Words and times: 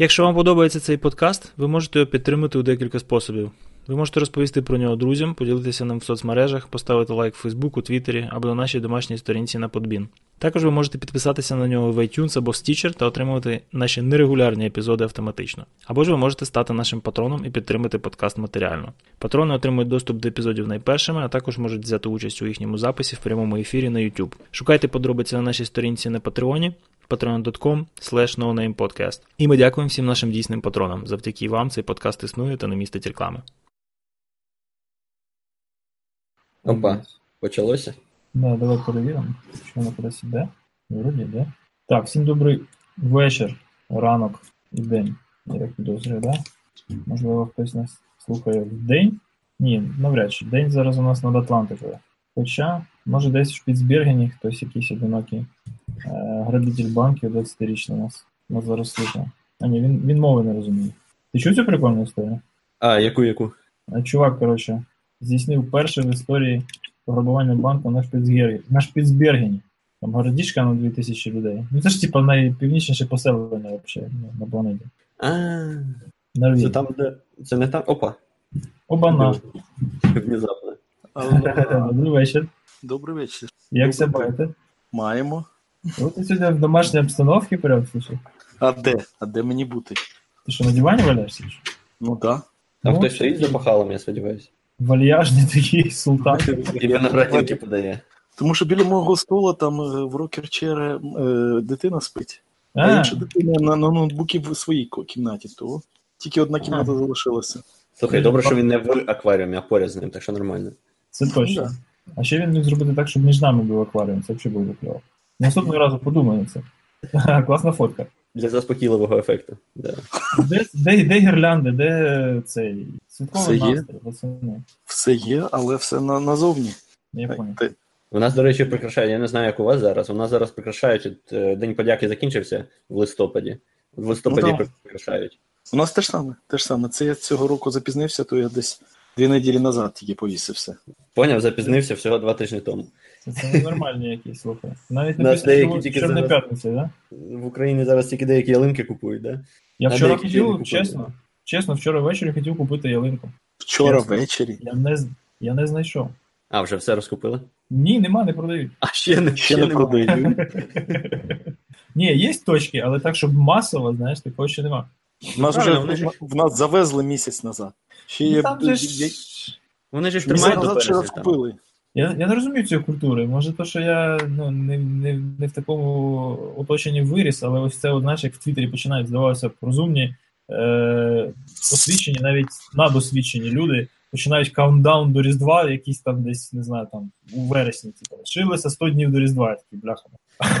Якщо 0.00 0.24
вам 0.24 0.34
подобається 0.34 0.80
цей 0.80 0.96
подкаст, 0.96 1.52
ви 1.56 1.68
можете 1.68 1.98
його 1.98 2.10
підтримати 2.10 2.58
у 2.58 2.62
декілька 2.62 2.98
способів. 2.98 3.50
Ви 3.86 3.96
можете 3.96 4.20
розповісти 4.20 4.62
про 4.62 4.78
нього 4.78 4.96
друзям, 4.96 5.34
поділитися 5.34 5.84
ним 5.84 5.98
в 5.98 6.04
соцмережах, 6.04 6.66
поставити 6.66 7.12
лайк 7.12 7.34
в 7.34 7.38
Фейсбук, 7.38 7.76
у 7.76 7.82
Твіттері 7.82 8.28
або 8.30 8.48
на 8.48 8.54
нашій 8.54 8.80
домашній 8.80 9.18
сторінці 9.18 9.58
на 9.58 9.68
Podbean. 9.68 10.06
Також 10.38 10.64
ви 10.64 10.70
можете 10.70 10.98
підписатися 10.98 11.56
на 11.56 11.68
нього 11.68 11.92
в 11.92 11.98
iTunes 11.98 12.38
або 12.38 12.50
Stitcher 12.50 12.94
та 12.94 13.06
отримувати 13.06 13.60
наші 13.72 14.02
нерегулярні 14.02 14.66
епізоди 14.66 15.04
автоматично. 15.04 15.66
Або 15.86 16.04
ж 16.04 16.10
ви 16.10 16.16
можете 16.16 16.44
стати 16.44 16.72
нашим 16.72 17.00
патроном 17.00 17.44
і 17.44 17.50
підтримати 17.50 17.98
подкаст 17.98 18.38
матеріально. 18.38 18.92
Патрони 19.18 19.54
отримують 19.54 19.88
доступ 19.88 20.16
до 20.16 20.28
епізодів 20.28 20.68
найпершими, 20.68 21.20
а 21.20 21.28
також 21.28 21.58
можуть 21.58 21.82
взяти 21.82 22.08
участь 22.08 22.42
у 22.42 22.46
їхньому 22.46 22.78
записі 22.78 23.16
в 23.16 23.18
прямому 23.18 23.56
ефірі 23.56 23.88
на 23.88 23.98
YouTube. 23.98 24.32
Шукайте 24.50 24.88
подробиці 24.88 25.36
на 25.36 25.42
нашій 25.42 25.64
сторінці 25.64 26.10
на 26.10 26.20
Патреоні 26.20 26.72
patreon.com 27.08 27.86
podcast. 28.74 29.22
І 29.38 29.48
ми 29.48 29.56
дякуємо 29.56 29.88
всім 29.88 30.06
нашим 30.06 30.30
дійсним 30.30 30.60
патронам. 30.60 31.06
Завдяки 31.06 31.48
вам 31.48 31.70
цей 31.70 31.84
подкаст 31.84 32.24
існує 32.24 32.56
та 32.56 32.66
не 32.66 32.76
містить 32.76 33.06
реклами. 33.06 33.42
Опа, 36.64 37.02
почалося? 37.40 37.94
Да, 38.34 38.56
давай 38.56 38.78
перевіримо, 38.86 39.34
що 39.64 39.72
воно 39.74 39.92
кудись 39.92 40.22
іде. 40.22 40.48
Вроді 40.90 41.22
йде. 41.22 41.52
Так, 41.88 42.04
всім 42.04 42.24
добрий 42.24 42.60
вечір, 42.96 43.54
ранок 43.88 44.42
і 44.72 44.80
день. 44.80 45.16
Я 45.46 45.58
так 45.60 45.72
підозрюю, 45.72 46.20
да? 46.20 46.34
Можливо, 47.06 47.46
хтось 47.46 47.74
нас 47.74 48.02
слухає 48.18 48.60
в 48.60 48.72
день. 48.72 49.20
Ні, 49.58 49.82
навряд 49.98 50.32
чи. 50.32 50.44
День 50.44 50.70
зараз 50.70 50.98
у 50.98 51.02
нас 51.02 51.22
над 51.22 51.36
Атлантикою. 51.36 51.98
Хоча, 52.34 52.86
може, 53.06 53.30
десь 53.30 53.52
в 53.52 53.54
Шпіцбергені 53.54 54.30
хтось 54.30 54.62
якийсь 54.62 54.90
одинокий 54.90 55.46
грабитель 56.46 56.92
банків 56.92 57.36
20-річний 57.36 57.96
нас, 57.96 58.26
нас 58.48 58.64
зараз 58.64 58.90
слухає. 58.90 59.30
А 59.60 59.66
ні, 59.66 59.80
він, 59.80 60.02
він 60.06 60.20
мови 60.20 60.42
не 60.42 60.54
розуміє. 60.54 60.90
Ти 61.32 61.38
чув 61.38 61.54
цю 61.54 61.64
прикольну 61.64 62.02
історію? 62.02 62.40
А, 62.78 62.98
яку 62.98 63.24
яку? 63.24 63.52
Е, 63.92 64.02
Чувак, 64.02 64.38
коротше, 64.38 64.82
здійснив 65.20 65.70
перше 65.70 66.02
в 66.02 66.10
історії 66.10 66.62
пограбування 67.04 67.54
банку 67.54 67.90
на 67.90 68.02
Шпіцбергені. 68.02 68.60
На 68.70 68.80
Шпіцбергені. 68.80 69.60
Там 70.00 70.12
городішка 70.12 70.64
на 70.64 70.74
2000 70.74 71.30
людей. 71.30 71.64
Ну 71.70 71.80
це 71.80 71.88
ж 71.88 72.00
типа 72.00 72.22
найпівнічніше 72.22 73.06
поселення 73.06 73.70
вообще 73.70 74.10
ну, 74.22 74.28
на 74.40 74.46
планеті. 74.46 74.84
А, 75.18 75.28
це 76.34 76.70
там, 76.70 76.88
де. 76.98 77.12
Це 77.44 77.56
не 77.56 77.68
там. 77.68 77.82
Опа. 77.86 78.14
Обана. 78.88 79.34
Внезапно. 80.02 80.74
Добрий 81.92 82.12
вечір. 82.12 82.48
Добрий 82.82 83.16
вечір. 83.16 83.48
Як 83.70 83.94
себе 83.94 84.18
маєте? 84.18 84.48
Маємо. 84.92 85.44
Ну, 85.98 86.10
ти 86.10 86.24
сьогодні 86.24 86.48
в 86.48 86.60
домашній 86.60 87.00
обстановці 87.00 87.56
прям, 87.56 87.86
слушай. 87.92 88.18
А 88.58 88.72
де? 88.72 88.94
А 89.20 89.26
де 89.26 89.42
мені 89.42 89.64
бути? 89.64 89.94
Ти 90.46 90.52
що, 90.52 90.64
на 90.64 90.72
дивані 90.72 91.02
валяєшся? 91.02 91.44
що? 91.48 91.72
Ну 92.00 92.16
так. 92.16 92.42
Там 92.82 92.92
Ну, 92.92 92.98
хтось 92.98 93.14
стоїть 93.14 93.38
за 93.38 93.48
пахалом, 93.48 93.92
я 93.92 93.98
сподіваюся. 93.98 94.48
Вальяжний 94.78 95.44
такий 95.54 95.90
султан. 95.90 96.38
І 96.74 96.88
він 96.88 97.02
на 97.02 97.08
братинки 97.08 97.56
подає. 97.56 98.00
Тому 98.38 98.54
що 98.54 98.64
біля 98.64 98.84
мого 98.84 99.16
столу 99.16 99.54
там 99.54 99.80
е, 99.80 100.04
в 100.04 100.16
рокер-чере 100.16 100.96
е, 100.96 101.60
дитина 101.60 102.00
спить, 102.00 102.42
а, 102.74 102.80
А, 102.80 102.98
інша 102.98 103.16
дитина 103.16 103.52
на, 103.60 103.76
на 103.76 103.90
ноутбуці 103.90 104.38
в 104.38 104.56
своїй 104.56 104.90
кімнаті, 105.08 105.48
то 105.58 105.80
тільки 106.18 106.40
одна 106.40 106.60
кімната 106.60 106.94
залишилася. 106.94 107.60
Слухай, 107.94 108.20
добре, 108.20 108.42
що 108.42 108.54
він 108.54 108.66
не 108.66 108.78
в 108.78 109.04
акваріумі, 109.06 109.56
а 109.56 109.60
поряд 109.60 109.90
з 109.90 109.96
ним, 109.96 110.10
так 110.10 110.22
що 110.22 110.32
нормально. 110.32 110.70
це 111.10 111.26
точно. 111.26 111.62
Да. 111.62 111.70
А 112.16 112.24
ще 112.24 112.38
він 112.38 112.50
міг 112.50 112.64
зробити 112.64 112.94
так, 112.94 113.08
щоб 113.08 113.24
між 113.24 113.40
нами 113.40 113.62
був 113.62 113.80
акваріум. 113.80 114.22
Це 114.22 114.32
взагалі 114.32 114.58
буде 114.58 114.74
кльово. 114.80 115.00
Наступного 115.40 115.78
разу 115.78 115.98
подумай 115.98 116.38
на 116.38 116.44
це. 116.46 116.62
Класна 117.46 117.72
фотка. 117.72 118.06
Для 118.34 118.48
заспокійливого 118.48 119.18
ефекту. 119.18 119.56
Да. 119.74 119.94
Де, 120.38 120.64
де, 120.74 121.04
де 121.04 121.18
гірлянди, 121.18 121.72
де 121.72 122.42
цей 122.46 122.86
святковий 123.08 123.58
Все 123.58 123.68
є? 123.68 123.74
настрій. 123.74 123.94
Все 124.84 125.14
є, 125.14 125.44
але 125.52 125.76
все 125.76 126.00
на, 126.00 126.20
назовні. 126.20 126.74
Я. 127.12 127.36
Ти- 127.58 127.70
У 128.10 128.18
нас, 128.18 128.34
до 128.34 128.42
речі, 128.42 128.64
прикрашають, 128.64 129.10
я 129.10 129.18
не 129.18 129.28
знаю, 129.28 129.46
як 129.46 129.60
у 129.60 129.64
вас 129.64 129.80
зараз. 129.80 130.10
У 130.10 130.14
нас 130.14 130.30
зараз 130.30 130.50
прикрашають 130.50 131.12
е, 131.32 131.56
День 131.56 131.74
подяки 131.74 132.08
закінчився 132.08 132.64
в 132.88 132.96
листопаді. 132.96 133.56
В 133.96 134.06
листопаді 134.08 134.56
Ну, 134.60 134.66
прикрашають. 134.82 135.38
У 135.72 135.76
нас 135.76 135.92
те 135.92 136.02
ж 136.02 136.08
саме. 136.08 136.34
Те 136.46 136.58
ж 136.58 136.64
саме. 136.64 136.88
Це 136.88 137.04
я 137.04 137.14
цього 137.14 137.48
року 137.48 137.70
запізнився, 137.70 138.24
то 138.24 138.36
я 138.36 138.48
десь 138.48 138.82
дві 139.16 139.28
неділі 139.28 139.58
назад 139.58 139.94
тільки 139.94 140.14
повісився. 140.14 140.76
Поняв, 141.14 141.40
запізнився 141.40 141.94
всього 141.94 142.18
два 142.18 142.34
тижні 142.34 142.60
тому. 142.60 142.86
Це, 143.32 143.52
ненормальні 143.52 144.10
якісь, 144.10 144.40
слухай. 144.40 144.70
Навіть 144.90 145.18
не 145.18 145.32
після 145.32 145.46
деякі 145.46 145.68
чого- 145.68 145.80
тільки 145.80 146.00
зараз- 146.00 146.28
п'ятниці, 146.28 146.70
да? 146.70 146.90
В 147.10 147.46
Україні 147.46 147.84
зараз 147.84 148.06
тільки 148.06 148.26
деякі 148.26 148.50
ялинки 148.50 148.84
купують, 148.84 149.22
да? 149.22 149.40
Я 149.78 149.88
вчора 149.88 150.16
хотів, 150.16 150.62
чесно, 150.64 151.12
чесно, 151.44 151.74
вчора 151.74 152.00
ввечері 152.00 152.32
хотів 152.32 152.56
купити 152.56 152.88
ялинку. 152.88 153.28
Вчора 153.58 153.98
ввечері. 153.98 154.58
Я 154.60 154.72
не, 154.72 154.96
я 155.40 155.54
не 155.54 155.66
знайшов. 155.66 156.08
А, 156.50 156.62
вже 156.62 156.76
все 156.76 156.94
розкупили? 156.94 157.40
Ні, 157.70 158.00
нема, 158.00 158.24
не 158.24 158.32
продають. 158.32 158.70
А 158.80 158.86
ще 158.86 159.20
не, 159.20 159.36
Ще 159.36 159.56
не 159.56 159.66
немає. 159.66 159.86
продаю. 160.06 160.36
Ні, 161.94 162.16
є 162.16 162.34
точки, 162.46 162.78
але 162.78 163.00
так, 163.00 163.16
щоб 163.16 163.34
масово, 163.34 163.94
знаєш, 163.94 164.20
такого 164.20 164.48
ще 164.48 164.62
нема. 164.62 164.88
В 165.36 165.40
нас 165.40 165.56
вже 165.56 165.78
вони 165.78 165.96
ж- 165.96 166.06
в 166.20 166.34
нас 166.36 166.56
завезли 166.56 167.02
місяць 167.02 167.44
назад. 167.44 167.72
Ще 168.06 168.24
Ну, 168.24 168.30
є 168.30 168.42
там 168.42 168.60
же 168.60 168.76
ж... 168.76 169.10
Вони 169.92 170.10
ж 170.10 170.26
тримають 170.26 170.60
до 170.60 170.66
назад 170.66 170.82
ще 170.82 170.92
розкупили. 170.92 171.54
Я, 171.98 172.16
я 172.18 172.26
не 172.26 172.34
розумію 172.34 172.66
цієї 172.66 172.84
культури. 172.84 173.26
Може, 173.26 173.52
то, 173.52 173.64
що 173.64 173.80
я 173.80 174.18
ну, 174.28 174.50
не, 174.50 174.78
не, 174.78 175.20
не 175.38 175.46
в 175.46 175.52
такому 175.52 176.38
оточенні 176.56 177.02
виріс, 177.02 177.42
але 177.42 177.60
ось 177.60 177.78
це, 177.78 178.00
знаєш, 178.00 178.24
як 178.24 178.34
в 178.34 178.38
Твіттері 178.38 178.68
починають, 178.68 179.08
здавалося, 179.08 179.50
розумні, 179.62 180.14
е, 180.50 181.32
освічені, 181.72 182.18
навіть 182.20 182.46
надосвідчені 182.74 183.50
люди 183.50 183.88
починають 184.10 184.48
countdown 184.48 185.12
до 185.12 185.22
Різдва, 185.22 185.70
якийсь 185.70 186.00
там 186.00 186.22
десь, 186.22 186.52
не 186.52 186.62
знаю, 186.62 186.86
там 186.92 187.10
у 187.32 187.40
вересні, 187.40 187.92
типу, 187.92 188.16
лишилося 188.18 188.70
100 188.70 188.90
днів 188.90 189.12
до 189.12 189.20
Різдва, 189.20 189.50
я 189.50 189.56
такий 189.56 189.78
бляха. 189.78 190.02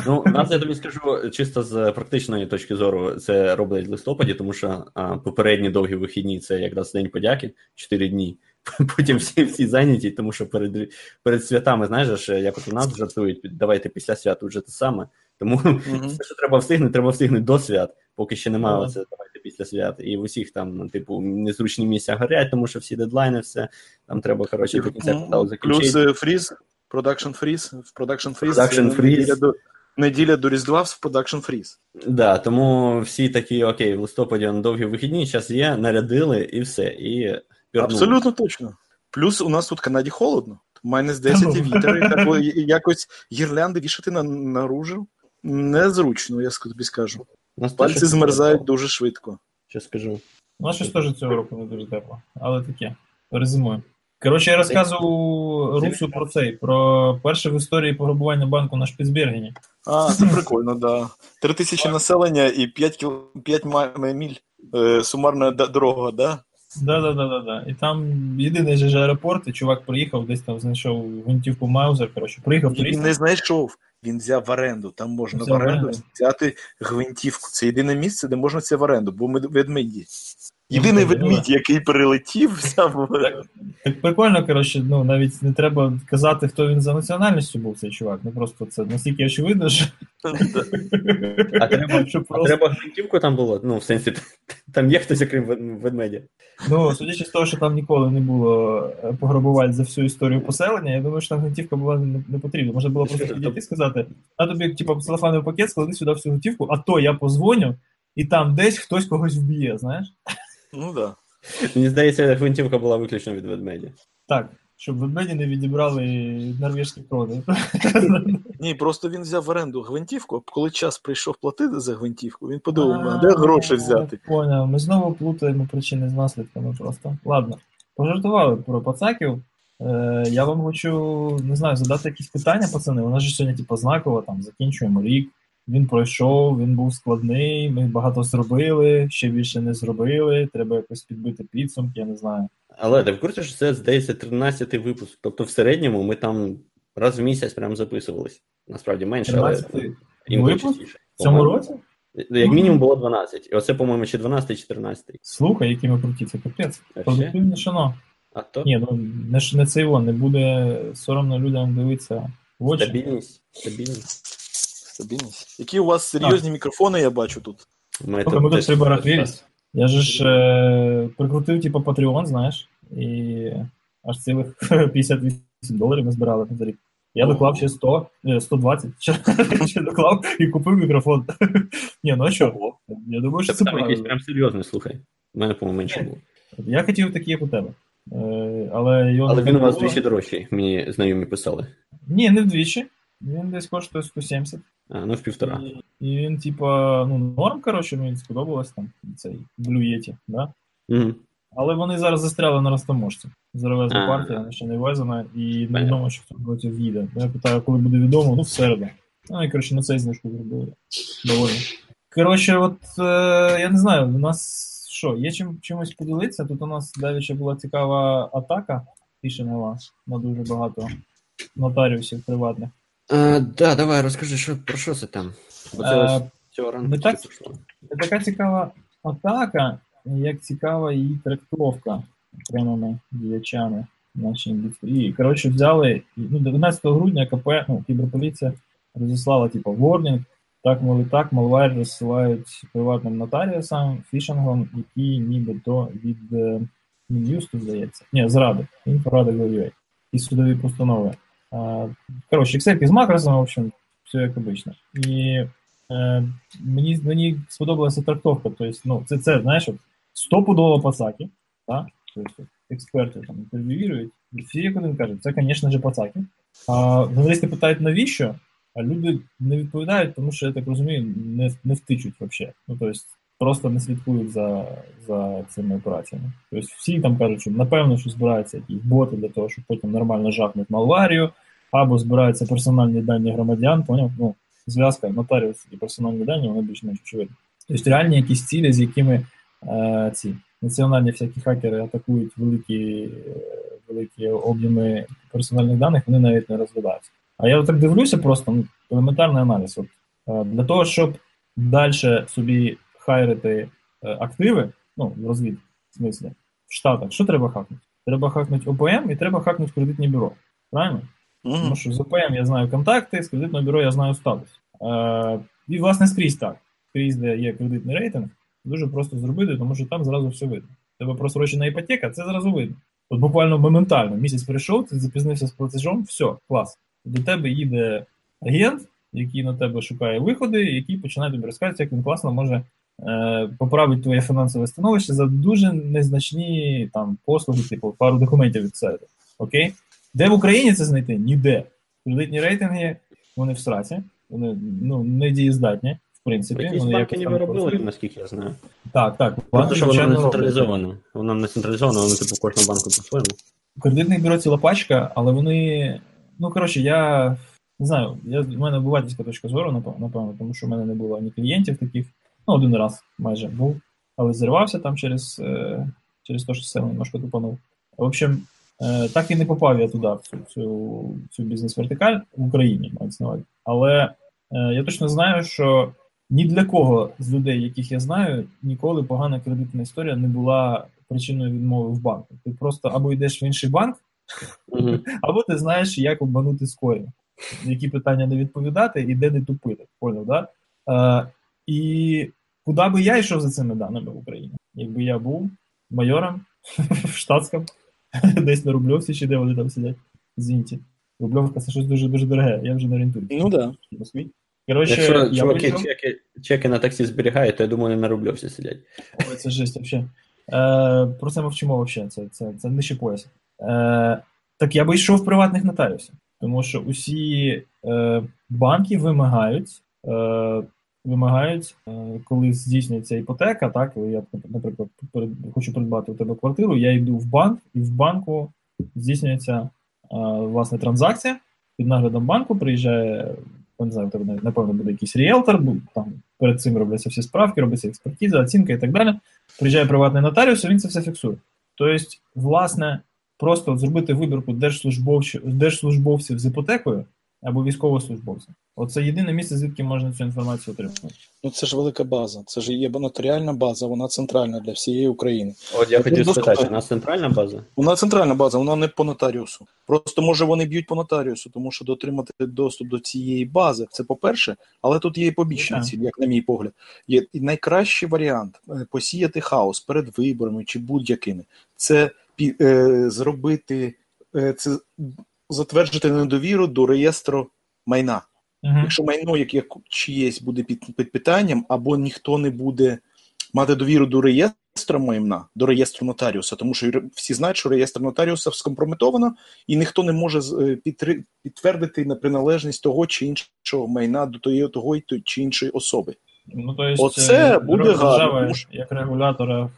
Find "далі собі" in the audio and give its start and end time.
301.56-302.76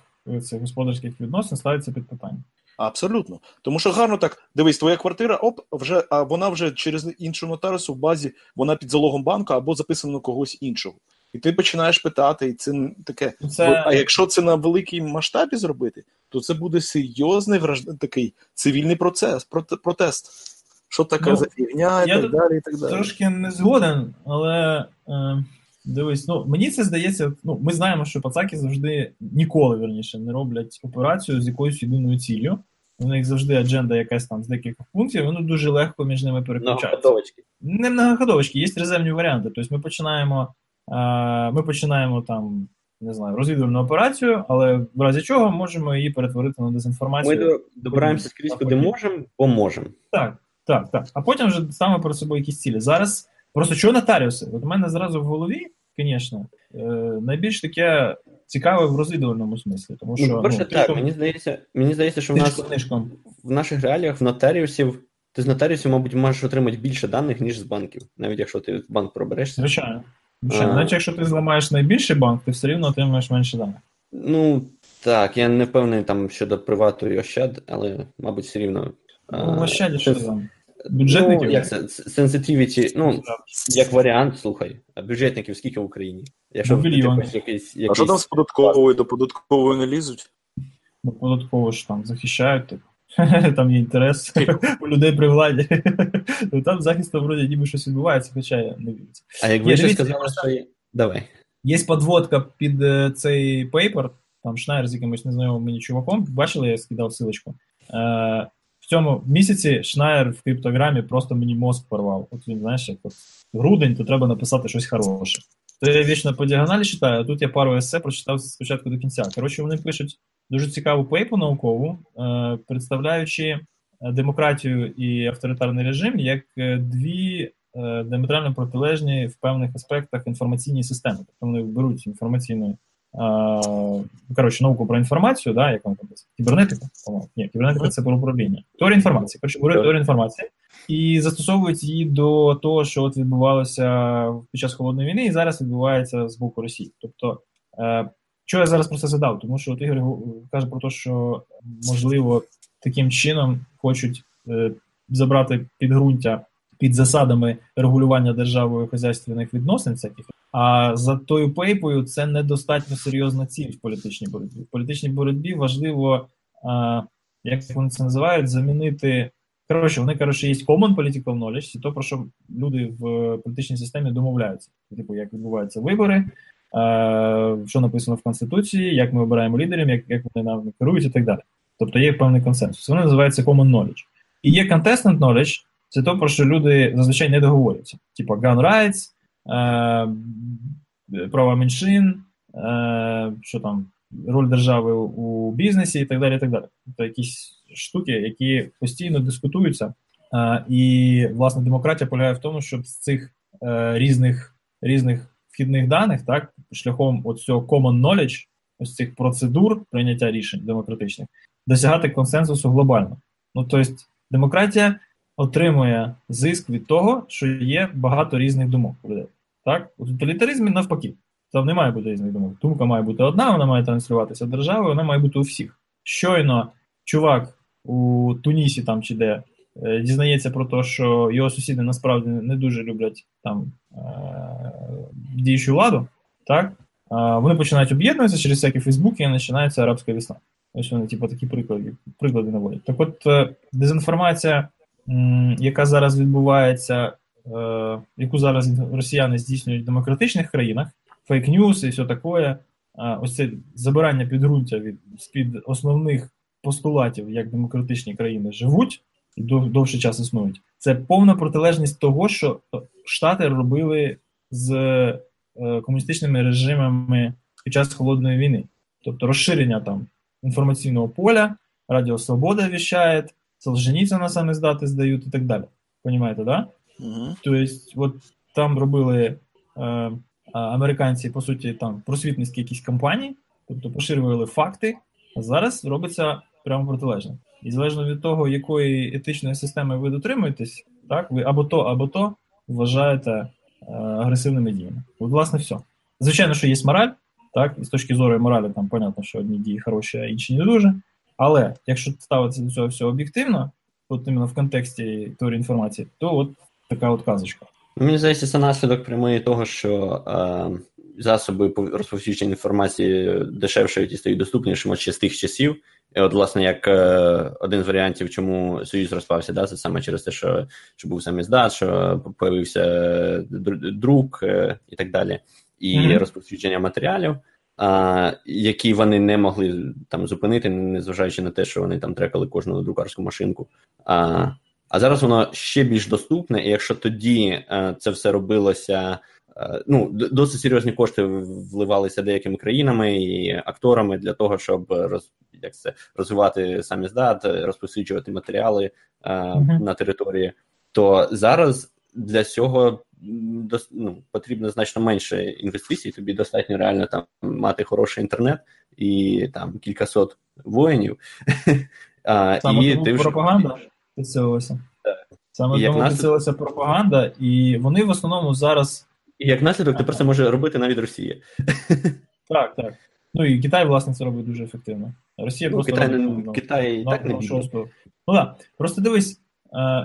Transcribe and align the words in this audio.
цих 0.42 0.60
господарських 0.60 1.20
відносин 1.20 1.58
ставиться 1.58 1.92
під 1.92 2.08
питання. 2.08 2.38
Абсолютно. 2.76 3.40
Тому 3.62 3.78
що 3.78 3.90
гарно 3.92 4.16
так, 4.16 4.42
дивись, 4.54 4.78
твоя 4.78 4.96
квартира, 4.96 5.36
оп, 5.36 5.60
вже, 5.72 6.04
а 6.10 6.22
вона 6.22 6.48
вже 6.48 6.70
через 6.70 7.06
іншу 7.18 7.46
нотаріусу 7.46 7.94
в 7.94 7.96
базі, 7.96 8.32
вона 8.56 8.76
під 8.76 8.90
залогом 8.90 9.22
банку 9.22 9.54
або 9.54 9.74
записана 9.74 10.14
на 10.14 10.20
когось 10.20 10.58
іншого. 10.60 10.94
І 11.32 11.38
ти 11.38 11.52
починаєш 11.52 11.98
питати, 11.98 12.46
і 12.48 12.52
це 12.52 12.90
таке. 13.04 13.32
Це- 13.50 13.82
А 13.86 13.92
якщо 13.94 14.26
це 14.26 14.42
на 14.42 14.54
великій 14.54 15.00
масштабі 15.02 15.56
зробити, 15.56 16.04
то 16.28 16.40
це 16.40 16.54
буде 16.54 16.80
серйозний 16.80 17.60
враж- 17.60 17.98
такий 17.98 18.34
цивільний 18.54 18.96
процес, 18.96 19.44
проте- 19.44 19.76
протест. 19.76 20.30
Що 20.88 21.04
таке 21.04 21.30
Ну, 21.30 21.36
за 21.36 21.46
фігня, 21.46 22.02
і 22.04 22.06
так 22.08 22.30
далі, 22.30 22.56
і 22.58 22.60
так 22.60 22.76
далі. 22.78 22.90
Трошки 22.92 23.28
не 23.28 23.50
згоден, 23.50 24.14
але 24.26 24.84
е, 25.08 25.44
дивись, 25.90 26.28
ну 26.28 26.44
мені 26.48 26.70
це 26.70 26.84
здається. 26.84 27.32
Ну, 27.44 27.58
ми 27.62 27.72
знаємо, 27.72 28.04
що 28.04 28.20
пацаки 28.20 28.56
завжди 28.56 29.12
ніколи 29.20 29.76
верніше 29.76 30.18
не 30.18 30.32
роблять 30.32 30.80
операцію 30.82 31.40
з 31.42 31.48
якоюсь 31.48 31.82
єдиною 31.82 32.18
ціллю. 32.18 32.58
У 32.98 33.08
них 33.08 33.24
завжди 33.24 33.54
адженда 33.56 33.96
якась 33.96 34.26
там 34.26 34.42
з 34.42 34.48
декількох 34.48 34.86
пунктів, 34.92 35.24
воно 35.24 35.40
дуже 35.40 35.70
легко 35.70 36.04
між 36.04 36.22
ними 36.24 36.42
переключається. 36.42 37.08
Не 37.60 37.90
многоходовочки, 37.90 38.58
є 38.58 38.66
резервні 38.76 39.12
варіанти. 39.12 39.50
Тобто 39.54 39.74
ми 39.76 39.80
починаємо, 39.82 40.54
е, 40.92 41.50
ми 41.50 41.62
починаємо 41.62 42.22
там, 42.22 42.68
не 43.00 43.14
знаю, 43.14 43.36
розвідувальну 43.36 43.80
операцію, 43.80 44.44
але 44.48 44.86
в 44.94 45.00
разі 45.00 45.22
чого 45.22 45.50
можемо 45.50 45.94
її 45.96 46.10
перетворити 46.10 46.62
на 46.62 46.70
дезінформацію. 46.70 47.36
до- 47.44 47.60
добираємося 47.76 48.28
скрізь, 48.28 48.52
куди 48.58 48.74
можемо, 48.90 49.24
бо 49.38 49.46
можемо. 49.46 49.86
Так, 50.12 50.36
так, 50.66 50.90
так. 50.90 51.06
А 51.14 51.22
потім 51.22 51.46
вже 51.46 51.72
ставимо 51.72 52.00
перед 52.00 52.16
собою 52.16 52.40
якісь 52.40 52.60
цілі. 52.60 52.80
Зараз 52.80 53.28
просто 53.54 53.74
що 53.74 53.92
нотаріуси? 53.92 54.50
От 54.52 54.64
у 54.64 54.66
мене 54.66 54.88
зразу 54.88 55.20
в 55.20 55.24
голові, 55.24 55.66
звісно, 56.02 56.46
е, 56.74 56.78
найбільш 57.22 57.60
таке 57.60 58.16
цікаве 58.46 58.86
в 58.86 58.96
розвідувальному 58.96 59.58
смислі. 59.58 59.96
Тому 60.00 60.16
що 60.16 60.26
Ну, 60.26 60.34
по-перше, 60.36 60.58
ну, 60.58 60.64
так, 60.64 60.88
тишком- 60.88 60.94
мені 60.94 61.10
здається, 61.10 61.58
мені 61.74 61.94
здається, 61.94 62.20
що 62.20 62.34
в 62.34 62.36
нас 62.36 62.54
тишком, 62.54 63.10
в 63.44 63.50
наших 63.50 63.82
реаліях 63.82 64.20
в 64.20 64.24
нотаріусів, 64.24 65.02
ти 65.32 65.42
з 65.42 65.46
нотаріусів, 65.46 65.90
мабуть, 65.90 66.14
можеш 66.14 66.44
отримати 66.44 66.76
більше 66.76 67.08
даних, 67.08 67.40
ніж 67.40 67.58
з 67.58 67.62
банків, 67.62 68.02
навіть 68.18 68.38
якщо 68.38 68.60
ти 68.60 68.76
в 68.76 68.84
банк 68.88 69.12
проберешся. 69.12 69.62
Звичайно. 69.62 70.02
Звичайно. 70.42 70.74
Навіть 70.74 70.92
якщо 70.92 71.12
ти 71.12 71.24
зламаєш 71.24 71.70
найбільший 71.70 72.16
банк, 72.16 72.44
ти 72.44 72.50
все 72.50 72.68
рівно 72.68 72.86
отримаєш 72.88 73.30
менше 73.30 73.56
даних. 73.56 73.76
Ну, 74.12 74.62
так, 75.04 75.36
я 75.36 75.48
не 75.48 75.64
впевнений 75.64 76.04
там 76.04 76.30
щодо 76.30 76.58
привату 76.58 77.08
і 77.08 77.18
ощад, 77.18 77.62
але, 77.66 78.06
мабуть, 78.18 78.44
все 78.44 78.58
рівно. 78.58 78.92
Ну, 79.32 79.38
а, 79.38 79.56
ващаді, 79.56 79.98
що 79.98 80.14
там. 80.14 80.48
Бюджетників. 80.90 81.48
Ну, 81.48 81.50
як 81.50 81.68
це? 81.68 81.76
Sensitivity, 82.22 82.92
ну, 82.96 83.22
як 83.68 83.92
варіант, 83.92 84.38
слухай, 84.38 84.76
а 84.94 85.02
бюджетників 85.02 85.56
скільки 85.56 85.80
в 85.80 85.84
Україні? 85.84 86.24
Якщо 86.52 86.76
Ну, 86.76 86.82
мільйон. 86.82 87.16
хочеш 87.16 87.34
якийсь, 87.34 87.76
А 87.76 87.80
що 87.80 87.94
там 87.94 88.06
якийсь... 88.06 88.20
з 88.20 88.26
податковою 88.26 88.94
до 88.94 89.04
податкової 89.04 89.78
не 89.78 89.86
лізуть? 89.86 90.30
Ну, 91.04 91.12
податково 91.12 91.72
ж 91.72 91.88
там 91.88 92.04
захищають, 92.04 92.66
типу. 92.66 92.82
Там 93.56 93.70
є 93.70 93.78
інтерес 93.78 94.32
у 94.80 94.88
людей 94.88 95.12
при 95.12 95.28
владі. 95.28 95.68
Ну, 96.52 96.62
Там 96.62 96.82
захистом 96.82 97.24
вроді 97.24 97.48
ніби 97.48 97.66
щось 97.66 97.88
відбувається, 97.88 98.30
хоча 98.34 98.56
я 98.56 98.76
не 98.78 98.92
вірю. 98.92 99.04
А 99.42 99.48
як 99.48 99.64
ви 99.64 99.76
ще 99.76 99.88
сказали, 99.88 100.26
що 100.40 100.50
є... 100.50 100.66
Давай. 100.92 101.22
Є 101.64 101.78
підводка 101.78 102.40
під 102.40 102.82
е, 102.82 103.12
цей 103.16 103.64
paper, 103.64 104.10
там 104.42 104.56
Шнайєр 104.56 104.88
з 104.88 104.94
якимось 104.94 105.24
незнайомим 105.24 105.62
мені 105.62 105.80
чуваком. 105.80 106.26
Бачили, 106.28 106.68
я 106.68 106.78
скидав 106.78 107.12
ссилочку. 107.12 107.54
Цьому 108.90 109.22
місяці 109.26 109.82
Шнайєр 109.82 110.30
в 110.30 110.42
Crypto-Gram-і 110.42 111.02
просто 111.02 111.34
мені 111.34 111.54
мозк 111.54 111.88
порвав. 111.88 112.28
От 112.30 112.48
він, 112.48 112.58
знаєш, 112.58 112.88
як 112.88 112.98
от 113.02 113.12
грудень, 113.54 113.94
то 113.94 114.04
треба 114.04 114.26
написати 114.26 114.68
щось 114.68 114.86
хороше. 114.86 115.42
То 115.82 115.90
я 115.90 116.02
вічно 116.02 116.34
по 116.34 116.46
діагоналі 116.46 116.84
читаю, 116.84 117.20
а 117.20 117.24
тут 117.24 117.42
я 117.42 117.48
пару 117.48 117.76
есе 117.76 118.00
прочитав 118.00 118.40
спочатку 118.40 118.90
до 118.90 118.98
кінця. 118.98 119.22
Коротше, 119.34 119.62
вони 119.62 119.76
пишуть 119.76 120.18
дуже 120.50 120.70
цікаву 120.70 121.04
пейпу 121.04 121.36
наукову, 121.36 121.98
е, 122.18 122.58
представляючи 122.68 123.44
е, 123.44 123.60
демократію 124.12 124.86
і 124.86 125.26
авторитарний 125.26 125.84
режим 125.84 126.18
як 126.18 126.44
е, 126.58 126.76
дві 126.76 127.50
диаметрально 128.04 128.54
протилежні 128.54 129.26
в 129.26 129.34
певних 129.34 129.70
аспектах 129.74 130.22
інформаційні 130.26 130.82
системи. 130.84 131.18
Тобто 131.18 131.46
вони 131.46 131.62
беруть 131.62 132.06
інформаційну 132.06 132.78
коротше, 134.36 134.64
науку 134.64 134.86
про 134.86 134.98
інформацію, 134.98 135.54
да, 135.54 135.72
як 135.72 135.84
вам 135.84 135.94
там 135.94 136.08
кібернетика. 136.36 136.86
Ні, 137.36 137.48
кібернетика 137.48 137.88
це 137.88 138.02
про 138.02 138.16
управління. 138.16 138.62
Теорія 138.78 138.96
інформації. 138.96 139.40
Коротше, 139.40 139.58
теорію 139.60 139.98
інформації 139.98 140.48
і 140.88 141.20
застосовують 141.20 141.82
її 141.82 142.04
до 142.04 142.54
того, 142.54 142.84
що 142.84 143.02
от 143.02 143.16
відбувалося 143.16 144.26
під 144.52 144.60
час 144.60 144.74
холодної 144.74 145.10
війни, 145.10 145.24
і 145.24 145.32
зараз 145.32 145.60
відбувається 145.60 146.28
з 146.28 146.38
боку 146.38 146.62
Росії. 146.62 146.92
Тобто, 147.00 147.40
е, 147.78 148.10
що 148.44 148.58
я 148.58 148.66
зараз 148.66 148.88
про 148.88 148.98
це 148.98 149.06
задав? 149.06 149.38
Тому 149.40 149.58
що 149.58 149.72
от 149.72 149.82
Ігор 149.82 150.18
каже 150.50 150.66
про 150.66 150.80
те, 150.80 150.90
що 150.90 151.42
можливо 151.82 152.42
таким 152.80 153.10
чином 153.10 153.60
хочуть 153.76 154.22
е, 154.48 154.70
забрати 155.08 155.66
підґрунтя 155.78 156.40
під 156.78 156.94
засадами 156.94 157.56
регулювання 157.76 158.32
державою 158.32 158.88
хазяйственних 158.88 159.54
відносин 159.54 159.92
всяких. 159.92 160.26
А 160.52 160.96
за 160.96 161.16
тою 161.16 161.54
пейпою 161.54 162.02
це 162.02 162.26
недостатньо 162.26 162.96
серйозна 162.96 163.46
ціль 163.46 163.70
в 163.70 163.80
політичній 163.80 164.28
боротьбі. 164.28 164.60
В 164.60 164.66
політичній 164.66 165.08
боротьбі 165.08 165.54
важливо, 165.54 166.28
а, 166.64 167.02
як 167.44 167.60
вони 167.74 167.90
це 167.90 168.04
називають, 168.04 168.48
замінити. 168.48 169.30
Коротше, 169.68 170.00
вони 170.00 170.16
коротше, 170.16 170.48
є 170.48 170.54
common 170.54 170.94
political 170.94 171.24
knowledge, 171.24 171.80
то, 171.80 171.92
про 171.92 172.02
що 172.02 172.24
люди 172.58 172.92
в 172.98 173.36
політичній 173.36 173.76
системі 173.76 174.10
домовляються. 174.10 174.70
Типу, 174.96 175.14
як 175.14 175.32
відбуваються 175.32 175.80
вибори, 175.80 176.14
е, 176.16 176.26
що 177.66 177.80
написано 177.80 178.16
в 178.16 178.22
Конституції, 178.22 178.94
як 178.94 179.12
ми 179.12 179.22
обираємо 179.22 179.58
лідерів, 179.58 179.88
як, 179.88 180.04
як 180.08 180.22
вони 180.34 180.46
нами 180.46 180.72
керують 180.78 181.04
і 181.04 181.10
так 181.10 181.24
далі. 181.24 181.40
Тобто 181.78 181.98
є 181.98 182.12
певний 182.12 182.42
консенсус. 182.42 182.88
Воно 182.88 183.00
називається 183.00 183.42
common 183.42 183.70
knowledge. 183.70 184.04
І 184.42 184.50
є 184.50 184.64
contestant 184.64 185.18
knowledge, 185.18 185.60
це 185.88 186.02
то, 186.02 186.18
про 186.18 186.28
що 186.28 186.44
люди 186.44 186.92
зазвичай 186.96 187.28
не 187.28 187.40
договорюються. 187.40 187.98
Типу 188.16 188.34
gun 188.34 188.60
rights, 188.60 189.10
права 191.32 191.56
меншин, 191.56 192.22
е, 192.54 193.32
що 193.42 193.60
там, 193.60 193.86
роль 194.28 194.48
держави 194.48 194.92
у 194.92 195.52
бізнесі 195.52 196.00
і 196.00 196.04
так 196.04 196.20
далі. 196.20 196.36
і 196.36 196.38
так 196.38 196.50
далі. 196.50 196.64
Тобто 196.86 197.04
якісь 197.04 197.62
штуки, 197.74 198.12
які 198.12 198.68
постійно 198.80 199.20
дискутуються. 199.20 199.94
Е, 200.34 200.64
і, 200.68 201.26
власне, 201.32 201.62
демократія 201.62 202.10
полягає 202.10 202.34
в 202.34 202.38
тому, 202.38 202.60
щоб 202.60 202.86
з 202.86 202.98
цих 202.98 203.30
е, 203.62 203.98
різних 203.98 204.56
різних 204.82 205.36
вхідних 205.48 205.88
даних, 205.88 206.22
так, 206.22 206.54
шляхом 206.72 207.22
от 207.24 207.40
цього 207.40 207.60
common 207.60 208.00
knowledge, 208.00 208.46
ось 208.78 208.94
цих 208.94 209.14
процедур 209.14 209.84
прийняття 209.90 210.30
рішень 210.30 210.60
демократичних, 210.64 211.28
досягати 211.66 212.10
консенсусу 212.10 212.70
глобально. 212.70 213.16
Ну, 213.54 213.64
тобто, 213.64 213.92
демократія 214.30 214.96
отримує 215.40 216.14
зиск 216.28 216.70
від 216.70 216.86
того, 216.86 217.22
що 217.28 217.46
є 217.46 217.88
багато 217.94 218.38
різних 218.38 218.68
думок 218.68 218.96
людей. 219.04 219.26
Так? 219.64 219.88
У 219.98 220.06
тоталітаризмі 220.06 220.70
навпаки. 220.70 221.14
Там 221.52 221.66
не 221.66 221.74
має 221.74 221.92
бути 221.92 222.10
різних 222.10 222.32
думок. 222.32 222.52
Думка 222.62 222.84
має 222.84 223.02
бути 223.02 223.22
одна, 223.22 223.50
вона 223.50 223.66
має 223.66 223.84
транслюватися 223.84 224.46
державою, 224.46 224.88
вона 224.88 225.02
має 225.02 225.20
бути 225.20 225.38
у 225.38 225.42
всіх. 225.42 225.78
Щойно 226.02 226.68
чувак 227.04 227.58
у 227.84 228.34
Тунісі 228.42 228.82
там 228.82 229.02
чи 229.02 229.14
де 229.14 229.42
е, 229.82 230.00
дізнається 230.00 230.50
про 230.50 230.64
те, 230.64 230.82
що 230.82 231.30
його 231.32 231.50
сусіди 231.50 231.82
насправді 231.82 232.28
не 232.28 232.56
дуже 232.56 232.82
люблять 232.82 233.26
там 233.44 233.72
е, 233.92 233.96
діючу 235.34 235.72
владу, 235.72 236.06
так? 236.46 236.72
Вони 237.10 237.54
починають 237.54 237.92
об'єднуватися 237.92 238.42
через 238.42 238.58
всякі 238.58 238.80
Фейсбуки 238.80 239.24
і 239.24 239.32
починається 239.32 239.82
арабська 239.82 240.12
весна. 240.12 240.36
Ось 240.74 240.92
вони, 240.92 241.06
типу, 241.06 241.28
такі 241.28 241.46
приклади 241.46 241.92
приклади 242.18 242.50
наводять. 242.50 242.84
Так 242.84 243.00
от 243.00 243.26
е, 243.26 243.48
дезінформація, 243.72 244.68
яка 245.58 245.86
зараз 245.86 246.20
відбувається, 246.20 247.12
яку 248.16 248.38
зараз 248.38 248.80
росіяни 248.92 249.38
здійснюють 249.38 249.82
в 249.82 249.86
демократичних 249.86 250.50
країнах, 250.50 250.88
фейк-ньюс 251.28 251.86
і 251.86 251.88
все 251.88 252.04
таке, 252.04 252.56
ось 253.20 253.36
це 253.36 253.50
забирання 253.74 254.26
підґрунтя 254.26 254.78
від 254.78 254.96
з-під 255.18 255.58
основних 255.66 256.28
постулатів, 256.62 257.30
як 257.30 257.50
демократичні 257.50 258.14
країни 258.14 258.52
живуть 258.52 259.02
і 259.36 259.42
дов, 259.42 259.70
довший 259.70 260.00
час 260.00 260.20
існують, 260.20 260.60
це 260.78 260.94
повна 260.94 261.34
протилежність 261.34 262.00
того, 262.00 262.28
що 262.28 262.60
Штати 263.04 263.48
робили 263.48 264.16
з 264.50 264.72
е, 264.72 265.80
комуністичними 265.80 266.42
режимами 266.42 267.32
під 267.64 267.72
час 267.72 267.94
холодної 267.94 268.38
війни, 268.38 268.64
тобто 269.04 269.26
розширення 269.26 269.80
там 269.80 270.06
інформаційного 270.42 271.08
поля, 271.08 271.54
Радіо 271.88 272.18
Свобода 272.18 272.68
віщає, 272.68 273.24
Солженіцина 273.60 274.28
саме 274.28 274.54
здати 274.54 274.86
здають 274.86 275.26
і 275.26 275.30
так 275.30 275.44
далі. 275.44 275.64
Понімаєте, 276.02 276.44
да? 276.44 276.66
Угу. 277.00 277.36
Тобто, 277.44 277.64
от 277.96 278.14
там 278.54 278.78
робили 278.78 279.36
е, 279.76 280.10
американці, 280.52 281.30
по 281.30 281.40
суті, 281.40 281.72
там 281.72 282.02
просвітницькі 282.06 282.60
якісь 282.60 282.80
кампанії, 282.80 283.36
тобто 283.68 283.90
поширювали 283.90 284.46
факти, 284.46 284.96
а 285.36 285.42
зараз 285.42 285.84
робиться 285.84 286.42
прямо 286.64 286.86
протилежне. 286.86 287.38
І 287.62 287.70
залежно 287.70 288.04
від 288.04 288.22
того, 288.22 288.48
якої 288.48 289.16
етичної 289.16 289.54
системи 289.54 289.98
ви 289.98 290.10
дотримуєтесь, 290.10 290.84
так, 291.08 291.30
ви 291.30 291.42
або 291.42 291.64
то, 291.64 291.80
або 291.80 292.08
то 292.08 292.34
вважаєте 292.68 293.30
е, 293.30 293.48
агресивними 293.92 294.72
діями. 294.72 295.02
От, 295.18 295.30
власне, 295.30 295.58
все. 295.58 295.76
Звичайно, 296.20 296.54
що 296.54 296.66
є 296.66 296.74
мораль, 296.84 297.10
так, 297.54 297.76
і 297.80 297.84
з 297.84 297.88
точки 297.88 298.14
зору 298.14 298.38
моралі, 298.38 298.72
там, 298.74 298.88
понятно, 298.88 299.22
що 299.22 299.38
одні 299.38 299.58
дії 299.58 299.80
хороші, 299.80 300.18
а 300.18 300.26
інші 300.26 300.56
не 300.56 300.64
дуже. 300.64 300.94
Але 301.40 301.74
якщо 301.86 302.12
ставитися 302.18 302.62
до 302.62 302.70
цього 302.70 302.86
всього 302.86 303.10
об'єктивно, 303.10 303.70
от 304.08 304.28
іменно 304.28 304.46
в 304.46 304.54
контексті 304.54 305.32
теорії 305.38 305.58
інформації, 305.58 306.08
то 306.18 306.36
от 306.36 306.48
така 306.88 307.10
от 307.10 307.22
казочка. 307.22 307.66
Мені 307.96 308.18
здається, 308.18 308.46
це 308.46 308.58
наслідок 308.58 309.04
прямої 309.04 309.40
того, 309.40 309.64
що 309.64 310.22
е, 310.26 310.78
засоби 311.18 311.72
розповсюдження 311.92 312.50
інформації 312.50 313.44
дешевшають 313.52 314.12
і 314.12 314.16
стають 314.16 314.38
доступнішими 314.38 314.96
ще 314.96 315.12
з 315.12 315.18
тих 315.18 315.36
часів. 315.36 315.76
І 316.16 316.20
от, 316.20 316.32
власне, 316.32 316.62
як 316.62 316.88
е, 316.88 317.52
один 317.60 317.82
з 317.82 317.86
варіантів, 317.86 318.30
чому 318.30 318.84
Союз 318.84 319.12
розпався, 319.12 319.52
да, 319.52 319.66
це 319.66 319.76
саме 319.76 320.02
через 320.02 320.22
те, 320.22 320.30
що 320.30 320.66
що 320.96 321.08
був 321.08 321.22
сам 321.22 321.40
іздат, 321.40 321.72
що 321.72 322.20
появився 322.38 323.44
друк 323.92 324.40
е, 324.42 324.78
і 324.88 324.96
так 324.96 325.10
далі, 325.10 325.40
і 325.78 325.98
mm-hmm. 325.98 326.18
розповсюдження 326.18 326.78
матеріалів, 326.78 327.36
а, 327.80 328.32
які 328.46 328.94
вони 328.94 329.20
не 329.20 329.38
могли 329.38 329.94
там 330.08 330.26
зупинити, 330.26 330.68
незважаючи 330.70 331.42
на 331.42 331.50
те, 331.50 331.64
що 331.64 331.80
вони 331.80 331.98
там 331.98 332.14
трекали 332.14 332.46
кожну 332.46 332.82
друкарську 332.82 333.22
машинку. 333.22 333.68
А 334.04 334.48
а 334.88 335.00
зараз 335.00 335.22
воно 335.22 335.48
ще 335.52 335.84
більш 335.84 336.06
доступне, 336.06 336.64
і 336.66 336.68
якщо 336.68 336.94
тоді 336.94 337.64
а, 337.68 337.78
е, 337.78 337.96
це 337.98 338.10
все 338.10 338.32
робилося. 338.32 339.18
Е, 339.56 339.82
ну, 339.86 340.10
досить 340.12 340.60
серйозні 340.60 340.92
кошти 340.92 341.22
вливалися 341.72 342.22
деякими 342.22 342.56
країнами 342.56 343.16
і 343.16 343.62
акторами 343.64 344.18
для 344.18 344.32
того, 344.32 344.58
щоб 344.58 344.86
роз, 344.88 345.32
як 345.62 345.74
це, 345.74 345.92
розвивати 346.14 346.82
самі 346.82 347.08
здат, 347.08 347.44
розповсюджувати 347.44 348.32
матеріали 348.32 348.90
uh-huh. 349.24 349.82
на 349.82 349.94
території. 349.94 350.52
То 350.92 351.28
зараз 351.32 351.92
для 352.14 352.44
цього 352.44 353.02
ну, 353.90 354.22
потрібно 354.32 354.70
значно 354.70 355.02
менше 355.02 355.44
інвестицій. 355.44 356.10
Тобі 356.10 356.34
достатньо 356.34 356.78
реально 356.78 357.06
там 357.06 357.22
мати 357.42 357.84
хороший 357.84 358.22
інтернет 358.22 358.60
і 358.96 359.48
там 359.54 359.78
кількасот 359.78 360.36
воїнів. 360.64 361.18
Саме 362.24 362.56
і 362.56 362.60
тому 362.60 363.04
ти 363.04 363.14
пропаганда 363.14 363.78
підсилилася. 364.16 364.80
Саме 365.52 365.86
тому 365.86 366.08
підсилилася 366.08 366.52
пропаганда, 366.52 367.32
і 367.38 367.76
вони 367.76 368.04
в 368.04 368.10
основному 368.10 368.54
зараз. 368.54 369.06
І 369.38 369.48
як 369.48 369.62
наслідок 369.62 369.96
тепер 369.96 370.16
це 370.16 370.24
може 370.24 370.50
робити 370.50 370.78
навіть 370.78 370.98
Росія. 370.98 371.36
Так, 372.52 372.74
так. 372.74 372.94
Ну 373.34 373.44
і 373.44 373.60
Китай, 373.60 373.86
власне, 373.86 374.14
це 374.14 374.24
робить 374.24 374.46
дуже 374.46 374.64
ефективно. 374.64 375.12
Росія 375.38 375.70
ну, 375.70 375.76
просто 375.76 375.92
Китай, 375.92 376.08
робить, 376.08 376.46
ну, 376.46 376.52
Китай 376.52 377.04
так 377.04 377.24
не 377.24 377.42
шосту. 377.42 377.88
Ну 378.28 378.34
так. 378.34 378.56
Просто 378.78 379.00
дивись, 379.00 379.40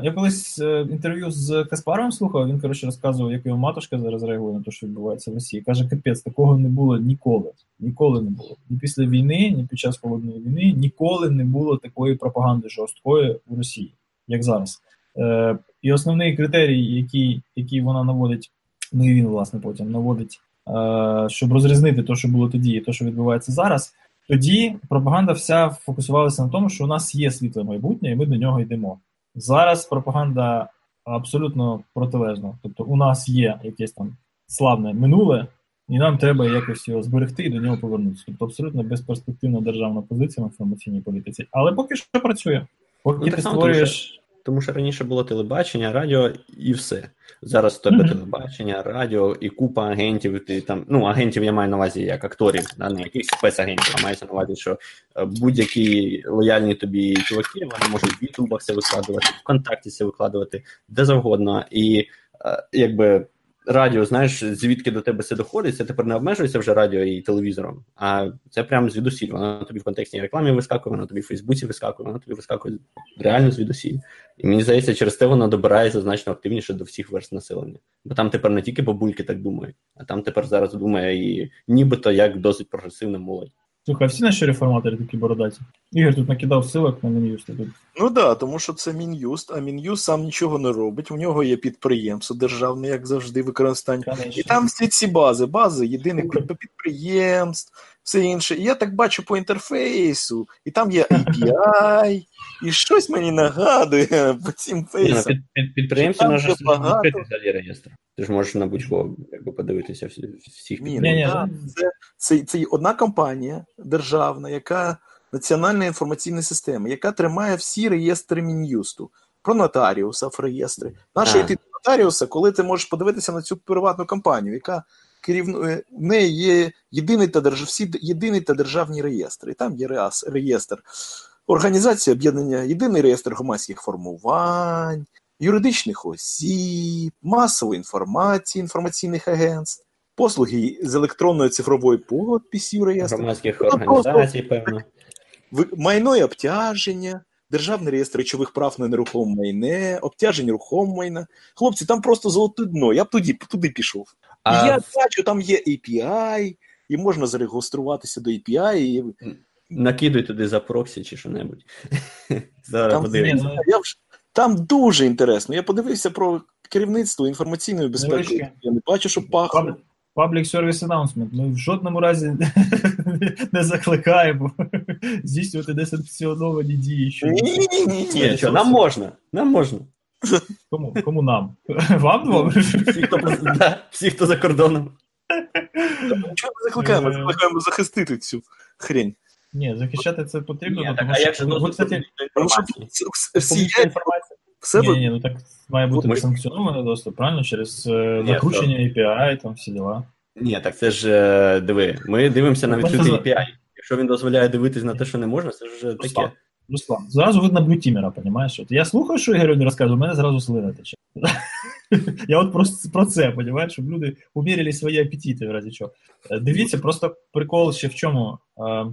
я 0.04 0.12
колись 0.15 0.60
е, 0.60 0.88
інтерв'ю 0.91 1.32
з 1.32 1.63
Каспаровим 1.63 2.12
слухав, 2.12 2.47
він, 2.47 2.60
коротше, 2.60 2.86
розказував, 2.86 3.32
як 3.32 3.45
його 3.45 3.58
матушка 3.58 3.99
зараз 3.99 4.23
реагує 4.23 4.54
на 4.54 4.63
те, 4.63 4.71
що 4.71 4.88
відбувається 4.88 5.32
в 5.32 5.34
Росії. 5.34 5.62
Каже, 5.62 5.89
капець, 5.89 6.21
такого 6.21 6.58
не 6.58 6.69
було 6.69 6.97
ніколи. 6.97 7.51
Ніколи 7.80 8.21
не 8.21 8.30
було. 8.30 8.58
Ні 8.69 8.78
після 8.78 9.06
війни, 9.06 9.49
ні 9.49 9.67
під 9.69 9.80
час 9.80 9.97
холодної 9.97 10.39
війни 10.39 10.73
ніколи 10.78 11.30
не 11.30 11.45
було 11.45 11.78
такої 11.78 12.15
пропаганди 12.15 12.69
жорсткої 12.69 13.39
у 13.47 13.56
Росії, 13.56 13.91
як 14.28 14.43
зараз. 14.43 14.82
Е, 15.17 15.58
І 15.82 15.93
основний 15.93 16.38
критерій, 16.38 16.86
який, 16.86 17.41
який 17.56 17.82
вона 17.82 18.04
наводить 18.04 18.51
ну 18.93 19.12
і 19.12 19.13
він, 19.13 19.28
власне, 19.28 19.60
потім 19.60 19.91
наводить, 19.91 20.39
е, 20.67 21.30
щоб 21.30 21.54
розрізнити 21.54 22.04
те, 22.04 22.15
що 22.15 22.28
було 22.28 22.49
тоді, 22.49 22.71
і 22.71 22.82
те, 22.82 22.93
що 22.93 23.06
відбувається 23.06 23.51
зараз. 23.51 23.93
Тоді 24.28 24.75
пропаганда 24.89 25.32
вся 25.32 25.69
фокусувалася 25.69 26.43
на 26.43 26.49
тому, 26.49 26.69
що 26.69 26.84
у 26.84 26.88
нас 26.88 27.15
є 27.15 27.32
світле 27.32 27.63
майбутнє, 27.63 28.12
і 28.12 28.15
ми 28.15 28.25
до 28.25 28.36
нього 28.36 28.60
йдемо. 28.60 28.97
Зараз 29.36 29.86
пропаганда 29.86 30.69
абсолютно 31.04 31.84
протилежна. 31.93 32.58
Тобто, 32.63 32.84
у 32.84 32.95
нас 32.95 33.30
є 33.30 33.60
якесь 33.63 33.91
там 33.91 34.17
славне 34.48 34.93
минуле, 34.93 35.48
і 35.89 35.98
нам 35.98 36.17
треба 36.17 36.45
якось 36.45 36.88
його 36.88 37.04
зберегти 37.04 37.43
і 37.43 37.50
до 37.50 37.60
нього 37.60 37.78
повернутися. 37.78 38.24
Тобто 38.28 38.45
абсолютно 38.45 38.84
безперспективна 38.84 39.62
державна 39.62 40.02
позиція 40.02 40.45
в 40.45 40.50
інформаційній 40.50 41.02
політиці. 41.02 41.48
Але 41.52 41.71
поки 41.71 41.95
що 41.95 42.21
працює. 42.21 42.65
Поки 43.04 43.30
ну, 43.30 43.36
ти 43.36 43.41
створюєш. 43.41 44.21
Тому 44.45 44.62
що 44.62 44.71
раніше 44.71 45.03
було 45.03 45.23
телебачення, 45.23 45.91
радіо 45.91 46.31
і 46.58 46.73
все. 46.73 47.10
Зараз 47.41 47.73
в 47.73 47.81
тебе 47.81 48.03
mm-hmm. 48.03 48.10
телебачення, 48.10 48.84
радіо 48.84 49.36
і 49.39 49.49
купа 49.49 49.88
агентів. 49.88 50.45
Ти 50.45 50.62
там, 50.62 50.86
ну, 50.89 51.03
агентів 51.03 51.43
я 51.43 51.51
маю 51.51 51.69
на 51.69 51.77
увазі 51.77 52.01
як 52.01 52.23
акторів, 52.23 52.65
да, 52.77 52.89
не 52.89 53.01
якихось 53.01 53.27
спецагентів, 53.27 53.95
а 53.99 54.03
мається 54.03 54.25
на 54.25 54.31
увазі, 54.31 54.55
що 54.55 54.77
е, 55.15 55.25
будь-які 55.25 56.23
лояльні 56.27 56.75
тобі 56.75 57.15
чуваки, 57.15 57.60
вони 57.60 57.91
можуть 57.91 58.21
в 58.21 58.23
Ютубах 58.23 58.62
це 58.62 58.73
викладувати, 58.73 59.27
в 59.41 59.43
контакті 59.43 59.89
це 59.89 60.05
викладувати, 60.05 60.63
де 60.89 61.05
завгодно. 61.05 61.65
І 61.71 62.08
е, 62.45 62.63
якби 62.71 63.27
радіо, 63.67 64.06
знаєш, 64.06 64.43
звідки 64.43 64.91
до 64.91 65.01
тебе 65.01 65.23
це 65.23 65.36
доходить, 65.36 65.78
це 65.78 65.86
тепер 65.86 66.06
не 66.06 66.15
обмежується 66.15 66.60
вже 66.60 66.73
радіо 66.73 67.04
і 67.04 67.21
телевізором, 67.21 67.86
а 67.95 68.30
це 68.49 68.63
прямо 68.63 68.89
звідусіль. 68.89 69.32
Воно 69.32 69.63
тобі 69.63 69.80
в 69.80 69.84
контекстній 69.84 70.21
рекламі 70.21 70.51
вискакує, 70.51 70.95
воно 70.95 71.08
тобі 71.08 71.21
в 71.21 71.28
Фейсбуці 71.28 71.65
вискакує, 71.65 72.08
воно 72.08 72.19
тобі 72.19 72.36
вискакує 72.36 72.78
реально 73.19 73.51
звідусіль. 73.51 73.97
І 74.38 74.47
мені 74.47 74.63
здається, 74.63 74.93
через 74.93 75.15
те 75.15 75.25
воно 75.25 75.47
добирається 75.47 76.01
значно 76.01 76.34
активніше 76.34 76.73
до 76.73 76.84
всіх 76.84 77.12
верст 77.12 77.34
населення. 77.34 77.80
Бо 78.06 78.15
там 78.15 78.30
тепер 78.30 78.51
не 78.51 78.62
тільки 78.62 78.82
бабульки 78.82 79.23
так 79.23 79.41
думають, 79.41 79.75
а 79.95 80.04
там 80.04 80.21
тепер 80.21 80.45
зараз 80.45 80.73
думає 80.73 81.41
і 81.41 81.51
нібито 81.67 82.12
як 82.12 82.39
досить 82.39 82.69
прогресивна 82.69 83.19
молодь. 83.19 83.51
Слухай, 83.86 84.08
всі 84.08 84.24
наші 84.24 84.45
реформатори 84.45 84.98
такі 84.98 85.17
бородаті. 85.17 85.60
Ігор 85.91 86.15
тут 86.15 86.30
накидав 86.30 86.65
силок 86.65 87.04
на 87.04 87.10
Мін'юст. 87.10 87.50
Ну 88.00 88.06
так, 88.06 88.13
да, 88.13 88.36
тому 88.36 88.60
що 88.60 88.74
це 88.74 88.93
Мін'юст, 88.93 89.52
а 89.52 89.60
Мін'юст 89.60 90.04
сам 90.04 90.24
нічого 90.24 90.60
не 90.60 90.71
робить. 90.71 91.12
У 91.12 91.17
нього 91.17 91.43
є 91.43 91.58
підприємство 91.58 92.36
державне, 92.36 92.88
як 92.88 93.08
завжди, 93.08 93.41
використання. 93.41 94.04
Конечно. 94.04 94.41
І 94.41 94.43
там 94.43 94.67
всі 94.67 94.88
ці 94.88 95.08
бази, 95.08 95.45
бази 95.45 95.88
єдиних 95.88 96.26
підприємств, 96.60 97.94
все 98.05 98.21
інше. 98.21 98.55
І 98.55 98.63
я 98.63 98.75
так 98.75 98.95
бачу 98.95 99.23
по 99.23 99.37
інтерфейсу, 99.37 100.47
і 100.65 100.71
там 100.71 100.91
є 100.91 101.03
API, 101.03 102.25
і 102.63 102.71
щось 102.71 103.09
мені 103.09 103.31
нагадує 103.31 104.39
по 104.45 104.51
цим 104.51 104.85
фейсам. 104.85 105.23
Під, 105.23 105.43
під, 105.53 105.75
Підприємці 105.75 106.27
можна 106.27 106.49
відкрити 106.53 107.21
взагалі 107.21 107.51
реєстр. 107.51 107.91
Ти 108.17 108.23
ж 108.23 108.31
можеш 108.31 108.55
на 108.55 108.67
будь-кого 108.67 109.15
якби, 109.31 109.51
подивитися 109.51 110.07
всі, 110.07 110.29
всіх 110.37 110.81
Ні, 110.81 110.99
ні, 110.99 111.13
ні. 111.13 111.29
Це, 111.75 111.91
це, 112.17 112.43
це 112.43 112.63
одна 112.71 112.93
компанія 112.93 113.65
державна, 113.77 114.49
яка 114.49 114.97
національна 115.33 115.85
інформаційна 115.85 116.41
система, 116.41 116.89
яка 116.89 117.11
тримає 117.11 117.55
всі 117.55 117.89
реєстри 117.89 118.41
Мін'юсту. 118.41 119.11
Про 119.41 119.53
нотаріуса 119.53 120.27
в 120.27 120.39
реєстри. 120.39 120.93
Нащо 121.15 121.39
йти 121.39 121.55
до 121.55 121.61
нотаріуса, 121.73 122.27
коли 122.27 122.51
ти 122.51 122.63
можеш 122.63 122.85
подивитися 122.85 123.31
на 123.31 123.41
цю 123.41 123.57
приватну 123.57 124.05
компанію, 124.05 124.53
яка 124.53 124.83
керівнує 125.25 125.83
в 125.91 126.01
неї 126.01 126.35
є 126.35 126.71
єдиний 126.91 127.27
та 127.27 127.41
держав, 127.41 127.67
всі 127.67 127.91
єдиний 128.01 128.41
та 128.41 128.53
державні 128.53 129.01
реєстри. 129.01 129.51
І 129.51 129.55
там 129.55 129.75
є 129.75 129.88
реас, 129.88 130.23
реєстр 130.27 130.83
організації 131.47 132.13
об'єднання, 132.13 132.63
єдиний 132.63 133.01
реєстр 133.01 133.33
громадських 133.33 133.81
формувань, 133.81 135.05
юридичних 135.39 136.05
осіб, 136.05 137.11
масової 137.21 137.77
інформації, 137.77 138.61
інформаційних 138.61 139.27
агентств, 139.27 139.85
послуги 140.15 140.79
з 140.83 140.95
електронної 140.95 141.49
цифрової 141.49 141.97
подписі 141.99 142.83
реєстру, 142.83 143.17
Громадських 143.17 143.57
Ну, 143.61 143.67
організацій, 143.67 144.41
певно. 144.41 144.81
майно 145.77 146.17
і 146.17 146.23
обтяження, 146.23 147.21
державний 147.51 147.91
реєстр 147.91 148.17
речових 148.17 148.51
прав 148.51 148.75
на 148.77 148.88
нерухоме 148.88 149.35
майне, 149.35 149.99
обтяжень 150.01 150.51
рухомого 150.51 150.97
майна. 150.97 151.27
Хлопці, 151.55 151.85
там 151.85 152.01
просто 152.01 152.29
золоте 152.29 152.65
дно. 152.65 152.93
Я 152.93 153.03
б 153.03 153.09
туди, 153.09 153.38
туди 153.49 153.69
пішов. 153.69 154.07
А 154.45 154.67
я 154.67 154.79
бачу, 154.95 155.23
там 155.23 155.41
є 155.41 155.63
API, 155.67 156.55
і 156.89 156.97
можна 156.97 157.27
зареєструватися 157.27 158.21
до 158.21 158.29
API. 158.29 158.75
І... 158.75 159.03
накидуй 159.69 160.23
туди 160.23 160.47
за 160.47 160.60
проксі 160.60 161.03
чи 161.03 161.17
що-небудь. 161.17 161.65
Зараз 162.63 162.93
Там, 162.93 163.03
подивимося. 163.03 163.43
Ну, 163.43 163.55
я 163.67 163.77
вже... 163.77 163.95
там 164.34 164.55
дуже 164.65 165.05
інтересно. 165.05 165.55
Я 165.55 165.63
подивився 165.63 166.10
про 166.10 166.41
керівництво 166.69 167.27
інформаційної 167.27 167.89
безпеки. 167.89 168.12
Невеличке. 168.15 168.51
Я 168.62 168.71
не 168.71 168.79
бачу, 168.88 169.10
що 169.10 169.21
пахло. 169.29 169.75
Public 170.15 170.55
Service 170.55 170.88
Announcement. 170.88 171.27
Ми 171.31 171.49
в 171.53 171.58
жодному 171.58 171.99
разі 171.99 172.38
не 173.51 173.63
закликаємо 173.63 174.51
здійснювати 175.23 175.73
несанкціоновані 175.73 176.73
дії. 176.73 177.12
що- 177.12 177.27
Ні, 177.27 177.41
ні, 177.41 177.67
ні, 177.71 177.86
ні. 177.86 178.10
Ні, 178.13 178.38
що, 178.38 178.51
нам 178.51 178.67
можна, 178.67 179.12
нам 179.34 179.47
можна. 179.47 179.79
Кому? 180.69 180.93
Кому 181.05 181.21
нам? 181.21 181.55
Вам 181.99 182.23
двом? 182.23 182.49
Всі, 182.49 183.01
хто, 183.01 183.17
да, 183.41 183.77
всі, 183.91 184.09
хто 184.09 184.25
за 184.25 184.38
кордоном. 184.38 184.91
Чого 186.35 186.53
ми 186.55 186.69
закликаємо? 186.69 187.09
Е. 187.09 187.13
Закликаємо 187.13 187.59
захистити 187.59 188.17
цю 188.17 188.41
хрень. 188.77 189.15
Ні, 189.53 189.75
захищати 189.77 190.25
це 190.25 190.41
потрібно, 190.41 190.81
Ні, 190.81 190.88
так, 190.88 190.97
тому 190.97 191.11
а 191.15 191.19
як 191.19 191.35
що 191.35 191.43
же 191.59 191.69
кстати, 191.69 192.01
інформації? 192.21 192.88
всі 193.35 193.59
інформація. 193.59 194.38
в 194.59 194.67
себе. 194.67 194.88
Ні, 194.88 194.99
ні, 194.99 195.09
ну 195.09 195.19
так 195.19 195.33
має 195.69 195.88
бути 195.88 196.07
Ми- 196.07 196.17
санкціонований 196.17 196.83
доступ, 196.83 197.15
правильно? 197.15 197.43
Через 197.43 197.88
е, 197.88 198.23
накручення 198.25 198.77
API, 198.77 199.41
там 199.41 199.53
всі 199.53 199.71
діла. 199.71 200.03
Ні, 200.35 200.59
так 200.63 200.77
це 200.77 200.91
ж 200.91 201.11
е, 201.11 201.59
диви. 201.59 201.97
Ми 202.07 202.29
дивимося 202.29 202.67
на 202.67 202.75
Так, 202.75 202.85
відкритий 202.85 203.13
API. 203.13 203.45
Якщо 203.75 203.97
він 203.97 204.07
дозволяє 204.07 204.49
дивитись 204.49 204.83
на 204.83 204.95
те, 204.95 205.05
що 205.05 205.17
не 205.17 205.27
можна, 205.27 205.51
це 205.51 205.67
ж 205.67 205.91
Руслан, 205.91 206.25
таке. 206.25 206.38
Руслан, 206.69 207.06
зразу 207.10 207.41
видно 207.41 207.62
блютімера, 207.62 208.12
понимаєш? 208.12 208.60
От 208.60 208.71
я 208.71 208.86
слухаю, 208.86 209.19
що 209.19 209.36
Ігор 209.36 209.49
мені 209.49 209.63
розказує, 209.63 209.95
у 209.95 209.99
мене 209.99 210.15
зразу 210.15 210.39
слина 210.39 210.73
тече. 210.73 210.97
Я 212.28 212.39
от 212.39 212.54
просто 212.54 212.89
про 212.93 213.06
це, 213.06 213.32
понимаєш, 213.32 213.73
щоб 213.73 213.89
люди 213.89 214.15
уміряли 214.34 214.73
свої 214.73 215.01
апетити 215.01 215.47
в 215.47 215.51
разі 215.51 215.71
чого. 215.71 215.91
Е, 216.32 216.39
Дивіться, 216.39 216.78
просто 216.78 217.15
прикол 217.32 217.73
ще 217.73 217.88
в 217.88 217.95
чому. 217.95 218.38
Е, 218.58 218.86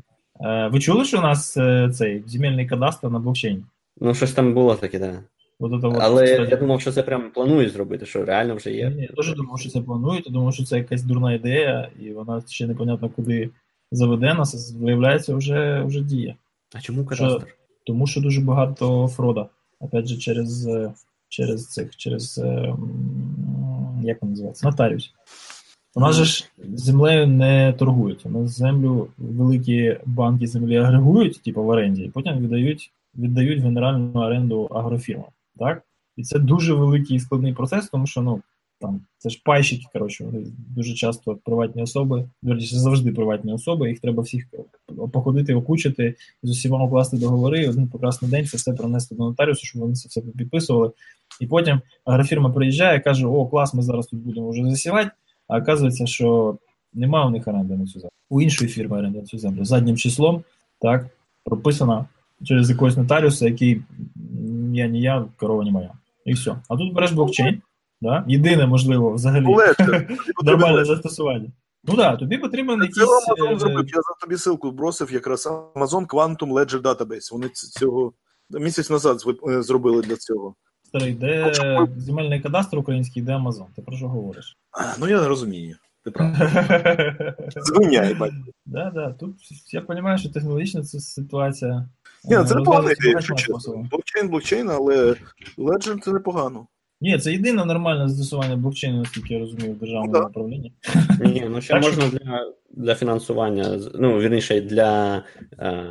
е, 0.49 0.69
Ви 0.73 0.81
чули, 0.81 1.05
що 1.05 1.19
у 1.19 1.23
нас 1.23 1.53
цей 1.97 2.23
земельний 2.27 2.67
кадастр 2.67 3.09
на 3.09 3.19
блокчейні? 3.19 3.63
Ну, 4.01 4.15
щось 4.15 4.33
там 4.33 4.55
було 4.55 4.75
таке, 4.75 4.99
так. 4.99 5.13
Да. 5.13 5.23
От 5.61 5.73
от, 5.73 5.97
Але 6.01 6.25
кстати, 6.25 6.51
я 6.51 6.57
думав, 6.57 6.81
що 6.81 6.93
це 6.93 7.03
прям 7.03 7.31
планують 7.31 7.73
зробити, 7.73 8.07
що 8.07 8.25
реально 8.25 8.55
вже 8.57 8.71
є. 8.71 8.91
ні, 8.91 9.03
Я 9.03 9.09
теж 9.09 9.35
думав, 9.35 9.61
що 9.61 9.71
це 9.71 9.81
планують, 9.81 10.27
я 10.27 10.33
думав, 10.33 10.55
що 10.55 10.65
це 10.65 10.79
якась 10.79 11.03
дурна 11.03 11.33
ідея, 11.33 11.91
і 12.01 12.11
вона 12.11 12.43
ще 12.49 12.67
непонятно 12.67 13.09
куди 13.09 13.51
заведе 13.93 14.35
нас, 14.35 14.75
виявляється, 14.81 15.35
вже, 15.35 15.83
вже 15.83 16.01
діє. 16.01 16.37
А 16.75 16.81
чому 16.81 17.05
кадастр? 17.05 17.47
Тому 17.87 18.07
що 18.07 18.21
дуже 18.21 18.41
багато 18.41 19.09
фрода. 19.09 19.47
Опять 19.81 20.07
же, 20.07 20.17
через, 20.17 20.67
е, 20.67 20.93
через 21.29 21.67
цих, 21.69 21.97
через 21.97 22.39
е, 22.39 22.75
як 24.03 24.23
він 24.23 24.31
називається? 24.31 24.67
Нотаріус. 24.67 25.13
У 25.95 26.01
нас 26.01 26.17
же 26.17 26.25
ж 26.25 26.51
землею 26.75 27.27
не 27.27 27.73
торгують. 27.79 28.27
У 28.27 28.31
нас 28.31 28.51
землю 28.59 29.09
великі 29.19 29.99
банки 30.07 30.47
землі 30.47 30.77
агрегують, 30.77 31.43
типу 31.43 31.63
в 31.63 31.69
оренді, 31.69 32.03
і 32.03 32.11
потім 32.11 32.39
віддають, 32.39 32.93
віддають 33.15 33.63
генеральну 33.63 34.13
оренду 34.21 34.65
агрофірмам. 34.65 35.31
Так? 35.59 35.83
І 36.17 36.23
це 36.23 36.39
дуже 36.39 36.75
великий 36.75 37.17
і 37.17 37.21
складний 37.21 37.53
процес, 37.53 37.89
тому 37.89 38.07
що 38.07 38.23
ну, 38.23 38.43
там, 38.83 39.01
це 39.19 39.31
ж 39.31 39.41
пайщики, 39.45 39.87
коротше, 39.93 40.25
вони 40.25 40.47
дуже 40.69 40.95
часто 40.95 41.39
приватні 41.45 41.83
особи, 41.83 42.29
верніше, 42.43 42.77
завжди 42.77 43.13
приватні 43.13 43.53
особи, 43.53 43.89
їх 43.89 44.01
треба 44.01 44.23
всіх 44.23 44.47
походити, 45.13 45.55
окучити, 45.55 46.15
з 46.43 46.51
усіма 46.51 46.85
укласти 46.85 47.17
договори, 47.17 47.63
і 47.63 47.69
один 47.69 47.89
прекрасний 47.89 48.31
день 48.31 48.47
це 48.47 48.57
все 48.57 48.73
принести 48.73 49.15
до 49.15 49.23
нотаріусу, 49.23 49.67
щоб 49.67 49.83
вони 49.83 49.95
це 49.95 50.09
все 50.09 50.21
підписували. 50.21 50.91
І 51.41 51.47
потім 51.47 51.81
агрофірма 52.05 52.51
приїжджає 52.51 53.01
каже: 53.01 53.27
О, 53.27 53.47
клас, 53.47 53.75
ми 53.75 53.83
зараз 53.83 54.07
тут 54.07 54.21
будемо 54.21 54.51
вже 54.51 54.65
засівати. 54.65 55.11
А 55.49 55.59
оказується, 55.59 56.07
що 56.07 56.59
немає 56.95 57.27
у 57.27 57.31
них 57.31 57.49
оренди 57.49 57.77
на 57.77 57.87
цю 57.87 58.01
землю. 58.01 58.11
У 58.31 58.43
іншої 58.43 58.71
фірми 58.71 58.99
оренди 58.99 59.19
на 59.19 59.25
цю 59.25 59.39
землю. 59.39 59.65
Заднім 59.65 59.97
числом, 59.97 60.45
так, 60.81 61.07
прописано 61.45 62.07
через 62.45 62.71
якогось 62.71 62.97
нотаріуса, 62.97 63.47
який 63.47 63.83
я 64.73 64.89
не 64.89 64.99
я, 64.99 65.25
корова 65.37 65.65
не 65.65 65.71
моя. 65.71 65.91
І 66.25 66.33
все. 66.33 66.57
А 66.69 66.77
тут 66.77 66.95
береш 66.95 67.13
блокчейн, 67.13 67.63
да? 68.03 68.25
єдине, 68.29 68.67
можливо, 68.67 69.13
взагалі 69.13 69.47
Легше. 69.47 70.09
нормальне 70.45 70.85
застосування. 70.85 71.49
Ну 71.85 71.97
так, 71.97 72.13
да, 72.13 72.17
тобі 72.17 72.39
потрібен 72.39 72.81
Це 72.81 72.85
якийсь. 72.87 73.09
Amazon 73.09 73.55
е, 73.55 73.59
зробив. 73.59 73.87
Я 73.89 74.01
за 74.03 74.15
тобі 74.21 74.35
ссылку 74.35 74.71
бросив 74.71 75.13
якраз 75.13 75.47
Amazon 75.47 76.07
Quantum 76.07 76.53
Ledger 76.53 76.83
Database. 76.83 77.33
Вони 77.33 77.49
цього 77.49 78.13
місяць 78.51 78.91
назад 78.91 79.23
е, 79.49 79.63
зробили 79.63 80.03
для 80.03 80.17
цього. 80.17 80.55
Старий, 80.85 81.15
де 81.15 81.53
земельний 81.97 82.41
кадастр 82.41 82.79
український, 82.79 83.23
де 83.23 83.33
Амазон. 83.33 83.67
Ти 83.77 83.83
про 83.83 83.97
що 83.97 84.09
говориш? 84.09 84.57
А, 84.71 84.95
Ну 85.01 85.09
я 85.09 85.21
не 85.21 85.29
розумію. 85.29 85.77
Ти 86.05 86.11
прав. 86.11 86.37
Звиняй, 87.57 88.15
бать. 88.15 88.33
Да, 88.67 88.91
да. 88.95 89.13
Тут 89.13 89.37
я 89.73 89.85
розумію, 89.89 90.19
що 90.19 90.29
технологічна 90.29 90.83
це 90.83 91.01
ситуація. 91.01 91.89
Ні, 92.25 92.37
е, 92.37 92.45
це 92.45 92.55
не 92.55 92.63
погана 92.63 92.89
розв'язується 92.89 93.03
ідея, 93.03 93.13
якщо 93.13 93.35
чесно. 93.35 93.89
Блокчейн, 93.91 94.29
блокчейн, 94.29 94.71
але 94.71 95.17
Ledger 95.59 96.01
це 96.01 96.13
непогано. 96.13 96.67
Ні, 97.03 97.19
це 97.19 97.33
єдине 97.33 97.65
нормальне 97.65 98.09
застосування 98.09 98.57
блокчейну, 98.57 98.99
наскільки 98.99 99.35
я 99.35 99.41
розумію, 99.41 99.73
в 99.73 99.79
державному 99.79 100.13
Ну, 100.19 100.27
управлінні. 100.27 100.73
Ні, 101.21 101.45
ну 101.51 101.61
ще 101.61 101.73
Так 101.75 101.83
що- 101.83 101.93
можна 101.93 102.19
для, 102.19 102.53
для 102.71 102.95
фінансування, 102.95 103.79
з- 103.79 103.91
ну, 103.95 104.19
вірніше, 104.21 104.61
для 104.61 105.23
е, 105.59 105.85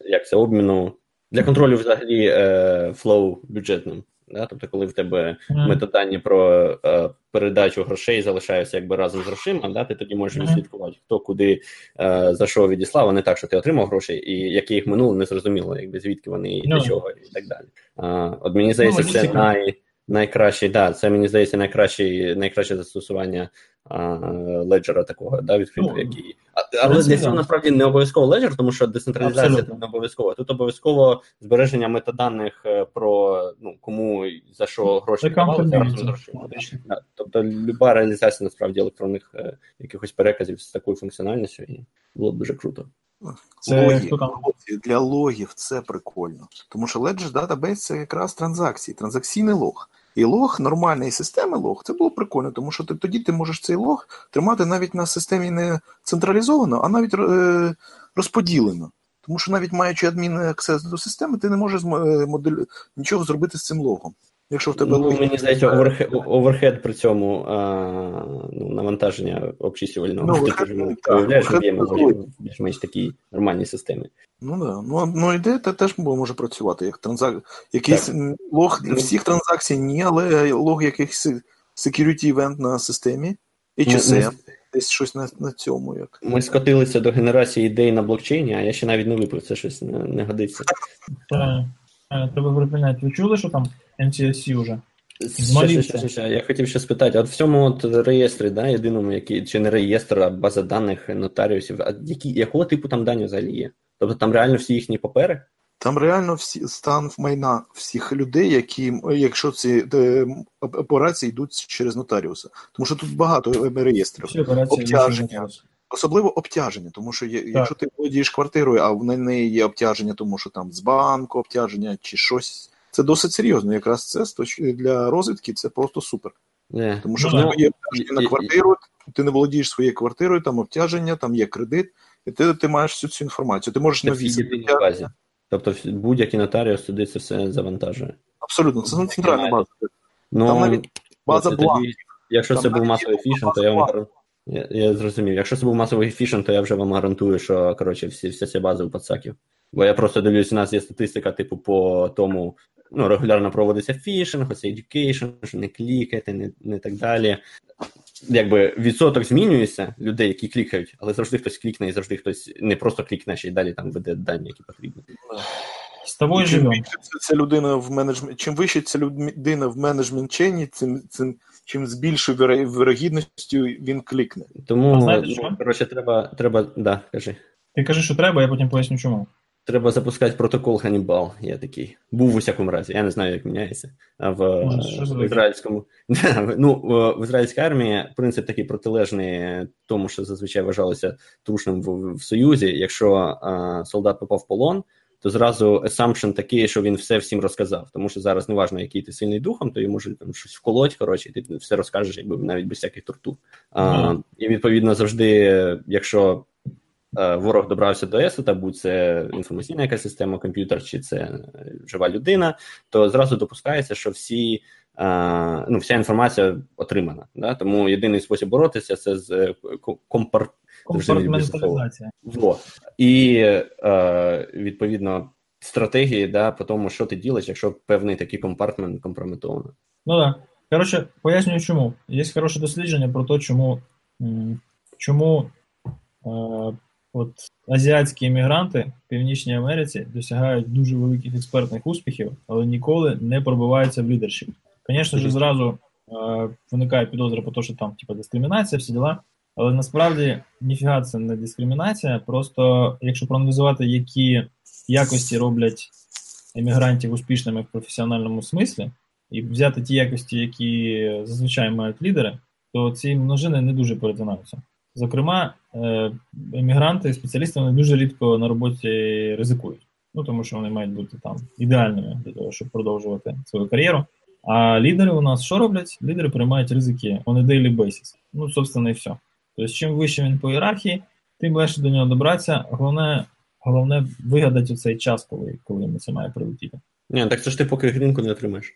як 0.00 0.26
це, 0.28 0.36
обміну, 0.36 0.92
для 1.32 1.42
контролю 1.42 1.76
взагалі 1.76 2.26
е, 2.32 2.92
flow 2.96 3.38
бюджетним. 3.48 4.04
Да? 4.30 4.46
Тобто, 4.46 4.68
коли 4.68 4.86
в 4.86 4.92
тебе 4.92 5.36
Мгм. 5.50 5.68
метадані 5.68 6.18
про 6.18 6.70
е, 6.84 7.10
передачу 7.32 7.82
грошей 7.82 8.22
залишаються 8.22 8.76
якби 8.76 8.96
разом 8.96 9.22
з 9.22 9.26
грошима, 9.26 9.68
да? 9.68 9.84
ти 9.84 9.94
тоді 9.94 10.14
можеш 10.14 10.38
Мгм. 10.38 10.46
відслідкувати, 10.46 10.96
хто 11.06 11.18
куди 11.20 11.60
е, 12.00 12.34
за 12.34 12.46
що 12.46 12.68
відіслав, 12.68 13.08
а 13.08 13.12
не 13.12 13.22
так, 13.22 13.38
що 13.38 13.46
ти 13.46 13.56
отримав 13.56 13.86
гроші, 13.86 14.12
і 14.26 14.52
які 14.52 14.74
їх 14.74 14.86
минуло, 14.86 15.14
не 15.14 15.24
зрозуміло, 15.24 15.78
якби 15.78 16.00
звідки 16.00 16.30
вони 16.30 16.56
і 16.58 16.62
для 16.66 16.74
Ну. 16.76 16.80
чого, 16.84 17.10
і 17.10 17.32
так 17.32 17.46
далі. 17.48 17.66
А, 17.96 18.32
от 18.40 18.54
мені 18.54 18.72
здається, 18.74 19.02
це 19.04 19.32
най, 19.32 19.74
найкращий, 20.08 20.68
да, 20.68 20.92
це 20.92 21.10
мені 21.10 21.28
здається, 21.28 21.56
найкращий, 21.56 22.34
найкраще 22.34 22.76
застосування 22.76 23.48
а, 23.84 24.14
леджера 24.62 25.02
такого, 25.04 25.40
да, 25.40 25.58
відкритого, 25.58 25.94
Ну, 25.96 26.02
який. 26.02 26.36
Але 26.82 27.02
для 27.02 27.18
цього 27.18 27.34
насправді 27.34 27.70
не 27.70 27.84
обов'язково 27.84 28.26
леджер, 28.26 28.56
тому 28.56 28.72
що 28.72 28.86
децентралізація 28.86 29.62
тут 29.62 29.80
не 29.80 29.86
обов'язково. 29.86 30.34
Тут 30.34 30.50
обов'язково 30.50 31.22
збереження 31.40 31.88
метаданих 31.88 32.62
е, 32.66 32.84
про 32.84 33.42
ну 33.60 33.74
кому 33.80 34.26
і 34.26 34.42
за 34.52 34.66
що 34.66 35.00
гроші 35.00 35.28
віддавали, 35.28 35.64
Accountability, 35.64 35.78
разом 35.78 35.98
з 35.98 36.02
грошима. 36.02 36.48
Да. 36.86 37.00
Тобто 37.14 37.44
люба 37.44 37.94
реалізація 37.94 38.44
насправді 38.44 38.80
електронних 38.80 39.30
е, 39.34 39.56
якихось 39.78 40.12
переказів 40.12 40.60
з 40.60 40.70
такою 40.70 40.96
функціональністю 40.96 41.62
і 41.62 41.84
було 42.14 42.32
б 42.32 42.36
дуже 42.36 42.54
круто. 42.54 42.86
Це 43.60 44.00
там? 44.10 44.30
Для 44.84 44.98
логів 44.98 45.52
це 45.54 45.80
прикольно. 45.80 46.48
Тому 46.68 46.86
що 46.86 47.00
Ledger 47.00 47.32
Database 47.32 47.74
це 47.74 47.96
якраз 47.96 48.34
транзакції, 48.34 48.94
транзакційний 48.94 49.54
лог. 49.54 49.90
І 50.18 50.24
лог 50.24 50.56
нормальної 50.60 51.10
системи 51.10 51.58
лог 51.58 51.82
це 51.84 51.92
було 51.92 52.10
прикольно, 52.10 52.50
тому 52.50 52.72
що 52.72 52.84
ти, 52.84 52.94
тоді 52.94 53.18
ти 53.18 53.32
можеш 53.32 53.60
цей 53.60 53.76
лог 53.76 54.08
тримати 54.30 54.66
навіть 54.66 54.94
на 54.94 55.06
системі 55.06 55.50
не 55.50 55.80
централізовано, 56.02 56.80
а 56.84 56.88
навіть 56.88 57.14
е, 57.14 57.74
розподілено. 58.16 58.90
Тому 59.20 59.38
що 59.38 59.52
навіть 59.52 59.72
маючи 59.72 60.06
адмін 60.06 60.38
access 60.38 60.82
до 60.82 60.98
системи, 60.98 61.38
ти 61.38 61.50
не 61.50 61.56
можеш 61.56 61.82
е, 61.82 61.86
модель... 62.26 62.64
нічого 62.96 63.24
зробити 63.24 63.58
з 63.58 63.64
цим 63.64 63.80
логом. 63.80 64.14
Якщо 64.50 64.70
в 64.70 64.74
тебе 64.76 64.98
Ну, 64.98 65.10
мені 65.12 65.38
здається, 65.38 65.70
оверхед, 65.70 66.08
оверхед 66.12 66.82
при 66.82 66.94
цьому 66.94 67.44
а, 67.48 68.24
ну, 68.52 68.68
навантаження 68.68 69.52
обчислювального. 69.58 70.26
Ну, 70.26 70.34
ти 70.34 70.40
overhead, 70.40 70.66
теж 70.66 70.76
ну, 70.76 70.96
уявляєш, 71.16 71.46
overhead 71.46 71.64
є 71.64 71.72
дозволить. 71.72 72.16
більш-менш 72.38 72.78
такі 72.78 73.12
нормальні 73.32 73.66
системи. 73.66 74.08
Ну 74.40 74.58
да. 74.58 74.82
Ну, 74.88 75.12
ну 75.16 75.32
ідея 75.32 75.58
та 75.58 75.72
теж 75.72 75.94
може 75.98 76.34
працювати 76.34 76.84
як 76.84 76.98
транзак... 76.98 77.34
якийсь 77.72 78.08
м, 78.08 78.36
лог 78.52 78.80
Ну, 78.84 78.94
всіх 78.94 79.22
транзакцій 79.22 79.78
ні, 79.78 80.02
але 80.02 80.52
лог 80.52 80.82
якихось 80.82 81.26
security 81.76 82.34
event 82.34 82.60
на 82.60 82.78
системі, 82.78 83.36
HSM, 83.78 84.24
Ну, 84.24 84.54
десь 84.72 84.90
щось 84.90 85.14
на, 85.14 85.28
на 85.40 85.52
цьому 85.52 85.96
як. 85.96 86.18
Ми 86.22 86.42
скотилися 86.42 87.00
до 87.00 87.12
генерації 87.12 87.66
ідей 87.66 87.92
на 87.92 88.02
блокчейні, 88.02 88.54
а 88.54 88.60
я 88.60 88.72
ще 88.72 88.86
навіть 88.86 89.06
не 89.06 89.16
випив, 89.16 89.42
це 89.42 89.56
щось 89.56 89.82
не, 89.82 89.98
не 89.98 90.24
годиться. 90.24 90.64
Правильно, 92.08 92.32
Треба 92.32 92.56
припиняти. 92.56 92.98
Ви 93.02 93.12
чули, 93.12 93.36
що 93.36 93.48
там 93.48 93.66
MTSC 93.98 94.60
вже 94.60 94.80
Ще, 95.20 95.82
ще, 95.82 95.98
ще, 95.98 96.08
ще. 96.08 96.28
Я 96.28 96.42
хотів 96.46 96.68
ще 96.68 96.80
спитати, 96.80 97.18
от 97.18 97.28
в 97.28 97.36
цьому 97.36 97.64
от 97.64 97.84
реєстрі, 97.84 98.50
да, 98.50 98.66
єдиному, 98.66 99.12
який, 99.12 99.44
чи 99.44 99.60
не 99.60 99.70
реєстр, 99.70 100.20
а 100.20 100.30
база 100.30 100.62
даних 100.62 101.08
нотаріусів, 101.08 101.82
а 101.82 101.94
які, 102.02 102.30
якого 102.30 102.64
типу 102.64 102.88
там 102.88 103.04
дані 103.04 103.24
взагалі 103.24 103.56
є? 103.56 103.70
Тобто 103.98 104.14
там 104.14 104.32
реально 104.32 104.56
всі 104.56 104.74
їхні 104.74 104.98
папери? 104.98 105.42
Там 105.78 105.98
реально 105.98 106.34
всі 106.34 106.68
стан 106.68 107.10
майна 107.18 107.62
всіх 107.74 108.12
людей, 108.12 108.50
які, 108.50 108.92
якщо 109.10 109.50
ці 109.50 109.84
е, 109.94 110.26
операції 110.60 111.30
йдуть 111.30 111.66
через 111.68 111.96
нотаріуса. 111.96 112.48
Тому 112.72 112.86
що 112.86 112.96
тут 112.96 113.16
багато 113.16 113.72
е, 113.76 113.84
реєстрів. 113.84 114.26
Всі 114.26 114.40
операції 114.40 114.82
Обтяження. 114.82 115.48
Особливо 115.90 116.38
обтяження, 116.38 116.90
тому 116.94 117.12
що 117.12 117.26
є, 117.26 117.42
якщо 117.46 117.74
ти 117.74 117.86
володієш 117.96 118.30
квартирою, 118.30 118.80
а 118.82 118.90
в 118.90 119.04
неї 119.04 119.50
є 119.50 119.64
обтяження, 119.64 120.14
тому 120.14 120.38
що 120.38 120.50
там 120.50 120.72
з 120.72 120.80
банку 120.80 121.38
обтяження 121.38 121.98
чи 122.00 122.16
щось. 122.16 122.70
Це 122.90 123.02
досить 123.02 123.32
серйозно. 123.32 123.72
Якраз 123.74 124.08
це 124.08 124.24
з 124.24 124.32
точки 124.32 124.72
для 124.72 125.10
розвідки 125.10 125.52
це 125.52 125.68
просто 125.68 126.00
супер. 126.00 126.32
Не. 126.70 127.00
Тому 127.02 127.16
що 127.16 127.28
Ну, 127.28 127.38
в 127.38 127.40
тебе 127.40 127.54
є 127.58 127.64
і- 127.66 127.68
обтяження 127.68 128.20
і- 128.20 128.22
на 128.24 128.28
квартиру, 128.28 128.76
ти 129.14 129.22
не 129.22 129.30
володієш 129.30 129.70
своєю 129.70 129.94
квартирою, 129.94 130.40
там 130.40 130.58
обтяження, 130.58 131.16
там 131.16 131.34
є 131.34 131.46
кредит, 131.46 131.92
і 132.26 132.30
ти, 132.30 132.54
ти 132.54 132.68
маєш 132.68 132.92
всю 132.92 133.10
цю 133.10 133.24
інформацію. 133.24 133.74
Ти 133.74 133.80
можеш 133.80 134.02
Це 134.02 134.08
на 134.08 134.14
всі 134.14 134.24
вісім. 134.24 134.44
єдині 134.44 134.66
базі. 134.80 135.08
Тобто 135.50 135.74
будь-який 135.84 136.40
нотаріус 136.40 136.82
туди 136.82 137.06
це 137.06 137.18
все 137.18 137.52
завантажує. 137.52 138.14
Абсолютно, 138.38 138.82
це 138.82 139.06
центральна 139.06 139.50
база. 139.50 139.66
Ну, 140.32 140.46
Там 140.46 140.60
навіть 140.60 140.88
база 141.26 141.50
це 141.50 141.56
тоді- 141.56 141.64
бланків. 141.66 141.94
Якщо 142.30 142.54
Там 142.54 142.62
це 142.62 142.68
був 142.68 142.84
масовий 142.84 143.16
є 143.16 143.22
фішинг, 143.22 143.52
то 143.54 143.62
я 143.62 143.70
вам. 143.70 144.06
Я, 144.48 144.68
я 144.70 144.94
зрозумів. 144.94 145.34
Якщо 145.34 145.56
це 145.56 145.64
був 145.64 145.74
масовий 145.74 146.10
фішинг, 146.10 146.44
то 146.44 146.52
я 146.52 146.60
вже 146.60 146.74
вам 146.74 146.92
гарантую, 146.92 147.38
що 147.38 147.74
коротше 147.74 148.06
всі, 148.06 148.28
вся 148.28 148.46
ця 148.46 148.60
база 148.60 148.84
у 148.84 148.90
пацаків. 148.90 149.34
Бо 149.72 149.84
я 149.84 149.94
просто 149.94 150.20
дивлюсь, 150.20 150.52
у 150.52 150.54
нас 150.54 150.72
є 150.72 150.80
статистика, 150.80 151.32
типу, 151.32 151.56
по 151.56 152.08
тому, 152.08 152.56
ну, 152.90 153.08
регулярно 153.08 153.50
проводиться 153.50 153.94
фішинг, 153.94 154.50
оце 154.50 154.68
education, 154.68 155.30
що 155.44 155.58
не 155.58 155.68
клікайте, 155.68 156.32
не, 156.32 156.50
не 156.60 156.78
так 156.78 156.94
далі. 156.94 157.38
Якби 158.28 158.74
відсоток 158.78 159.24
змінюється 159.24 159.94
людей, 160.00 160.28
які 160.28 160.48
клікають, 160.48 160.94
але 160.98 161.12
завжди 161.12 161.38
хтось 161.38 161.58
клікне 161.58 161.88
і 161.88 161.92
завжди 161.92 162.16
хтось 162.16 162.52
не 162.60 162.76
просто 162.76 163.04
клікне, 163.04 163.36
ще 163.36 163.48
й 163.48 163.50
далі 163.50 163.72
там 163.72 163.92
веде 163.92 164.14
дані, 164.14 164.48
які 164.48 164.62
потрібні. 164.62 165.02
З 166.06 166.16
тобою 166.16 166.46
Чим 166.46 166.58
живемо. 166.58 166.82
людина 167.32 167.74
в 167.74 167.90
менеджмент, 167.90 168.40
чим 168.40 168.54
вище 168.54 168.80
ця 168.80 168.98
людина 168.98 169.66
в 169.66 169.76
management 169.76 170.32
chain 170.32 170.56
і, 170.56 170.66
цим, 170.66 171.02
цим 171.08 171.36
чим 171.68 171.86
з 171.86 171.94
більшою 171.94 172.38
вірогідністю 172.70 173.58
він 173.62 174.00
клікне. 174.00 174.44
Тому 174.66 174.94
А 174.94 175.00
знаєте 175.00 175.26
ну, 175.28 175.34
що? 175.34 175.56
коротше, 175.58 175.86
треба, 175.86 176.26
треба, 176.38 176.66
да, 176.76 177.00
кажи. 177.12 177.36
Ти 177.74 177.84
кажи, 177.84 178.02
що 178.02 178.14
треба, 178.16 178.42
я 178.42 178.48
потім 178.48 178.68
поясню, 178.68 178.98
чому. 178.98 179.26
Треба 179.64 179.90
запускати 179.90 180.36
протокол 180.36 180.80
Hannibal. 180.80 181.32
Я 181.40 181.58
такий. 181.58 181.96
Був 182.12 182.30
в 182.30 182.34
усякому 182.34 182.70
разі. 182.70 182.92
Я 182.92 183.02
не 183.02 183.10
знаю, 183.10 183.32
як 183.32 183.44
міняється. 183.44 183.92
А 184.18 184.30
в, 184.30 184.64
Може, 184.64 185.14
в 185.14 185.24
ізраїльському. 185.24 185.84
ну, 186.58 186.74
в, 186.74 187.20
в 187.20 187.24
ізраїльській 187.24 187.60
армії 187.60 188.04
принцип 188.16 188.46
такий 188.46 188.64
протилежний 188.64 189.66
тому, 189.86 190.08
що 190.08 190.24
зазвичай 190.24 190.62
вважалося 190.62 191.16
трушним 191.42 191.82
в, 191.82 192.14
в 192.14 192.22
Союзі. 192.22 192.78
Якщо 192.78 193.14
а, 193.14 193.84
солдат 193.84 194.20
попав 194.20 194.38
в 194.38 194.46
полон, 194.46 194.84
то 195.20 195.30
зразу 195.30 195.76
assumption 195.76 196.32
такий, 196.32 196.68
що 196.68 196.82
він 196.82 196.94
все 196.94 197.18
всім 197.18 197.40
розказав. 197.40 197.88
Тому 197.92 198.08
що 198.08 198.20
зараз 198.20 198.48
неважно, 198.48 198.80
який 198.80 199.02
ти 199.02 199.12
сильний 199.12 199.40
духом, 199.40 199.70
то 199.70 199.80
йому 199.80 200.00
там 200.00 200.34
щось 200.34 200.56
вколоть, 200.56 200.94
коротше, 200.94 201.28
і 201.28 201.32
ти 201.32 201.56
все 201.56 201.76
розкажеш, 201.76 202.16
якби 202.16 202.36
навіть 202.36 202.66
без 202.66 202.78
всяких 202.78 203.04
тортур. 203.04 203.36
А, 203.70 204.14
і 204.38 204.48
відповідно 204.48 204.94
завжди, 204.94 205.80
якщо 205.86 206.44
е, 207.18 207.36
ворог 207.36 207.68
добрався 207.68 208.06
до 208.06 208.18
ЕСу, 208.18 208.42
та 208.42 208.54
будь 208.54 208.76
це 208.76 209.24
інформаційна 209.32 209.82
якась 209.82 210.02
система, 210.02 210.38
комп'ютер, 210.38 210.84
чи 210.84 211.00
це 211.00 211.16
е, 211.16 211.72
жива 211.86 212.08
людина, 212.08 212.58
то 212.90 213.08
зразу 213.08 213.36
допускається, 213.36 213.94
що 213.94 214.10
всі. 214.10 214.62
Е, 214.98 215.66
Ну, 215.68 215.78
вся 215.78 215.94
інформація 215.94 216.56
отримана. 216.76 217.26
Да? 217.34 217.54
Тому 217.54 217.88
єдиний 217.88 218.20
спосіб 218.20 218.48
боротися 218.48 218.96
це 218.96 219.16
з 219.16 219.30
е, 219.30 219.54
компар... 220.08 220.48
Компартменталізація. 220.84 222.10
І 222.98 223.34
е, 223.84 224.48
відповідно 224.54 225.30
стратегії 225.60 226.26
да, 226.26 226.52
по 226.52 226.64
тому, 226.64 226.90
що 226.90 227.06
ти 227.06 227.16
ділиш, 227.16 227.48
якщо 227.48 227.72
певний 227.86 228.16
такий 228.16 228.38
компартмент 228.38 229.02
компрометовано. 229.02 229.72
Ну 230.06 230.18
так. 230.20 230.34
Коротше, 230.70 231.04
пояснюю 231.22 231.60
чому. 231.60 231.92
Є 232.08 232.24
хороше 232.34 232.60
дослідження 232.60 233.08
про 233.08 233.24
те, 233.24 233.38
чому, 233.38 233.80
чому 234.98 235.50
е, 236.26 236.30
от, 237.12 237.32
азіатські 237.68 238.26
іммігранти 238.26 238.92
в 239.06 239.08
Північній 239.08 239.56
Америці 239.56 240.06
досягають 240.14 240.72
дуже 240.72 240.96
великих 240.96 241.34
експертних 241.34 241.86
успіхів, 241.86 242.32
але 242.46 242.66
ніколи 242.66 243.18
не 243.20 243.40
пробиваються 243.40 244.02
в 244.02 244.10
лідершіп. 244.10 244.50
Звісно 244.88 245.18
ж, 245.18 245.30
зразу 245.30 245.78
е, 246.08 246.48
виникає 246.72 247.06
підозра 247.06 247.42
про 247.42 247.52
те, 247.52 247.62
що 247.62 247.74
там 247.74 247.92
типу, 247.92 248.14
дискримінація, 248.14 248.78
всі 248.78 248.92
діла. 248.92 249.18
Але 249.56 249.72
насправді 249.72 250.38
ніфіга 250.60 251.02
це 251.02 251.18
не 251.18 251.36
дискримінація. 251.36 252.20
Просто 252.26 252.96
якщо 253.00 253.26
проаналізувати, 253.26 253.86
які 253.86 254.44
якості 254.88 255.38
роблять 255.38 255.90
емігрантів 256.56 257.12
успішними 257.12 257.60
в 257.60 257.66
професіональному 257.72 258.42
смислі, 258.42 258.90
і 259.30 259.42
взяти 259.42 259.82
ті 259.82 259.94
якості, 259.94 260.38
які 260.38 261.12
зазвичай 261.24 261.70
мають 261.70 262.02
лідери, 262.02 262.38
то 262.72 262.90
ці 262.90 263.16
множини 263.16 263.60
не 263.60 263.72
дуже 263.72 263.96
перетинаються. 263.96 264.62
Зокрема, 264.94 265.54
е, 265.74 266.12
емігранти, 266.54 267.14
спеціалісти 267.14 267.60
вони 267.60 267.72
дуже 267.72 267.96
рідко 267.96 268.38
на 268.38 268.48
роботі 268.48 268.88
ризикують. 269.34 269.86
Ну 270.14 270.24
тому 270.24 270.44
що 270.44 270.56
вони 270.56 270.70
мають 270.70 270.92
бути 270.92 271.16
там 271.22 271.36
ідеальними 271.58 272.20
для 272.24 272.32
того, 272.32 272.52
щоб 272.52 272.68
продовжувати 272.68 273.36
свою 273.46 273.68
кар'єру. 273.68 274.04
А 274.42 274.80
лідери 274.80 275.10
у 275.10 275.20
нас 275.20 275.42
що 275.42 275.58
роблять? 275.58 275.98
Лідери 276.02 276.28
приймають 276.28 276.72
ризики 276.72 277.18
on 277.26 277.38
a 277.38 277.46
daily 277.46 277.76
basis. 277.76 278.14
Ну, 278.32 278.50
собственно, 278.50 278.90
і 278.90 278.92
все. 278.92 279.16
Тобто, 279.56 279.72
чим 279.72 279.94
вище 279.94 280.22
він 280.22 280.38
по 280.38 280.50
ієрархії, 280.50 281.02
тим 281.40 281.56
легше 281.56 281.80
до 281.80 281.88
нього 281.88 282.06
добратися. 282.06 282.64
Головне, 282.70 283.24
головне 283.58 284.06
вигадати 284.24 284.74
цей 284.74 284.96
час, 284.96 285.24
коли, 285.24 285.58
коли 285.64 285.82
йому 285.82 285.98
це 285.98 286.12
має 286.12 286.30
прилетіти. 286.30 286.80
Ні, 287.10 287.26
так 287.26 287.42
це 287.42 287.50
ж 287.50 287.58
ти 287.58 287.64
поки 287.64 287.88
грінку 287.88 288.22
не 288.22 288.30
отримаєш. 288.30 288.74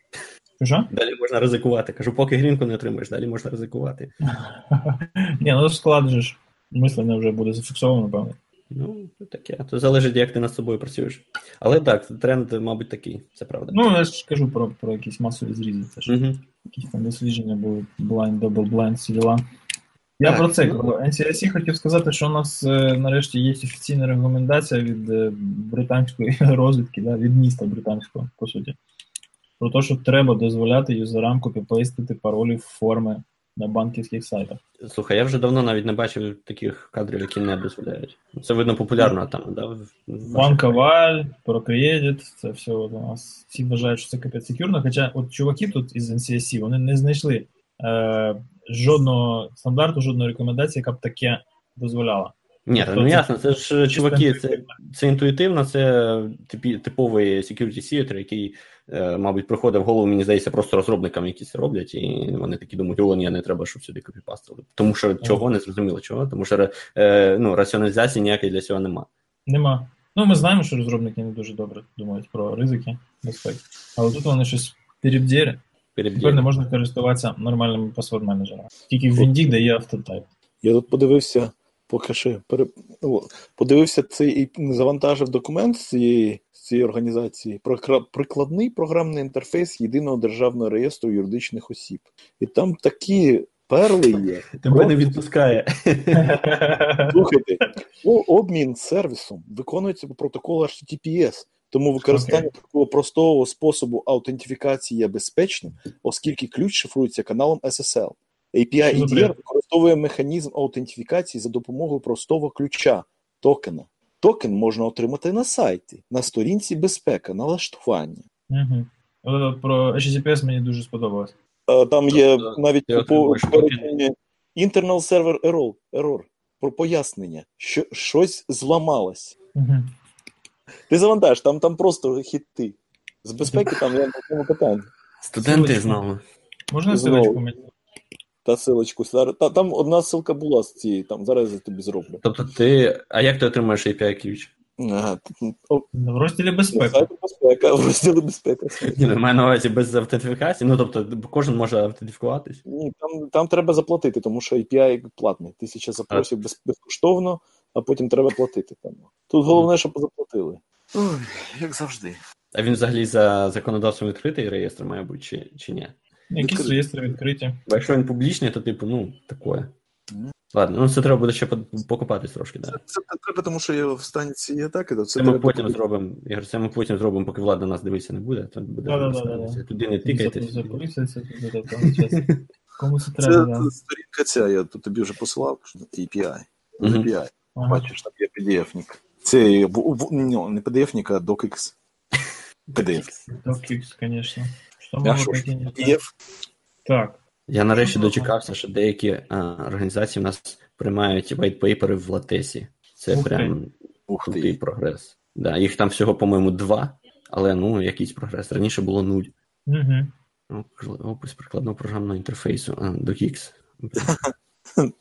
Що? 0.62 0.84
Далі 0.90 1.14
можна 1.20 1.40
ризикувати. 1.40 1.92
Кажу, 1.92 2.12
поки 2.12 2.36
грінку 2.36 2.66
не 2.66 2.74
отримаєш, 2.74 3.08
далі 3.08 3.26
можна 3.26 3.50
ризикувати. 3.50 4.10
Ні, 5.40 5.52
ну 5.52 5.68
склад 5.68 6.08
же 6.08 6.22
ж 6.22 6.36
мислення 6.70 7.16
вже 7.16 7.30
буде 7.30 7.52
зафіксовано, 7.52 8.02
напевно. 8.02 8.32
Ну, 8.76 9.26
таке. 9.30 9.58
То 9.70 9.78
залежить, 9.78 10.16
як 10.16 10.32
ти 10.32 10.40
над 10.40 10.54
собою 10.54 10.78
працюєш. 10.78 11.22
Але 11.60 11.80
так, 11.80 12.06
тренд, 12.06 12.52
мабуть, 12.52 12.88
такий, 12.88 13.20
це 13.34 13.44
правда. 13.44 13.72
Ну, 13.74 13.90
я 13.90 14.04
ж 14.04 14.26
кажу 14.28 14.50
про, 14.50 14.68
про 14.80 14.92
якісь 14.92 15.20
масові 15.20 15.52
зрізи. 15.54 15.84
Це 15.94 16.00
ж 16.00 16.14
Угу. 16.14 16.34
якісь 16.64 16.90
там 16.90 17.04
дослідження 17.04 17.56
були 17.56 17.86
blind, 17.98 18.38
double 18.38 18.70
blind, 18.70 18.94
всі 18.94 19.12
діла. 19.12 19.38
Я 20.20 20.28
Так, 20.30 20.38
про 20.38 20.48
це 20.48 20.64
ну. 20.64 20.78
кажу. 20.80 20.92
NCIC 20.92 21.52
хотів 21.52 21.76
сказати, 21.76 22.12
що 22.12 22.26
у 22.26 22.32
нас 22.32 22.64
е, 22.64 22.96
нарешті 22.96 23.40
є 23.40 23.52
офіційна 23.52 24.06
рекомендація 24.06 24.80
від 24.80 25.10
е, 25.10 25.32
британської 25.72 26.36
розвідки, 26.40 27.00
да, 27.02 27.16
від 27.16 27.36
міста 27.36 27.66
британського, 27.66 28.30
по 28.36 28.46
суті. 28.46 28.74
Про 29.58 29.70
те, 29.70 29.82
що 29.82 29.96
треба 29.96 30.34
дозволяти 30.34 30.94
юзерам 30.94 31.40
копіпейстити 31.40 32.14
паролі 32.14 32.56
в 32.56 32.60
форми 32.60 33.22
на 33.56 33.66
банківських 33.66 34.24
сайтах. 34.24 34.58
Слухай, 34.88 35.16
я 35.16 35.24
вже 35.24 35.38
давно 35.38 35.62
навіть 35.62 35.86
не 35.86 35.92
бачив 35.92 36.36
таких 36.44 36.90
кадрів, 36.92 37.20
які 37.20 37.40
не 37.40 37.56
дозволяють. 37.56 38.18
Це 38.42 38.54
видно 38.54 38.76
популярно 38.76 39.26
там, 39.26 39.42
да? 39.48 39.66
в 40.06 40.32
Банка 40.32 40.68
ProCredit, 41.46 42.20
це 42.36 42.50
все 42.50 42.72
от 42.72 42.92
у 42.92 43.00
нас 43.00 43.46
всі 43.48 43.64
вважають, 43.64 44.00
що 44.00 44.08
це 44.08 44.18
капець 44.18 44.46
секюрно. 44.46 44.82
Хоча 44.82 45.10
от 45.14 45.32
чуваки 45.32 45.68
тут 45.68 45.96
із 45.96 46.10
NCSC, 46.10 46.60
вони 46.60 46.78
не 46.78 46.96
знайшли 46.96 47.46
е, 47.84 48.34
жодного 48.70 49.50
стандарту, 49.54 50.00
жодної 50.00 50.30
рекомендації, 50.30 50.80
яка 50.80 50.92
б 50.92 51.00
таке 51.00 51.40
дозволяла. 51.76 52.32
Ні, 52.66 52.82
Тобто 52.86 53.00
ну 53.00 53.08
це 53.08 53.10
ясно, 53.10 53.36
це 53.36 53.52
ж 53.52 53.88
чуваки, 53.88 54.32
це, 54.32 54.58
це 54.94 55.08
інтуїтивно, 55.08 55.64
це 55.64 56.22
типовий 56.82 57.36
security 57.40 57.78
theater, 57.78 58.16
який, 58.16 58.54
мабуть, 59.18 59.46
приходить 59.46 59.82
в 59.82 59.84
голову, 59.84 60.06
мені 60.06 60.24
здається, 60.24 60.50
просто 60.50 60.76
розробникам, 60.76 61.26
які 61.26 61.44
це 61.44 61.58
роблять, 61.58 61.94
і 61.94 62.34
вони 62.38 62.56
такі 62.56 62.76
думають, 62.76 63.00
о, 63.00 63.16
ні, 63.16 63.30
не 63.30 63.42
треба, 63.42 63.66
щоб 63.66 63.84
сюди 63.84 64.00
копіпастили. 64.00 64.62
Тому 64.74 64.94
що 64.94 65.14
чого, 65.14 65.50
не 65.50 65.58
зрозуміло 65.58 66.00
чого, 66.00 66.26
тому 66.26 66.44
що 66.44 66.70
е, 66.96 67.38
ну, 67.38 67.56
раціоналізації 67.56 68.22
ніякої 68.22 68.52
для 68.52 68.60
цього 68.60 68.80
нема. 68.80 69.06
Нема. 69.46 69.88
Ну, 70.16 70.26
ми 70.26 70.34
знаємо, 70.34 70.62
що 70.62 70.76
розробники 70.76 71.24
не 71.24 71.30
дуже 71.30 71.54
добре 71.54 71.82
думають 71.96 72.28
про 72.32 72.56
ризики 72.56 72.98
безпеки. 73.22 73.58
Але 73.98 74.12
тут 74.12 74.24
вони 74.24 74.44
щось 74.44 74.74
перебдєри. 75.00 75.58
Перед 75.94 76.14
Тепер 76.14 76.34
не 76.34 76.42
можна 76.42 76.64
користуватися 76.64 77.34
нормальними 77.38 77.92
пасворд-менеджерами. 77.96 78.68
Тільки 78.90 79.10
в 79.10 79.18
Вінді 79.18 79.46
дає 79.46 79.74
автотайп. 79.74 80.24
Я 80.62 80.72
тут 80.72 80.90
подивився, 80.90 81.50
поки 81.86 82.14
ще 82.14 82.40
пере... 82.46 82.66
подивився 83.56 84.02
цей 84.02 84.42
і 84.42 84.72
завантажив 84.74 85.28
документ 85.28 85.76
з 85.76 85.88
цієї, 85.88 86.40
цієї 86.62 86.84
організації 86.84 87.60
прикладний 88.12 88.70
програмний 88.70 89.24
інтерфейс 89.24 89.80
єдиного 89.80 90.16
державного 90.16 90.70
реєстру 90.70 91.10
юридичних 91.10 91.70
осіб. 91.70 92.00
І 92.40 92.46
там 92.46 92.74
такі 92.74 93.46
перли 93.66 94.10
є. 94.10 94.42
Тебе 94.62 94.86
не 94.86 94.96
відпускає. 94.96 95.66
Слухайте, 97.12 97.56
обмін 98.26 98.76
сервісом 98.76 99.44
виконується 99.48 100.06
по 100.06 100.14
протоколу 100.14 100.64
HTTPS. 100.64 101.46
Тому 101.70 101.92
використання 101.92 102.48
Окей. 102.48 102.60
такого 102.62 102.86
простого 102.86 103.46
способу 103.46 104.02
аутентифікації 104.06 105.00
є 105.00 105.08
безпечним, 105.08 105.72
оскільки 106.02 106.46
ключ 106.46 106.72
шифрується 106.72 107.22
каналом 107.22 107.58
SSL. 107.58 108.12
API 108.54 108.96
EDR 108.96 109.36
використовує 109.36 109.96
механізм 109.96 110.50
аутентифікації 110.54 111.42
за 111.42 111.48
допомогою 111.48 112.00
простого 112.00 112.50
ключа 112.50 113.04
токена. 113.40 113.84
Токен 114.22 114.54
можна 114.54 114.84
отримати 114.84 115.32
на 115.32 115.44
сайті, 115.44 116.04
на 116.10 116.22
сторінці 116.22 116.76
безпека, 116.76 117.34
налаштування. 117.34 118.22
Угу. 118.50 118.86
От 119.22 119.60
про 119.62 119.92
HTTPS 119.92 120.44
мені 120.44 120.60
дуже 120.60 120.82
сподобалось. 120.82 121.34
Е, 121.70 121.86
Там 121.86 122.08
є 122.08 122.36
Тобто, 122.36 122.60
навіть 122.60 122.86
по 122.86 123.36
internal 124.56 125.00
server 125.12 125.40
error, 125.40 125.74
error 125.92 126.20
про 126.60 126.72
пояснення, 126.72 127.44
що 127.56 127.84
щось 127.92 128.44
зламалось. 128.48 129.38
Угу. 129.54 129.76
Ти 130.90 130.98
завантаж, 130.98 131.40
там, 131.40 131.60
там 131.60 131.76
просто 131.76 132.22
хіти. 132.22 132.74
З 133.24 133.32
безпеки 133.32 133.76
там 133.80 133.94
я 133.94 134.06
не 134.06 134.12
тому 134.28 134.44
питання. 134.44 134.82
Студенти 135.22 135.80
з 135.80 135.84
нами. 135.84 136.18
Можна 136.72 136.96
силочку 136.96 137.40
мені? 137.40 137.56
Та 138.44 138.56
силочку. 138.56 139.04
Та, 139.40 139.50
там 139.50 139.72
одна 139.72 139.96
ссылка 139.96 140.34
була 140.34 140.62
з 140.62 140.74
цієї, 140.74 141.02
там 141.02 141.26
зараз 141.26 141.52
я 141.52 141.58
тобі 141.58 141.82
зроблю. 141.82 142.20
Тобто 142.22 142.44
ти. 142.44 143.00
А 143.08 143.20
як 143.20 143.38
ти 143.38 143.46
отримаєш 143.46 143.86
API 143.86 144.22
ключ? 144.22 144.50
Ага, 144.78 145.18
В 145.92 146.18
розділі 146.18 146.46
на 146.46 146.52
безпека. 146.52 147.06
в 147.74 147.84
розділі 147.86 148.20
безпека. 148.20 148.66
Ні, 148.96 149.06
ну, 149.06 149.16
маю 149.16 149.34
на 149.34 149.44
увазі 149.44 149.68
без 149.68 149.94
автентифікації. 149.94 150.70
Ну 150.70 150.76
тобто 150.76 151.06
кожен 151.30 151.56
може 151.56 151.78
автентифікуватись. 151.78 152.62
Ні, 152.64 152.92
там, 153.00 153.28
там 153.30 153.48
треба 153.48 153.74
заплатити, 153.74 154.20
тому 154.20 154.40
що 154.40 154.56
API 154.56 155.02
платний. 155.16 155.54
Тисяча 155.58 155.92
запросів 155.92 156.38
без, 156.38 156.62
безкоштовно, 156.66 157.40
а 157.74 157.80
потім 157.82 158.08
треба 158.08 158.30
платити. 158.30 158.74
Там. 158.82 158.92
Тут 159.28 159.46
головне, 159.46 159.76
щоб 159.78 159.92
заплатили. 159.96 160.58
Ой, 160.94 161.16
як 161.60 161.74
завжди. 161.74 162.16
А 162.54 162.62
він 162.62 162.72
взагалі 162.72 163.04
за 163.06 163.50
законодавством 163.50 164.10
відкритий 164.10 164.48
реєстр 164.48 164.84
має 164.84 165.02
бути 165.02 165.20
чи, 165.20 165.50
чи 165.58 165.72
ні? 165.72 165.88
Якісь 166.36 166.50
Відкрито. 166.50 166.70
реєстри 166.70 167.08
відкриті. 167.08 167.54
Бо 167.68 167.76
якщо 167.76 167.96
він 167.96 168.06
публічний, 168.06 168.50
то 168.50 168.60
типу, 168.60 168.86
ну, 168.86 169.12
таке. 169.26 169.68
Ладно, 170.54 170.78
ну 170.80 170.88
це 170.88 171.02
треба 171.02 171.16
буде 171.16 171.32
ще 171.32 171.46
по- 171.46 171.58
покопатись 171.88 172.30
трошки, 172.32 172.58
да. 172.58 172.70
Це, 172.70 172.78
це 172.86 173.00
треба, 173.22 173.42
тому 173.42 173.60
що 173.60 173.74
я 173.74 173.86
в 173.86 174.02
стані 174.02 174.32
цієї 174.32 174.64
атаки, 174.64 174.96
то 174.96 175.04
це 175.04 175.12
Це 175.12 175.20
ми 175.20 175.24
треба 175.24 175.42
потім 175.42 175.70
зробимо, 175.70 176.10
Ігор, 176.26 176.46
це 176.46 176.58
ми 176.58 176.68
потім 176.68 176.98
зробимо, 176.98 177.26
поки 177.26 177.40
влада 177.42 177.66
нас 177.66 177.82
дивитися 177.82 178.12
не 178.12 178.20
буде, 178.20 178.42
то 178.42 178.60
буде. 178.60 179.12
Туди 179.68 179.88
не 179.88 179.98
тикайтесь. 179.98 180.52
Записується 180.52 181.20
туди. 181.20 182.38
Кому 182.80 183.00
це 183.00 183.10
треба, 183.12 183.44
да. 183.44 183.64
це 183.64 183.70
сторінка 183.70 184.24
ця, 184.26 184.48
я 184.48 184.64
тут 184.64 184.82
тобі 184.82 185.02
вже 185.02 185.12
посилав, 185.12 185.58
що 185.64 185.78
API. 185.78 186.40
API. 186.80 187.28
Ага. 187.54 187.68
Бачиш, 187.68 188.02
там 188.02 188.12
є 188.18 188.28
PDF-нік. 188.38 189.02
Це 189.22 189.66
в, 189.66 189.70
в, 189.70 190.08
ну, 190.12 190.48
не 190.48 190.60
PDF-нік, 190.60 191.10
а 191.10 191.18
DocX. 191.18 191.74
PDF. 192.68 193.28
DocX, 193.46 193.98
конечно. 194.00 194.44
Ж, 194.92 195.24
пойти 195.24 195.56
не 195.56 195.98
так? 196.86 197.18
Я 197.48 197.64
нарешті 197.64 197.98
дочекався, 197.98 198.54
що 198.54 198.68
деякі 198.68 199.20
а, 199.28 199.36
організації 199.66 200.20
в 200.20 200.24
нас 200.24 200.58
приймають 200.76 201.32
вайтпейпери 201.32 201.94
в 201.94 202.10
латесі. 202.10 202.68
Це 202.94 203.16
Ух 203.16 203.24
прям 203.24 203.66
Ух 204.06 204.24
крутий 204.24 204.54
прогрес. 204.54 205.18
Да, 205.36 205.58
їх 205.58 205.76
там 205.76 205.88
всього, 205.88 206.14
по-моєму, 206.14 206.50
два, 206.50 206.98
але 207.30 207.54
ну, 207.54 207.82
якийсь 207.82 208.12
прогрес. 208.12 208.52
Раніше 208.52 208.82
було 208.82 209.02
нуль. 209.02 209.24
угу. 209.66 210.06
Ну, 210.50 210.64
Опис 210.86 211.34
прикладного 211.34 211.76
програмного 211.76 212.14
інтерфейсу. 212.14 212.78
А, 212.78 212.84
DocX. 212.84 213.52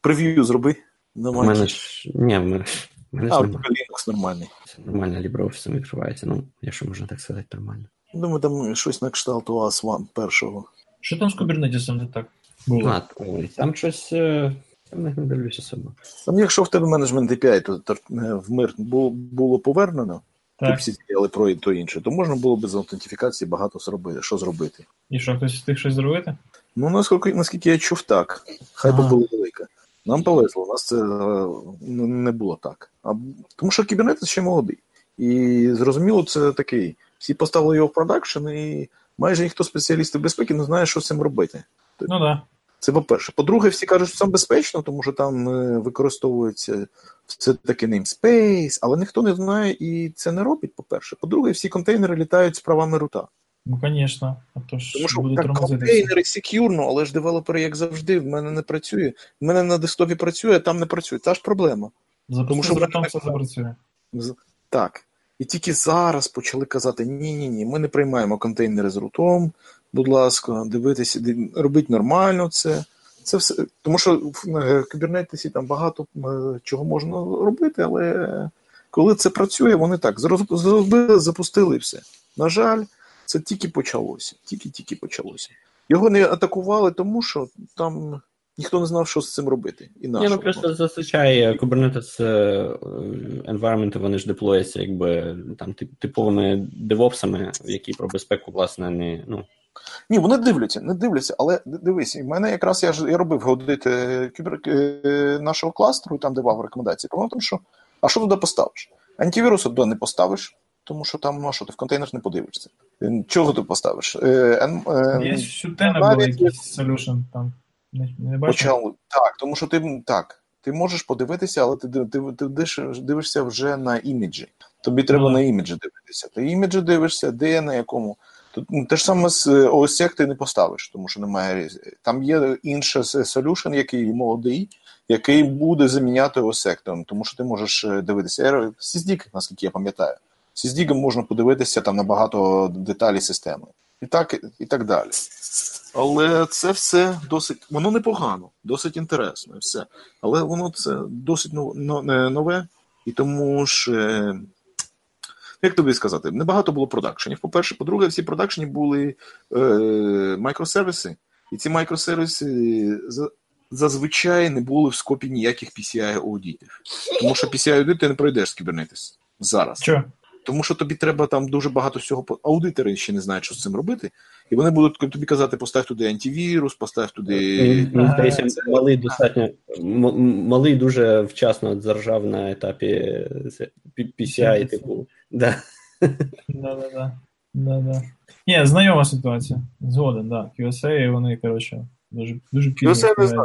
Прев'ю 0.00 0.44
зроби. 0.44 0.76
У 1.14 1.32
мене 1.32 1.66
ж. 1.66 2.02
Ні, 2.14 2.38
в 2.38 2.46
мене, 2.46 2.64
в 3.12 3.16
мене 3.16 3.30
А, 3.32 3.40
Linux 3.40 4.08
нормальний. 4.08 4.48
Це 4.66 4.82
Нормально 4.82 5.20
LibreOffice 5.20 5.72
відкривається. 5.72 6.26
Ну, 6.26 6.48
якщо 6.62 6.86
можна 6.86 7.06
так 7.06 7.20
сказати, 7.20 7.56
нормально. 7.56 7.84
Думаю, 8.14 8.40
там 8.40 8.76
щось 8.76 9.02
на 9.02 9.10
кшталт 9.10 9.46
OAS 9.46 9.84
One 9.84 10.04
першого. 10.12 10.64
Що 11.00 11.18
там 11.18 11.30
з 11.30 11.34
кубернетисом 11.34 11.96
не 11.96 12.06
так 12.06 12.26
було? 12.66 12.88
А, 12.88 13.02
ой, 13.16 13.50
там 13.56 13.74
щось. 13.74 14.12
е, 14.12 14.52
Там 14.90 15.02
не 15.02 15.10
дивлюся 15.10 15.62
себе. 15.62 15.82
Там, 16.26 16.38
якщо 16.38 16.62
в 16.62 16.68
тебе 16.68 16.86
менеджмент 16.86 17.30
API, 17.30 17.62
то, 17.62 17.78
то 17.78 17.92
е, 17.92 17.96
в 18.34 18.50
мир 18.50 18.74
було, 18.78 19.10
було 19.10 19.58
повернено, 19.58 20.20
так. 20.56 20.78
всі 20.78 20.96
але 21.16 21.28
про 21.28 21.48
і 21.48 21.54
то 21.54 21.72
інше, 21.72 22.00
то 22.00 22.10
можна 22.10 22.36
було 22.36 22.56
без 22.56 22.74
аутентифікації 22.74 23.48
багато 23.48 23.78
зробити. 23.78 24.22
Що 24.22 24.38
зробити? 24.38 24.84
І 25.10 25.20
що, 25.20 25.36
хтось 25.36 25.52
встиг 25.54 25.76
щось 25.76 25.94
зробити? 25.94 26.36
Ну, 26.76 26.90
наскільки, 26.90 27.34
наскільки 27.34 27.70
я 27.70 27.78
чув, 27.78 28.02
так. 28.02 28.44
Хай 28.74 28.92
би 28.92 29.08
було 29.08 29.28
велика. 29.32 29.66
Нам 30.06 30.22
повезло, 30.22 30.64
у 30.64 30.66
нас 30.66 30.86
це 30.86 30.96
е, 30.96 31.46
не 32.06 32.32
було 32.32 32.58
так. 32.62 32.90
А, 33.02 33.12
тому 33.56 33.72
що 33.72 33.84
кібернетик 33.84 34.28
ще 34.28 34.42
молодий. 34.42 34.78
І 35.18 35.68
зрозуміло, 35.72 36.22
це 36.22 36.52
такий. 36.52 36.96
Всі 37.22 37.34
поставили 37.34 37.76
його 37.76 37.88
в 37.88 37.92
продакшн, 37.92 38.48
і 38.48 38.88
майже 39.18 39.42
ніхто 39.42 39.64
спеціалістів 39.64 40.20
безпеки 40.20 40.54
не 40.54 40.64
знає, 40.64 40.86
що 40.86 41.00
з 41.00 41.06
цим 41.06 41.22
робити. 41.22 41.64
Ну 42.00 42.18
да. 42.18 42.42
Це 42.78 42.92
по-перше. 42.92 43.32
По-друге, 43.36 43.68
всі 43.68 43.86
кажуть, 43.86 44.08
що 44.08 44.18
там 44.18 44.30
безпечно, 44.30 44.82
тому 44.82 45.02
що 45.02 45.12
там 45.12 45.48
е, 45.48 45.78
використовується 45.78 46.86
все 47.26 47.54
таки 47.54 47.86
namespace, 47.86 48.78
але 48.82 48.96
ніхто 48.96 49.22
не 49.22 49.34
знає 49.34 49.76
і 49.80 50.12
це 50.16 50.32
не 50.32 50.42
робить, 50.42 50.74
по-перше. 50.74 51.16
По-друге, 51.16 51.50
всі 51.50 51.68
контейнери 51.68 52.16
літають 52.16 52.56
з 52.56 52.60
правами 52.60 52.98
рута. 52.98 53.26
Ну, 53.66 53.78
конечно. 53.80 54.36
А 54.54 54.60
то 54.60 54.78
ж 54.78 54.92
Тому 54.92 55.08
що 55.08 55.20
буде 55.20 55.42
так, 55.42 55.52
контейнери 55.52 56.24
секюрно, 56.24 56.82
але 56.88 57.04
ж 57.04 57.12
девелопери, 57.12 57.60
як 57.60 57.76
завжди, 57.76 58.18
в 58.18 58.26
мене 58.26 58.50
не 58.50 58.62
працює. 58.62 59.12
В 59.40 59.44
мене 59.44 59.62
на 59.62 59.78
десктопі 59.78 60.14
працює, 60.14 60.56
а 60.56 60.60
там 60.60 60.78
не 60.78 60.86
працює. 60.86 61.18
Та 61.18 61.34
ж 61.34 61.42
проблема. 61.44 61.90
Запусти 62.28 62.48
Тому 62.48 62.62
що 62.62 62.74
вони 62.74 63.06
все 63.08 63.18
запрацює. 63.24 63.74
Так. 64.68 65.04
І 65.42 65.44
тільки 65.44 65.72
зараз 65.72 66.28
почали 66.28 66.64
казати: 66.64 67.06
ні, 67.06 67.34
ні, 67.34 67.48
ні, 67.48 67.64
ми 67.64 67.78
не 67.78 67.88
приймаємо 67.88 68.38
контейнери 68.38 68.90
з 68.90 68.96
рутом, 68.96 69.52
будь 69.92 70.08
ласка, 70.08 70.64
дивитися, 70.66 71.20
ди- 71.20 71.50
робіть 71.54 71.90
нормально 71.90 72.48
це. 72.48 72.84
Це 73.22 73.36
все. 73.36 73.54
Тому 73.82 73.98
що 73.98 74.20
в 74.34 74.56
е, 74.56 74.84
кібернетиці 74.92 75.50
там 75.50 75.66
багато 75.66 76.06
е, 76.16 76.60
чого 76.62 76.84
можна 76.84 77.12
робити, 77.44 77.82
але 77.82 78.50
коли 78.90 79.14
це 79.14 79.30
працює, 79.30 79.74
вони 79.74 79.98
так 79.98 80.20
зробили, 80.20 81.18
запустили 81.18 81.76
все. 81.76 82.00
На 82.36 82.48
жаль, 82.48 82.84
це 83.26 83.40
тільки 83.40 83.68
почалося. 83.68 84.36
Тільки-тільки 84.44 84.96
почалося. 84.96 85.48
Його 85.88 86.10
не 86.10 86.24
атакували, 86.24 86.90
тому 86.90 87.22
що 87.22 87.48
там 87.76 88.20
ніхто 88.58 88.80
не 88.80 88.86
знав, 88.86 89.08
що 89.08 89.20
з 89.20 89.34
цим 89.34 89.48
робити. 89.48 89.90
І 90.00 90.08
на 90.08 90.20
Ні, 90.20 90.28
ну 90.28 90.38
просто 90.38 90.74
зазвичай 90.74 91.40
е, 91.40 91.52
Kubernetes 91.52 92.24
е, 92.24 92.68
environment, 93.52 93.98
вони 93.98 94.18
ж 94.18 94.26
деплояться 94.26 94.82
якби 94.82 95.36
там 95.58 95.74
типовими 95.98 96.68
девопсами, 96.72 97.52
які 97.64 97.92
про 97.92 98.08
безпеку, 98.08 98.52
власне, 98.52 98.90
не. 98.90 99.24
Ну, 99.26 99.44
Ні, 100.10 100.18
вони 100.18 100.38
дивляться, 100.38 100.80
не 100.80 100.94
дивляться, 100.94 101.34
але 101.38 101.60
дивись, 101.66 102.16
в 102.16 102.24
мене 102.24 102.50
якраз 102.50 102.82
я 102.82 102.92
ж 102.92 103.10
я 103.10 103.16
робив 103.16 103.48
аудит 103.48 103.86
е, 103.86 104.30
кібер 104.36 104.60
нашого 105.42 105.72
кластеру, 105.72 106.16
і 106.16 106.18
там 106.18 106.34
давав 106.34 106.60
рекомендації. 106.60 107.08
Проблема 107.08 107.28
тому, 107.28 107.40
що 107.40 107.58
а 108.00 108.08
що 108.08 108.20
туди 108.20 108.36
поставиш? 108.36 108.90
Антивірус 109.18 109.62
туди 109.62 109.86
не 109.86 109.96
поставиш, 109.96 110.56
тому 110.84 111.04
що 111.04 111.18
там 111.18 111.38
ну, 111.42 111.48
а 111.48 111.52
що 111.52 111.64
ти 111.64 111.72
в 111.72 111.76
контейнер 111.76 112.08
не 112.12 112.20
подивишся. 112.20 112.70
Чого 113.28 113.52
ти 113.52 113.62
поставиш? 113.62 114.16
Е, 114.16 114.26
е, 114.26 115.20
Є 115.24 115.36
навіть 115.78 115.98
була 115.98 116.26
якийсь 116.26 116.78
solution 116.78 117.22
там. 117.32 117.52
Не, 117.92 118.14
не 118.18 118.38
почав 118.38 118.94
так, 119.08 119.36
тому 119.38 119.56
що 119.56 119.66
ти 119.66 120.02
так, 120.06 120.42
ти 120.60 120.72
можеш 120.72 121.02
подивитися, 121.02 121.62
але 121.62 121.76
ти, 121.76 121.88
ти, 121.88 122.20
ти, 122.38 122.48
дивишся 123.00 123.42
вже 123.42 123.76
на 123.76 123.96
іміджі. 123.96 124.48
Тобі 124.80 125.02
треба 125.02 125.24
да. 125.24 125.30
на 125.30 125.40
іміджі 125.40 125.76
дивитися. 125.76 126.28
Ти 126.34 126.46
іміджі 126.46 126.80
дивишся, 126.80 127.30
де 127.30 127.60
на 127.60 127.74
якому. 127.74 128.16
Тут 128.54 128.66
ну, 128.70 128.86
те 128.86 128.96
ж 128.96 129.04
саме 129.04 129.28
з 129.28 129.46
OSSEC 129.46 130.16
ти 130.16 130.26
не 130.26 130.34
поставиш, 130.34 130.90
тому 130.92 131.08
що 131.08 131.20
немає 131.20 131.70
Там 132.02 132.22
є 132.22 132.56
інший 132.62 133.02
solution, 133.02 133.74
який 133.74 134.12
молодий, 134.12 134.68
який 135.08 135.42
буде 135.42 135.88
заміняти 135.88 136.40
OSSEC, 136.40 137.04
тому 137.06 137.24
що 137.24 137.36
ти 137.36 137.44
можеш 137.44 137.84
е, 137.84 138.02
дивитися. 138.02 138.72
SysDig, 138.80 139.26
наскільки 139.34 139.66
я 139.66 139.70
пам'ятаю. 139.70 140.16
SysDig 140.54 140.94
можна 140.94 141.22
подивитися 141.22 141.80
там 141.80 141.96
на 141.96 142.02
багато 142.02 142.68
деталей 142.76 143.20
системи. 143.20 143.66
І 144.02 144.06
так, 144.06 144.44
і 144.58 144.66
так 144.66 144.84
далі. 144.84 145.10
Але 145.94 146.46
це 146.46 146.72
все 146.72 147.20
досить, 147.30 147.66
воно 147.70 147.90
непогано, 147.90 148.48
досить 148.64 148.96
інтересно 148.96 149.54
все. 149.58 149.86
Але 150.20 150.42
воно 150.42 150.70
це 150.70 150.98
досить 151.08 151.52
нов- 151.52 152.02
нове, 152.30 152.66
і 153.06 153.12
тому 153.12 153.66
ж, 153.66 153.92
е, 153.92 154.40
як 155.62 155.74
тобі 155.74 155.94
сказати, 155.94 156.30
небагато 156.30 156.72
було 156.72 156.86
продакшенів. 156.86 157.38
По-перше, 157.38 157.74
по-друге, 157.74 158.06
всі 158.06 158.22
продакшені 158.22 158.66
були 158.66 159.14
е, 159.56 159.58
мікросервіси, 160.38 161.16
і 161.52 161.56
ці 161.56 161.70
мікросервіси 161.70 163.00
зазвичай 163.70 164.50
не 164.50 164.60
були 164.60 164.90
в 164.90 164.94
скопі 164.94 165.30
ніяких 165.30 165.68
PCI 165.70 166.14
аудитів. 166.16 166.80
Тому 167.20 167.34
що 167.34 167.46
PCI 167.46 167.78
аудит 167.78 167.98
ти 167.98 168.08
не 168.08 168.14
пройдеш 168.14 168.50
з 168.50 168.60
Kubernetes 168.60 169.14
зараз. 169.40 169.82
Що? 169.82 170.04
Тому 170.44 170.62
що 170.62 170.74
тобі 170.74 170.94
треба 170.94 171.26
там 171.26 171.48
дуже 171.48 171.68
багато 171.68 171.98
всього. 171.98 172.24
Аудитори 172.42 172.96
ще 172.96 173.12
не 173.12 173.20
знають, 173.20 173.44
що 173.44 173.54
з 173.54 173.60
цим 173.60 173.76
робити. 173.76 174.10
І 174.50 174.54
вони 174.54 174.70
будуть 174.70 174.98
тобі 174.98 175.26
казати, 175.26 175.56
постав 175.56 175.84
туди 175.84 176.08
антивірус, 176.08 176.74
постав 176.74 177.10
туди. 177.10 177.88
Здається, 177.94 178.46
малий 178.66 178.96
достатньо 178.96 179.48
малий 179.82 180.76
дуже 180.76 181.20
вчасно 181.20 181.80
заржав 181.80 182.26
на 182.26 182.50
етапі 182.50 183.26
PCI, 184.18 184.68
типу. 184.68 185.06
Да. 185.30 185.56
Да-да-да. 186.48 187.12
Да-да. 187.54 188.02
Ні, 188.46 188.66
знайома 188.66 189.04
ситуація. 189.04 189.60
Згоден, 189.80 190.30
так. 190.30 190.50
Да. 190.58 190.64
QSA, 190.64 191.12
вони, 191.12 191.36
коротше, 191.36 191.86
дуже, 192.12 192.36
дуже 192.52 192.70
пізно 192.70 192.90
QSA 193.08 193.08
не 193.18 193.26
знаю. 193.28 193.42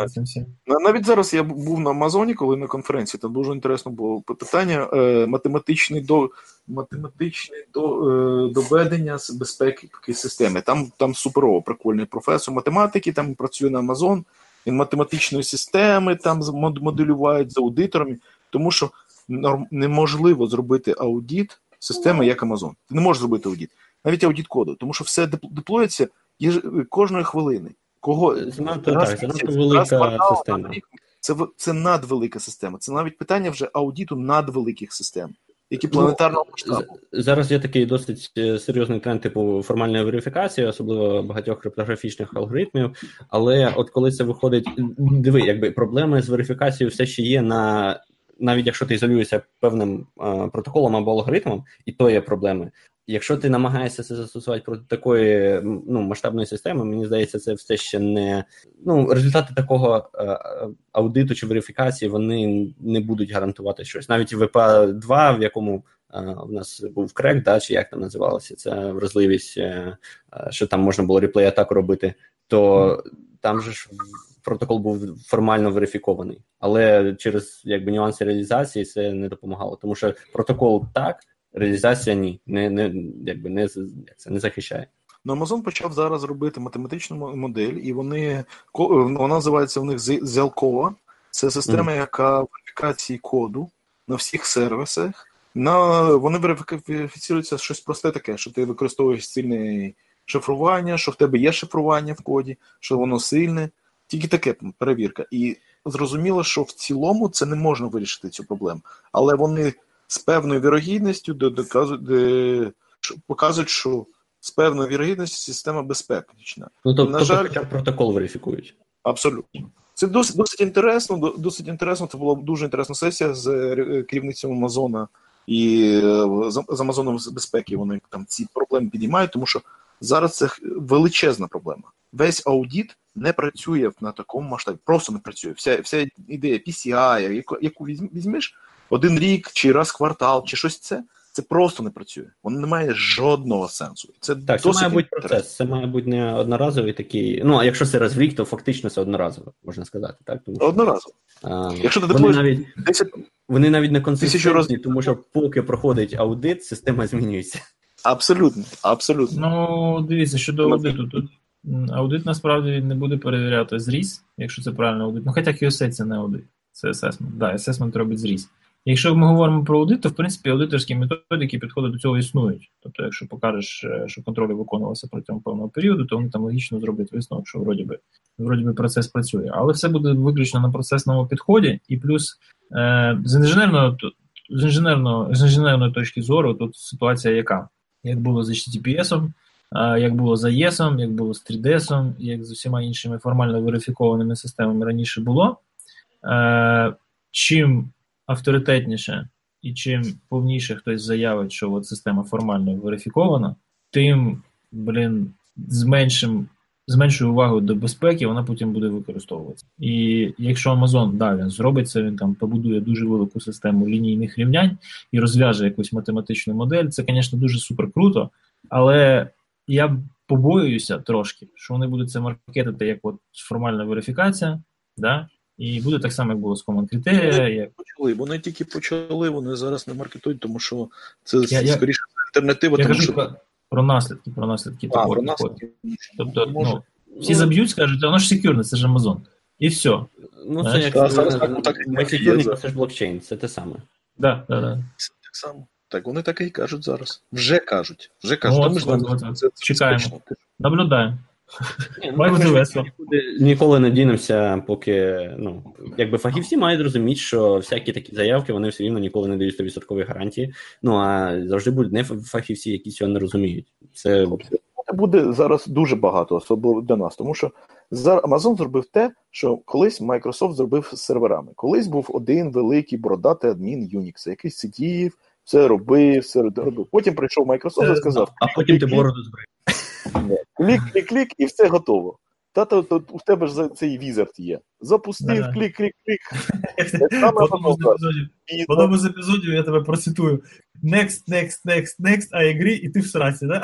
Навіть 0.67 1.05
зараз 1.05 1.33
я 1.33 1.43
був 1.43 1.79
на 1.79 1.89
Амазоні, 1.89 2.33
коли 2.33 2.57
на 2.57 2.67
конференції, 2.67 3.21
там 3.21 3.33
дуже 3.33 3.51
інтересно 3.51 3.91
було 3.91 4.21
питання 4.21 4.89
е, 4.93 5.25
математичний 5.27 6.01
до 6.01 6.29
математичне 6.67 7.57
до, 7.73 8.09
е, 8.09 8.53
доведення 8.53 9.17
безпеки 9.33 9.89
системи. 10.13 10.61
Там, 10.61 10.91
там 10.97 11.15
суперово 11.15 11.61
прикольний 11.61 12.05
професор 12.05 12.53
математики, 12.53 13.11
там 13.13 13.35
працює 13.35 13.69
на 13.69 13.79
Амазон, 13.79 14.25
він 14.67 14.75
математичної 14.75 15.43
системи 15.43 16.15
там 16.15 16.43
з- 16.43 16.49
мод- 16.49 16.81
моделювають 16.83 17.51
з 17.53 17.57
аудиторами, 17.57 18.17
тому 18.49 18.71
що 18.71 18.89
неможливо 19.71 20.47
зробити 20.47 20.95
аудит 20.97 21.59
системи 21.79 22.25
як 22.25 22.43
Амазон. 22.43 22.71
Ти 22.89 22.95
не 22.95 23.01
можеш 23.01 23.19
зробити 23.21 23.49
аудит, 23.49 23.69
навіть 24.05 24.23
аудит 24.23 24.47
коду, 24.47 24.75
тому 24.75 24.93
що 24.93 25.03
все 25.03 25.25
деп- 25.25 25.49
деплоїться 25.51 26.07
кожної 26.89 27.23
хвилини. 27.23 27.69
Кого 28.07 28.35
Занадто 28.35 28.95
раз 28.95 29.09
так, 29.09 29.19
занадто 29.19 29.51
велика 29.51 29.97
квартал, 29.97 30.35
система. 30.35 30.71
Це 31.19 31.35
це 31.57 31.73
надвелика 31.73 32.39
система. 32.39 32.77
Це 32.77 32.91
навіть 32.91 33.17
питання 33.17 33.49
вже 33.49 33.69
аудиту 33.73 34.15
надвеликих 34.15 34.93
систем, 34.93 35.29
які 35.69 35.87
планетарного 35.87 36.45
масштабу. 36.51 36.99
Зараз 37.11 37.51
є 37.51 37.59
такий 37.59 37.85
досить 37.85 38.31
е, 38.37 38.59
серйозний 38.59 38.99
тренд 38.99 39.21
типу 39.21 39.63
формальної 39.63 40.05
верифікації, 40.05 40.67
особливо 40.67 41.23
багатьох 41.23 41.59
криптографічних 41.61 42.35
алгоритмів. 42.35 42.91
Але 43.29 43.73
от 43.75 43.89
коли 43.89 44.11
це 44.11 44.23
виходить, 44.23 44.69
диви, 44.97 45.41
якби 45.41 45.71
проблеми 45.71 46.21
з 46.21 46.29
верифікацією 46.29 46.91
все 46.91 47.05
ще 47.05 47.21
є 47.23 47.41
на. 47.41 47.99
Навіть 48.39 48.65
якщо 48.65 48.85
ти 48.85 48.93
ізолюєшся 48.93 49.41
певним 49.59 50.07
е, 50.21 50.49
протоколом 50.53 50.95
або 50.95 51.11
алгоритмом, 51.11 51.63
і 51.85 51.91
то 51.91 52.09
є 52.09 52.21
проблеми. 52.21 52.71
Якщо 53.09 53.37
ти 53.37 53.49
намагаєшся 53.49 54.03
це 54.03 54.15
застосувати 54.15 54.63
проти 54.65 54.83
такої 54.87 55.61
ну, 55.63 56.01
масштабної 56.01 56.47
системи, 56.47 56.85
мені 56.85 57.05
здається, 57.05 57.39
це 57.39 57.53
все 57.53 57.77
ще 57.77 57.99
не 57.99 58.43
ну 58.85 59.13
результати 59.13 59.53
такого 59.55 60.09
е, 60.13 60.23
е, 60.23 60.39
аудиту 60.91 61.35
чи 61.35 61.47
верифікації 61.47 62.09
вони 62.09 62.67
не 62.79 62.99
будуть 62.99 63.31
гарантувати 63.31 63.85
щось. 63.85 64.09
Навіть 64.09 64.33
ВП 64.33 64.57
2 64.93 65.31
в 65.31 65.41
якому 65.41 65.85
е, 66.13 66.35
в 66.37 66.51
нас 66.51 66.81
був 66.95 67.13
крек, 67.13 67.43
да, 67.43 67.59
чи 67.59 67.73
як 67.73 67.89
там 67.89 67.99
називалося, 67.99 68.55
це 68.55 68.91
вразливість, 68.91 69.59
що 70.49 70.67
там 70.67 70.79
можна 70.79 71.03
було 71.03 71.19
реплей 71.19 71.45
атаку 71.45 71.73
робити, 71.73 72.13
то 72.47 73.03
там 73.41 73.61
же 73.61 73.71
ж 73.71 73.89
протокол 74.43 74.79
був 74.79 75.23
формально 75.23 75.71
верифікований, 75.71 76.41
але 76.59 77.15
через 77.15 77.61
якби 77.65 77.91
нюанси 77.91 78.25
реалізації 78.25 78.85
це 78.85 79.11
не 79.11 79.29
допомагало, 79.29 79.75
тому 79.75 79.95
що 79.95 80.13
протокол 80.33 80.85
так. 80.93 81.19
Реалізація 81.53 82.15
ні, 82.15 82.41
не, 82.45 82.69
не 82.69 82.93
якби 83.25 83.49
не 83.49 83.67
це 84.17 84.29
не 84.29 84.39
захищає. 84.39 84.87
Ну, 85.25 85.35
Amazon 85.35 85.61
почав 85.61 85.93
зараз 85.93 86.23
робити 86.23 86.59
математичну 86.59 87.35
модель, 87.35 87.73
і 87.73 87.93
вони 87.93 88.45
вона 88.73 89.27
називається 89.27 89.79
у 89.79 89.85
них 89.85 89.97
Zelkova. 89.97 90.93
Це 91.31 91.51
система, 91.51 91.93
яка 91.93 92.39
верифікації 92.39 93.19
коду 93.19 93.69
на 94.07 94.15
всіх 94.15 94.45
сервісах. 94.45 95.27
На 95.55 96.03
вони 96.15 96.37
верифіціруються 96.37 97.57
щось 97.57 97.79
просте 97.79 98.11
таке, 98.11 98.37
що 98.37 98.51
ти 98.51 98.65
використовуєш 98.65 99.29
сильне 99.29 99.93
шифрування, 100.25 100.97
що 100.97 101.11
в 101.11 101.15
тебе 101.15 101.37
є 101.37 101.51
шифрування 101.51 102.13
в 102.13 102.21
коді, 102.21 102.57
що 102.79 102.97
воно 102.97 103.19
сильне. 103.19 103.69
Тільки 104.07 104.27
таке 104.27 104.55
перевірка. 104.77 105.25
І 105.31 105.57
зрозуміло, 105.85 106.43
що 106.43 106.63
в 106.63 106.71
цілому 106.71 107.29
це 107.29 107.45
не 107.45 107.55
можна 107.55 107.87
вирішити 107.87 108.29
цю 108.29 108.43
проблему. 108.43 108.81
Але 109.11 109.35
вони 109.35 109.73
з 110.07 110.17
певною 110.17 110.61
вірогідністю 110.61 111.33
до- 111.33 111.49
доказують, 111.49 112.73
показують, 113.27 113.69
що 113.69 114.05
з 114.39 114.51
певною 114.51 114.89
вірогідністю 114.89 115.37
система 115.37 115.83
безпечна. 115.83 116.69
Ну 116.85 116.95
тобто, 116.95 117.11
На 117.11 117.23
жаль- 117.23 117.47
хоча 117.47 117.63
протокол 117.63 118.13
верифікують. 118.13 118.75
Абсолютно. 119.03 119.61
Це 119.93 120.07
досить, 120.07 120.35
досить 120.37 120.61
інтересно. 120.61 121.17
до- 121.17 121.35
Досить 121.37 121.67
інтересно. 121.67 122.07
Це 122.07 122.17
була 122.17 122.35
дуже 122.35 122.65
інтересна 122.65 122.95
сесія 122.95 123.33
з 123.33 123.47
е, 123.47 124.03
керівництвом 124.03 124.57
Амазона 124.57 125.07
і 125.47 125.91
е, 126.03 126.25
з 126.69 126.79
Амазоном 126.81 127.19
з 127.19 127.27
безпеки. 127.27 127.77
Вони 127.77 128.01
там 128.09 128.25
ці 128.27 128.47
проблеми 128.53 128.89
підіймають, 128.89 129.31
тому 129.31 129.45
що 129.45 129.61
зараз 130.01 130.35
це 130.37 130.49
величезна 130.61 131.47
проблема. 131.47 131.83
Весь 132.13 132.47
аудіт 132.47 132.97
не 133.15 133.33
працює 133.33 133.91
на 134.01 134.11
такому 134.11 134.49
масштабі. 134.49 134.77
Просто 134.85 135.13
не 135.13 135.19
працює. 135.19 135.51
Вся, 135.51 135.81
вся 135.81 136.07
ідея 136.27 136.57
PCI, 136.67 137.31
яку, 137.31 137.57
яку 137.61 137.85
візьм- 137.87 138.09
візьмеш 138.13 138.55
один 138.89 139.19
рік 139.19 139.49
чи 139.53 139.71
раз 139.71 139.91
квартал, 139.91 140.43
чи 140.45 140.57
щось 140.57 140.79
це. 140.79 141.03
Це 141.31 141.43
просто 141.43 141.83
не 141.83 141.89
працює. 141.89 142.25
Воно 142.43 142.59
не 142.59 142.67
має 142.67 142.93
жодного 142.93 143.67
сенсу. 143.69 144.13
Це 144.19 144.35
Так, 144.35 144.61
це 144.61 144.71
має 144.71 144.89
бути 144.89 145.07
процес. 145.11 145.55
Це 145.55 145.65
має 145.65 145.85
бути 145.87 146.09
не 146.09 146.33
одноразовий 146.33 146.93
такий. 146.93 147.41
Ну, 147.45 147.57
а 147.57 147.65
якщо 147.65 147.85
це 147.85 147.99
раз 147.99 148.15
в 148.17 148.19
рік, 148.19 148.35
то 148.35 148.45
фактично 148.45 148.89
це 148.89 149.01
одноразово, 149.01 149.53
можна 149.65 149.85
сказати, 149.85 150.15
так? 150.23 150.39
Тому 150.45 150.57
що, 150.57 150.67
Одноразово. 150.67 151.15
а, 151.43 151.71
Якщо 151.83 152.01
ти 152.01 152.07
вони 152.07 152.29
навіть 152.29 152.67
10 152.77 153.07
вони 153.49 153.69
навіть 153.69 153.91
не 153.91 154.01
консистентні, 154.01 154.51
разів. 154.51 154.81
тому 154.81 155.01
що 155.01 155.15
поки 155.33 155.61
проходить 155.61 156.13
аудит, 156.13 156.63
система 156.63 157.07
змінюється. 157.07 157.59
Абсолютно, 158.03 158.63
абсолютно. 158.81 159.49
Ну, 159.49 160.01
дивіться, 160.07 160.37
щодо 160.37 160.69
аудиту. 160.69 161.07
Тут 161.07 161.25
аудит 161.91 162.25
насправді 162.25 162.81
не 162.81 162.95
буде 162.95 163.17
перевіряти 163.17 163.79
зріз, 163.79 164.23
якщо 164.37 164.61
це 164.61 164.71
правильно 164.71 165.03
аудит. 165.03 165.25
Ну, 165.25 165.31
хоча 165.33 165.51
QSA 165.51 165.89
це 165.89 166.05
не 166.05 166.15
аудит, 166.15 166.43
це 166.71 166.87
assessment. 166.87 167.31
Да, 167.37 167.53
assessment 167.53 167.97
робить 167.97 168.19
зріз. 168.19 168.49
Якщо 168.89 169.15
ми 169.15 169.27
говоримо 169.27 169.63
про 169.63 169.79
аудит, 169.79 170.01
то 170.01 170.09
в 170.09 170.15
принципі 170.15 170.49
аудиторські 170.49 170.95
методики 170.95 171.59
підходи 171.59 171.89
до 171.89 171.97
цього 171.97 172.17
існують. 172.17 172.71
Тобто, 172.83 173.03
якщо 173.03 173.27
покажеш, 173.27 173.83
е, 173.83 174.03
що 174.07 174.23
контролі 174.23 174.53
виконувалися 174.53 175.07
протягом 175.11 175.41
певного 175.41 175.69
періоду, 175.69 176.05
то 176.05 176.15
вони 176.15 176.29
там 176.29 176.43
логічно 176.43 176.79
зроблять 176.79 177.11
висновок, 177.11 177.47
що 177.47 177.59
вроді 177.59 177.83
би, 177.83 177.99
вроді 178.37 178.63
би 178.63 178.73
процес 178.73 179.07
працює. 179.07 179.51
Але 179.53 179.73
все 179.73 179.89
буде 179.89 180.11
виключно 180.11 180.59
на 180.59 180.71
процесному 180.71 181.27
підході, 181.27 181.79
і 181.87 181.97
плюс 181.97 182.37
е, 182.71 183.19
з 183.25 183.35
інженерного 183.35 183.97
з 184.49 184.63
інженерного 184.63 185.35
з 185.35 185.41
інженерної 185.41 185.91
точки 185.93 186.21
зору 186.21 186.53
тут 186.53 186.75
ситуація 186.75 187.35
яка? 187.35 187.69
Як 188.03 188.19
було 188.19 188.43
з 188.43 188.49
HTTPS, 188.49 189.29
як 189.99 190.15
було 190.15 190.35
за 190.35 190.49
ЄСом, 190.49 190.99
як 190.99 191.11
було 191.11 191.33
з 191.33 191.51
3DS, 191.51 192.11
як 192.19 192.43
з 192.43 192.51
усіма 192.51 192.81
іншими 192.81 193.17
формально 193.17 193.61
верифікованими 193.61 194.35
системами 194.35 194.85
раніше 194.85 195.21
було. 195.21 195.57
Е, 196.23 196.93
Чим 197.31 197.89
авторитетніше 198.27 199.29
і 199.61 199.73
чим 199.73 200.03
повніше 200.29 200.75
хтось 200.75 201.01
заявить, 201.01 201.51
що 201.51 201.71
от 201.73 201.85
система 201.85 202.23
формально 202.23 202.75
верифікована, 202.75 203.55
тим, 203.91 204.41
блін, 204.71 205.33
з 205.67 205.83
меншим. 205.83 206.47
З 206.89 206.95
меншою 206.95 207.31
увагою 207.31 207.61
до 207.61 207.75
безпеки 207.75 208.27
вона 208.27 208.43
потім 208.43 208.73
буде 208.73 208.87
використовуватися. 208.87 209.65
І 209.79 210.33
якщо 210.37 210.73
Amazon 210.73 211.13
да, 211.13 211.35
він 211.35 211.49
зробить 211.49 211.89
це, 211.89 212.03
він 212.03 212.15
там 212.15 212.35
побудує 212.35 212.81
дуже 212.81 213.05
велику 213.05 213.39
систему 213.39 213.87
лінійних 213.89 214.37
рівнянь 214.37 214.77
і 215.11 215.19
розв'яже 215.19 215.65
якусь 215.65 215.93
математичну 215.93 216.53
модель, 216.53 216.87
це, 216.87 217.03
звісно, 217.09 217.39
дуже 217.39 217.59
супер 217.59 217.91
круто, 217.91 218.29
але 218.69 219.27
я 219.67 219.97
побоююся 220.27 220.97
трошки, 220.97 221.47
що 221.55 221.73
вони 221.73 221.87
будуть 221.87 222.11
це 222.11 222.19
маркетити 222.19 222.85
як 222.85 222.99
от 223.03 223.15
формальна 223.33 223.83
верифікація, 223.83 224.61
да? 224.97 225.27
І 225.57 225.81
буде 225.81 225.99
так 225.99 226.13
само, 226.13 226.31
як 226.31 226.39
було 226.39 226.55
з 226.55 226.65
Common 226.65 226.93
Criteria, 226.93 227.49
як 227.49 227.69
Почали. 227.71 228.13
Вони 228.13 228.39
тільки 228.39 228.65
почали, 228.65 229.29
вони 229.29 229.55
зараз 229.55 229.87
не 229.87 229.93
маркетують, 229.93 230.39
тому 230.39 230.59
що 230.59 230.87
це 231.23 231.37
Я- 231.37 231.61
я- 231.61 231.73
скоріше 231.73 232.01
альтернатива, 232.27 232.77
я 232.77 232.83
тому 232.83 232.95
кажу 232.95 233.13
що 233.13 233.33
про, 233.69 233.83
наслідки, 233.83 234.31
про 234.31 234.47
наслідки 234.47 234.89
а, 234.93 235.07
про 235.07 235.21
наслідки. 235.21 235.69
Тобто, 236.17 236.47
Може. 236.47 236.71
ну, 236.71 236.83
всі 237.19 237.33
заб'ють, 237.35 237.69
скажуть, 237.69 238.03
а 238.03 238.05
воно 238.05 238.19
ж 238.19 238.27
секюрне, 238.27 238.63
це 238.63 238.77
ж 238.77 238.87
Amazon. 238.87 239.17
І 239.59 239.67
все. 239.67 239.99
Ну, 240.47 240.63
це 240.63 240.79
як 240.79 240.93
та, 240.93 241.09
зараз 241.09 241.35
так, 241.35 241.63
так, 241.63 241.87
MySecurity, 241.87 242.57
це 242.57 242.67
ж 242.67 242.73
блокчейн, 242.73 243.21
це 243.21 243.37
те 243.37 243.47
саме. 243.47 243.75
Да, 244.17 244.43
да, 244.49 244.61
да. 244.61 244.83
Це 244.97 245.09
так 245.23 245.35
само. 245.35 245.67
Так, 245.89 246.05
вони 246.05 246.21
так 246.21 246.41
і 246.41 246.49
кажуть 246.49 246.83
зараз. 246.83 247.23
Вже 247.31 247.59
кажуть. 247.59 248.11
Вже 248.23 248.35
кажуть. 248.35 248.59
От, 248.59 248.67
Та 248.67 248.73
ми 248.73 248.79
ж 248.79 248.85
от, 248.89 249.23
от, 249.23 249.37
це, 249.37 249.49
це 249.53 249.65
чекаємо. 249.65 250.21
Наблюдаємо. 250.59 251.17
Ні, 252.03 252.13
ну, 252.17 252.51
весело. 252.53 252.85
нікуди- 252.85 253.37
Ніколи 253.39 253.79
не 253.79 253.89
дінемося, 253.91 254.63
поки 254.67 255.29
ну 255.37 255.63
якби 255.97 256.17
фахівці 256.17 256.57
мають 256.57 256.81
розуміти, 256.81 257.19
що 257.19 257.55
всякі 257.55 257.91
такі 257.91 258.15
заявки 258.15 258.53
вони 258.53 258.69
все 258.69 258.83
рівно 258.83 258.99
ніколи 258.99 259.27
не 259.27 259.37
дають 259.37 259.59
100% 259.59 260.07
гарантії. 260.07 260.53
Ну 260.81 260.95
а 260.95 261.37
завжди 261.47 261.71
будуть 261.71 261.93
не 261.93 262.03
фахівці, 262.03 262.71
які 262.71 262.91
цього 262.91 263.11
не 263.11 263.19
розуміють. 263.19 263.67
Це 263.93 264.27
Це 264.87 264.93
буде 264.93 265.31
зараз 265.33 265.67
дуже 265.67 265.95
багато, 265.95 266.35
особливо 266.35 266.81
для 266.81 266.95
нас, 266.95 267.15
тому 267.15 267.33
що 267.33 267.51
зараз 267.91 268.23
Amazon 268.23 268.57
зробив 268.57 268.85
те, 268.85 269.11
що 269.31 269.57
колись 269.57 270.01
Microsoft 270.01 270.53
зробив 270.53 270.89
з 270.93 271.01
серверами. 271.01 271.51
Колись 271.55 271.87
був 271.87 272.07
один 272.09 272.51
великий 272.51 272.99
бородатий 272.99 273.51
адмін 273.51 273.89
Unix, 273.93 274.29
який 274.29 274.51
сидів, 274.51 275.17
все 275.43 275.67
робив, 275.67 276.21
все 276.21 276.41
робив. 276.41 276.87
Потім 276.91 277.15
прийшов 277.15 277.47
Microsoft 277.47 277.93
і 277.93 277.95
сказав: 277.95 278.29
а 278.41 278.47
потім 278.55 278.79
ти 278.79 278.85
бороду 278.85 279.23
збрив. 279.23 279.45
Клік, 280.57 280.81
клік, 280.93 281.07
клік, 281.07 281.29
і 281.37 281.45
все 281.45 281.67
готово. 281.67 282.17
Та 282.53 282.65
то, 282.65 282.83
то 282.83 283.03
у 283.09 283.19
тебе 283.19 283.47
ж 283.47 283.53
за- 283.53 283.69
цей 283.69 283.97
візард 283.97 284.31
є. 284.37 284.59
Запустив, 284.81 285.27
Да-да. 285.27 285.53
клік, 285.53 285.75
клік, 285.75 285.93
клік. 286.05 286.19
В 288.67 288.71
одному 288.71 288.97
з 288.97 289.05
епізодів- 289.05 289.53
я 289.53 289.63
тебе 289.63 289.81
процитую. 289.81 290.43
Next, 290.83 291.29
next, 291.29 291.57
next, 291.65 291.95
next, 291.99 292.29
I 292.33 292.57
agree, 292.57 292.79
і 292.79 292.89
ти 292.89 292.99
в 292.99 293.07
сраці, 293.07 293.45
да? 293.47 293.63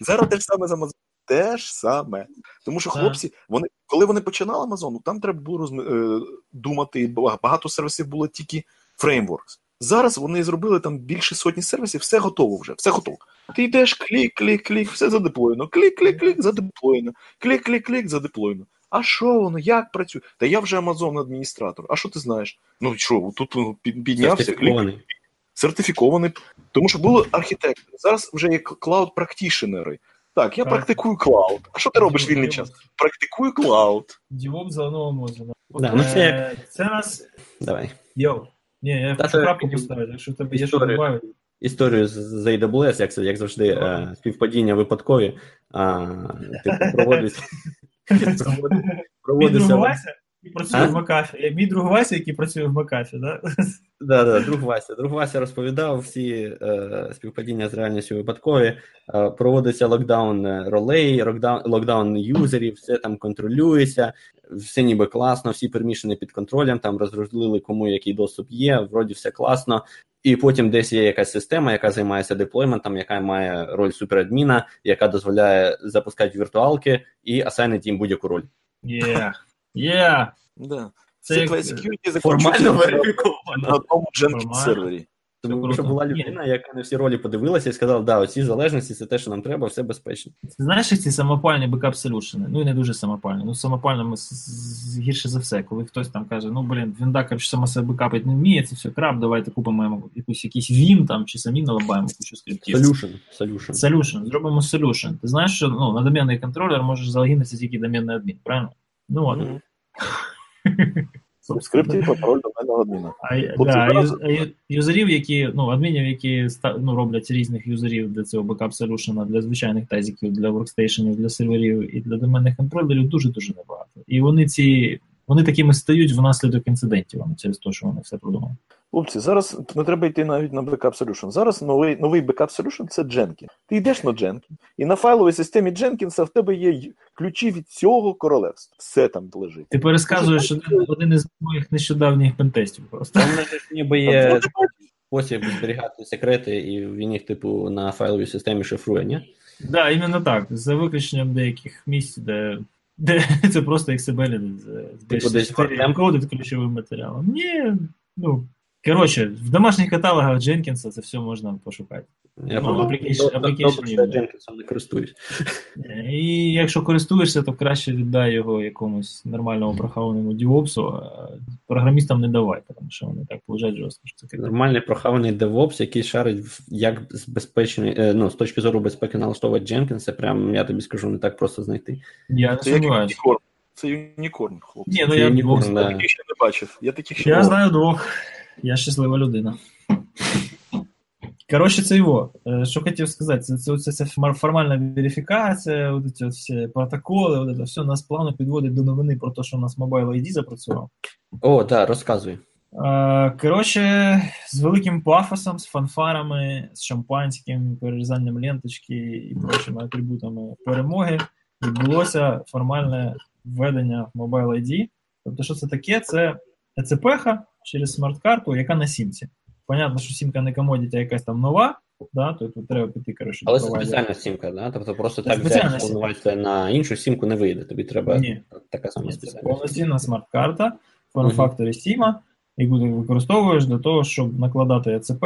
Зараз 0.00 0.28
те 0.28 0.36
ж 0.36 0.42
саме 0.42 0.66
з 0.68 0.72
Амазоном. 0.72 0.92
Те 1.26 1.56
ж 1.56 1.74
саме. 1.74 2.26
Тому 2.64 2.80
що 2.80 2.90
хлопці, 2.90 3.32
вони, 3.48 3.68
коли 3.86 4.04
вони 4.04 4.20
починали 4.20 4.64
Амазон, 4.64 4.98
там 4.98 5.20
треба 5.20 5.40
було 5.40 5.58
розм... 5.58 5.80
е, 5.80 6.20
думати, 6.52 7.14
багато 7.42 7.68
сервісів 7.68 8.06
було 8.06 8.28
тільки 8.28 8.64
фреймворкс. 8.96 9.60
Зараз 9.82 10.18
вони 10.18 10.44
зробили 10.44 10.80
там 10.80 10.98
більше 10.98 11.34
сотні 11.34 11.62
сервісів, 11.62 12.00
все 12.00 12.18
готово 12.18 12.56
вже, 12.58 12.72
все 12.72 12.90
готово. 12.90 13.16
Ти 13.56 13.62
йдеш, 13.64 13.94
клік, 13.94 14.34
клік, 14.34 14.62
клік, 14.62 14.90
все 14.90 15.10
задеплоєно, 15.10 15.68
клік, 15.68 15.98
клік, 15.98 16.20
клік, 16.20 16.42
задеплоєно, 16.42 17.12
клік, 17.38 17.62
клік, 17.62 17.86
клік, 17.86 18.08
задеплоєно. 18.08 18.66
А 18.90 19.02
що 19.02 19.40
воно, 19.40 19.58
як 19.58 19.92
працює? 19.92 20.22
Та 20.38 20.46
я 20.46 20.60
вже 20.60 20.78
Амазон 20.78 21.18
адміністратор. 21.18 21.86
А 21.88 21.96
що 21.96 22.08
ти 22.08 22.18
знаєш? 22.18 22.58
Ну 22.80 22.94
що, 22.96 23.32
тут 23.36 23.52
ну, 23.56 23.76
під- 23.82 24.04
піднявся, 24.04 24.44
клік, 24.44 24.46
Сертифікований. 24.46 25.00
сертифікований, 25.54 26.30
тому 26.72 26.88
що 26.88 26.98
були 26.98 27.26
архітектори. 27.30 27.96
Зараз 27.98 28.30
вже 28.34 28.48
є 28.52 28.58
cloud 28.58 29.14
practitioner 29.14 29.86
и. 29.86 29.98
Так, 30.34 30.58
я 30.58 30.64
Так. 30.64 30.72
практикую 30.72 31.16
cloud. 31.16 31.60
А 31.72 31.78
що 31.78 31.90
ти 31.90 32.00
робиш 32.00 32.28
вільний 32.30 32.48
час? 32.48 32.72
Практикую 32.96 33.52
cloud. 33.52 34.20
Девоп 34.30 34.70
зеленого 34.70 35.12
мозку. 35.12 35.52
Да, 35.70 35.92
ну 35.96 36.04
це 36.04 36.18
як- 36.20 36.34
Е, 36.34 36.56
Це 36.70 36.84
нас. 36.84 37.26
Давай. 37.60 37.90
Йоу. 38.16 38.46
Ні, 38.82 38.90
я 38.90 39.14
Та 39.14 39.24
хочу 39.24 39.38
крапку 39.38 39.70
поставити, 39.70 40.10
якщо 40.10 40.32
в 40.32 40.34
тебе 40.34 40.56
є 40.56 40.66
що 40.66 40.78
додати. 40.78 41.26
Історію 41.60 42.06
з, 42.06 42.46
AWS, 42.46 43.00
як, 43.00 43.18
як 43.18 43.36
завжди, 43.36 43.68
е, 43.68 44.12
співпадіння 44.16 44.74
випадкові. 44.74 45.38
А, 45.70 46.06
типу, 46.64 46.76
проводиться, 46.96 47.42
проводиться, 49.22 49.58
Мій 49.66 49.76
друг 49.76 49.80
Вася, 49.80 50.14
який 50.42 50.54
працює 50.54 50.86
в 50.86 50.92
Макафі. 50.92 51.36
Е, 51.36 51.50
який 52.14 52.34
працює 52.34 52.64
в 52.64 52.72
Макафі, 52.72 53.18
да? 53.18 53.40
Да, 54.02 54.24
да, 54.24 54.40
друг 54.40 54.60
Вася. 54.60 54.94
Друг 54.94 55.12
Вася 55.12 55.40
розповідав 55.40 55.98
всі 55.98 56.56
е, 56.62 57.10
співпадіння 57.14 57.68
з 57.68 57.74
реальністю 57.74 58.16
випадкові. 58.16 58.78
Е, 59.14 59.30
проводиться 59.30 59.86
lockdown 59.86 60.46
е, 60.46 60.64
ролей, 60.70 61.22
lockdown, 61.22 61.62
lockdown 61.64 62.16
юзерів, 62.16 62.74
все 62.74 62.98
там 62.98 63.16
контролюється, 63.16 64.12
все 64.50 64.82
ніби 64.82 65.06
класно, 65.06 65.50
всі 65.50 65.68
перемішані 65.68 66.16
під 66.16 66.32
контролем, 66.32 66.78
там 66.78 66.96
розрозділили, 66.96 67.60
кому 67.60 67.88
який 67.88 68.14
доступ 68.14 68.46
є, 68.50 68.88
вроді 68.90 69.14
все 69.14 69.30
класно. 69.30 69.84
І 70.22 70.36
потім 70.36 70.70
десь 70.70 70.92
є 70.92 71.02
якась 71.02 71.32
система, 71.32 71.72
яка 71.72 71.90
займається 71.90 72.34
деплойментом, 72.34 72.96
яка 72.96 73.20
має 73.20 73.66
роль 73.66 73.90
суперадміна, 73.90 74.66
яка 74.84 75.08
дозволяє 75.08 75.78
запускати 75.82 76.38
віртуалки 76.38 77.04
і 77.24 77.42
асайнити 77.42 77.88
їм 77.88 77.98
будь-яку 77.98 78.28
роль. 78.28 78.42
Є. 78.82 79.32
Є. 79.74 80.32
Да. 80.56 80.90
Це 81.22 81.34
Це 81.34 81.40
як- 81.40 81.50
security 81.50 82.20
Формально 82.20 82.78
закінчується 82.78 83.22
на 83.56 83.78
тому 83.78 84.08
Jenkins 84.22 84.54
сервері. 84.54 85.06
Тому 85.42 85.72
що 85.72 85.82
була 85.82 86.06
людина, 86.06 86.44
яка 86.44 86.72
на 86.74 86.82
всі 86.82 86.96
ролі 86.96 87.18
подивилася 87.18 87.70
і 87.70 87.72
сказала, 87.72 88.00
да, 88.02 88.18
оці 88.18 88.42
залежності 88.42 88.94
це 88.94 89.06
те, 89.06 89.18
що 89.18 89.30
нам 89.30 89.42
треба, 89.42 89.66
все 89.66 89.82
безпечно. 89.82 90.32
Знаєш 90.58 90.88
ці 90.88 91.10
самопальні 91.10 91.66
бекап 91.66 91.96
солюшени? 91.96 92.46
Ну 92.48 92.62
і 92.62 92.64
не 92.64 92.74
дуже 92.74 92.94
самопальні. 92.94 93.42
Ну, 93.44 93.54
самопальними 93.54 94.16
гірше 94.98 95.28
за 95.28 95.38
все, 95.38 95.62
коли 95.62 95.84
хтось 95.84 96.08
там 96.08 96.24
каже, 96.24 96.50
ну 96.50 96.62
блін, 96.62 96.96
вінда, 97.00 97.24
коротше, 97.24 97.48
сама 97.48 97.66
себе 97.66 97.86
бекапить 97.86 98.26
не 98.26 98.34
вміє, 98.34 98.62
це 98.62 98.76
все 98.76 98.90
крап, 98.90 99.18
давайте 99.18 99.50
купимо 99.50 100.02
якусь 100.14 100.44
якийсь 100.44 100.70
Vim 100.70 101.06
там 101.06 101.26
чи 101.26 101.38
самі 101.38 101.62
налабаємо 101.62 102.08
кучу 102.18 102.36
скриптів. 102.36 102.76
Solution. 102.76 103.10
Solution. 103.40 103.72
Solution, 103.72 104.26
зробимо 104.26 104.60
solution. 104.60 105.10
Ти 105.16 105.28
знаєш, 105.28 105.56
що 105.56 105.68
ну, 105.68 105.92
на 105.92 106.02
доменний 106.02 106.38
контролер 106.38 106.82
можеш 106.82 107.08
залогінитися 107.08 107.56
тільки 107.56 107.78
доменний 107.78 108.16
адмін, 108.16 108.36
правильно? 108.44 108.70
Ну 109.08 109.26
от. 109.26 109.38
Мгм. 109.38 109.60
В 111.48 111.94
і 111.94 112.20
пароль 112.20 112.40
доменного 112.40 112.82
адміна. 112.82 113.12
А, 113.22 113.64
да, 113.64 113.72
зараз- 113.72 114.14
юзерів, 114.68 115.10
які, 115.10 115.48
ну, 115.54 115.68
адмінів, 115.68 116.06
які 116.06 116.48
ну, 116.78 116.96
роблять 116.96 117.30
різних 117.30 117.66
юзерів 117.66 118.12
для 118.12 118.24
цього 118.24 118.44
бекап 118.44 118.74
солюшена, 118.74 119.24
для 119.24 119.42
звичайних 119.42 119.86
тазиків, 119.86 120.32
для 120.32 120.50
воркстейшенів, 120.50 121.16
для 121.16 121.28
серверів 121.28 121.96
і 121.96 122.00
для 122.00 122.16
доменних 122.16 122.56
контролерів 122.56 123.08
дуже-дуже 123.08 123.54
небагато. 123.56 124.00
І 124.06 124.20
вони 124.20 124.46
ці, 124.46 125.00
вони 125.28 125.42
такими 125.42 125.74
стають 125.74 126.12
внаслідок 126.12 126.66
інцидентів, 126.66 127.22
а 127.24 127.28
не 127.28 127.34
через 127.34 127.58
те, 127.58 127.72
що 127.72 127.86
вони 127.86 128.00
все 128.00 128.16
продумали. 128.16 128.54
Хлопці, 128.92 129.18
зараз 129.18 129.60
не 129.76 129.84
треба 129.84 130.06
йти 130.06 130.24
навіть 130.24 130.52
на 130.52 130.62
Backup 130.62 131.04
Solution. 131.04 131.30
Зараз 131.30 131.62
новий, 131.62 131.96
новий 131.96 132.22
Backup 132.22 132.62
Solution 132.62 132.86
це 132.88 133.02
Jenkins. 133.02 133.48
Ти 133.66 133.76
йдеш 133.76 134.04
на 134.04 134.10
Jenkins, 134.10 134.58
і 134.78 134.84
на 134.84 134.96
файловій 134.96 135.32
системі 135.32 135.70
Jenkins 135.70 136.24
в 136.24 136.28
тебе 136.28 136.54
є 136.54 136.80
ключі 137.14 137.50
від 137.50 137.68
цього 137.68 138.14
королевства. 138.14 138.76
Все 138.78 139.08
там 139.08 139.30
лежить. 139.34 139.66
Ти 139.68 139.78
пересказуєш 139.78 140.52
один, 140.52 140.84
один 140.88 141.12
із 141.12 141.26
моїх 141.40 141.72
нещодавніх 141.72 142.36
пентестів 142.36 142.84
просто. 142.90 143.20
Там 143.20 143.28
ж 143.28 143.68
ніби 143.72 144.00
є 144.00 144.40
спосіб 145.06 145.44
зберігати 145.58 146.04
секрети, 146.04 146.56
і 146.56 146.86
він 146.86 147.12
їх, 147.12 147.24
типу, 147.24 147.70
на 147.70 147.92
файловій 147.92 148.26
системі 148.26 148.64
шифрує, 148.64 149.04
ні? 149.04 149.14
Так, 149.60 149.70
да, 149.70 149.90
іменно 149.90 150.20
так. 150.20 150.46
За 150.50 150.74
виключенням 150.74 151.34
деяких 151.34 151.82
місць, 151.86 152.16
де, 152.18 152.58
де 152.98 153.24
це 153.52 153.62
просто 153.62 153.92
XML 153.92 154.58
з 154.58 155.04
Типу 155.08 155.30
десь 155.30 155.58
Артем? 155.58 155.94
кодить 155.94 156.30
ключовим 156.30 156.72
матеріалом. 156.72 157.26
Ні, 157.34 157.72
ну. 158.16 158.44
Коротше, 158.84 159.26
в 159.26 159.50
домашніх 159.50 159.90
каталогах 159.90 160.38
Дженкінса 160.40 160.90
це 160.90 161.00
все 161.00 161.18
можна 161.18 161.58
пошукати. 161.64 162.06
Я 162.46 162.60
Ну, 162.60 162.82
application- 162.82 163.40
application 163.40 163.96
добре, 163.96 164.28
що 164.40 164.52
я 164.52 164.56
не 164.56 164.62
користуюсь. 164.62 165.14
І 166.10 166.52
якщо 166.52 166.82
користуєшся, 166.82 167.42
то 167.42 167.52
краще 167.52 167.92
віддай 167.92 168.32
його 168.32 168.62
якомусь 168.62 169.24
нормальному 169.24 169.78
прохаваному 169.78 170.32
діопсу, 170.32 170.88
а 170.88 171.28
програмістам 171.66 172.20
не 172.20 172.28
давай, 172.28 172.60
тому 172.78 172.90
що 172.90 173.06
вони 173.06 173.26
так 173.28 173.40
получають 173.46 173.76
жорстко. 173.76 174.02
Що 174.04 174.26
це. 174.26 174.36
Нормальний 174.36 174.80
прохаваний 174.80 175.32
DevOps, 175.32 175.80
який 175.80 176.02
шарить, 176.02 176.44
як 176.68 177.02
з 177.10 177.28
безпечної, 177.28 177.94
е, 177.98 178.14
ну, 178.14 178.30
з 178.30 178.34
точки 178.34 178.60
зору 178.60 178.80
безпеки 178.80 179.18
налаштовувати 179.18 179.96
це 179.98 180.12
прям, 180.12 180.54
я 180.54 180.64
тобі 180.64 180.80
скажу, 180.80 181.08
не 181.08 181.18
так 181.18 181.36
просто 181.36 181.62
знайти. 181.62 182.02
Я 182.28 182.52
не 182.54 182.62
сумніваюся. 182.62 183.16
Це 183.74 183.88
юнікорн, 183.88 184.58
хлопці. 184.60 184.90
Ні, 184.90 185.04
ну 185.08 185.14
Це 185.14 185.20
я, 185.20 185.28
Unicorn, 185.28 185.68
я, 185.68 185.74
да. 185.74 185.80
Я 185.80 185.88
таких 185.88 186.10
ще 186.10 186.22
не 186.28 186.46
бачив. 186.46 186.78
Я 186.82 186.92
таких 186.92 187.18
ще 187.18 187.30
я 187.30 187.36
не 187.36 187.44
знаю 187.44 187.70
двох. 187.70 188.06
Я 188.62 188.76
щаслива 188.76 189.18
людина. 189.18 189.54
Коротше, 191.50 191.82
це 191.82 191.96
його. 191.96 192.32
Е, 192.46 192.64
Що 192.64 192.80
хотів 192.80 193.08
сказати, 193.08 193.40
це, 193.40 193.56
це, 193.56 193.76
це, 193.76 193.92
це 193.92 194.06
формальна 194.34 194.92
верифікація, 194.96 195.92
от 195.92 196.16
ці 196.16 196.24
от 196.24 196.32
всі 196.32 196.68
протоколи, 196.74 197.38
от 197.38 197.56
це 197.56 197.62
все 197.62 197.84
нас 197.84 198.02
плавно 198.02 198.32
підводить 198.32 198.74
до 198.74 198.82
новини 198.82 199.16
про 199.20 199.30
те, 199.30 199.42
що 199.42 199.56
у 199.56 199.60
нас 199.60 199.78
Mobile 199.78 200.08
ID 200.08 200.32
запрацював. 200.32 200.90
О, 201.40 201.64
так, 201.64 201.88
розказуй. 201.88 202.38
Е, 202.84 203.30
Коротше, 203.30 203.82
з 204.52 204.60
великим 204.60 205.02
пафосом, 205.02 205.58
з 205.58 205.64
фанфарами, 205.64 206.68
з 206.72 206.82
шампанським, 206.82 207.76
перерізанням 207.76 208.34
ленточки 208.34 208.94
і 209.30 209.34
прочими 209.34 209.84
атрибутами 209.84 210.54
перемоги 210.66 211.18
відбулося 211.62 212.40
формальне 212.46 213.16
введення 213.44 214.06
Mobile 214.14 214.48
ID. 214.48 214.88
Тобто, 215.24 215.42
що 215.42 215.54
це 215.54 215.66
таке? 215.66 216.00
Це 216.00 216.36
ЕЦП 216.76 217.06
через 217.64 217.92
смарт-карту, 217.92 218.56
яка 218.56 218.74
на 218.74 218.86
сімці. 218.86 219.28
Понятно, 219.66 219.98
що 219.98 220.14
сімка 220.14 220.42
не 220.42 220.52
комодіті, 220.52 220.96
а 220.96 221.00
якась 221.00 221.22
там 221.22 221.40
нова, 221.40 221.78
да? 222.12 222.32
то 222.32 222.48
тут 222.48 222.68
треба 222.68 222.92
піти, 222.92 223.12
коротше, 223.12 223.44
Але 223.48 223.60
це 223.60 223.66
спеціальна 223.66 224.14
сімка, 224.14 224.50
да? 224.50 224.70
Тобто 224.70 224.94
просто 224.94 225.22
Це 225.22 225.30
так 225.30 225.38
взяти, 225.38 225.60
сімка. 225.60 225.78
спланувати 225.80 226.36
на 226.36 226.70
іншу 226.70 226.96
сімку 226.96 227.26
не 227.26 227.36
вийде. 227.36 227.64
Тобі 227.64 227.84
треба 227.84 228.18
Ні. 228.18 228.42
така 228.70 228.90
сама 228.90 229.12
спеціальна. 229.12 229.48
повноцінна 229.48 229.98
смарт-карта 229.98 230.66
в 231.08 231.12
форм-факторі 231.12 231.72
Сіма, 231.72 232.20
яку 232.56 232.78
ти 232.80 232.84
використовуєш 232.88 233.66
для 233.66 233.78
того, 233.78 234.04
щоб 234.04 234.38
накладати 234.40 234.90
ЕЦП 234.90 235.24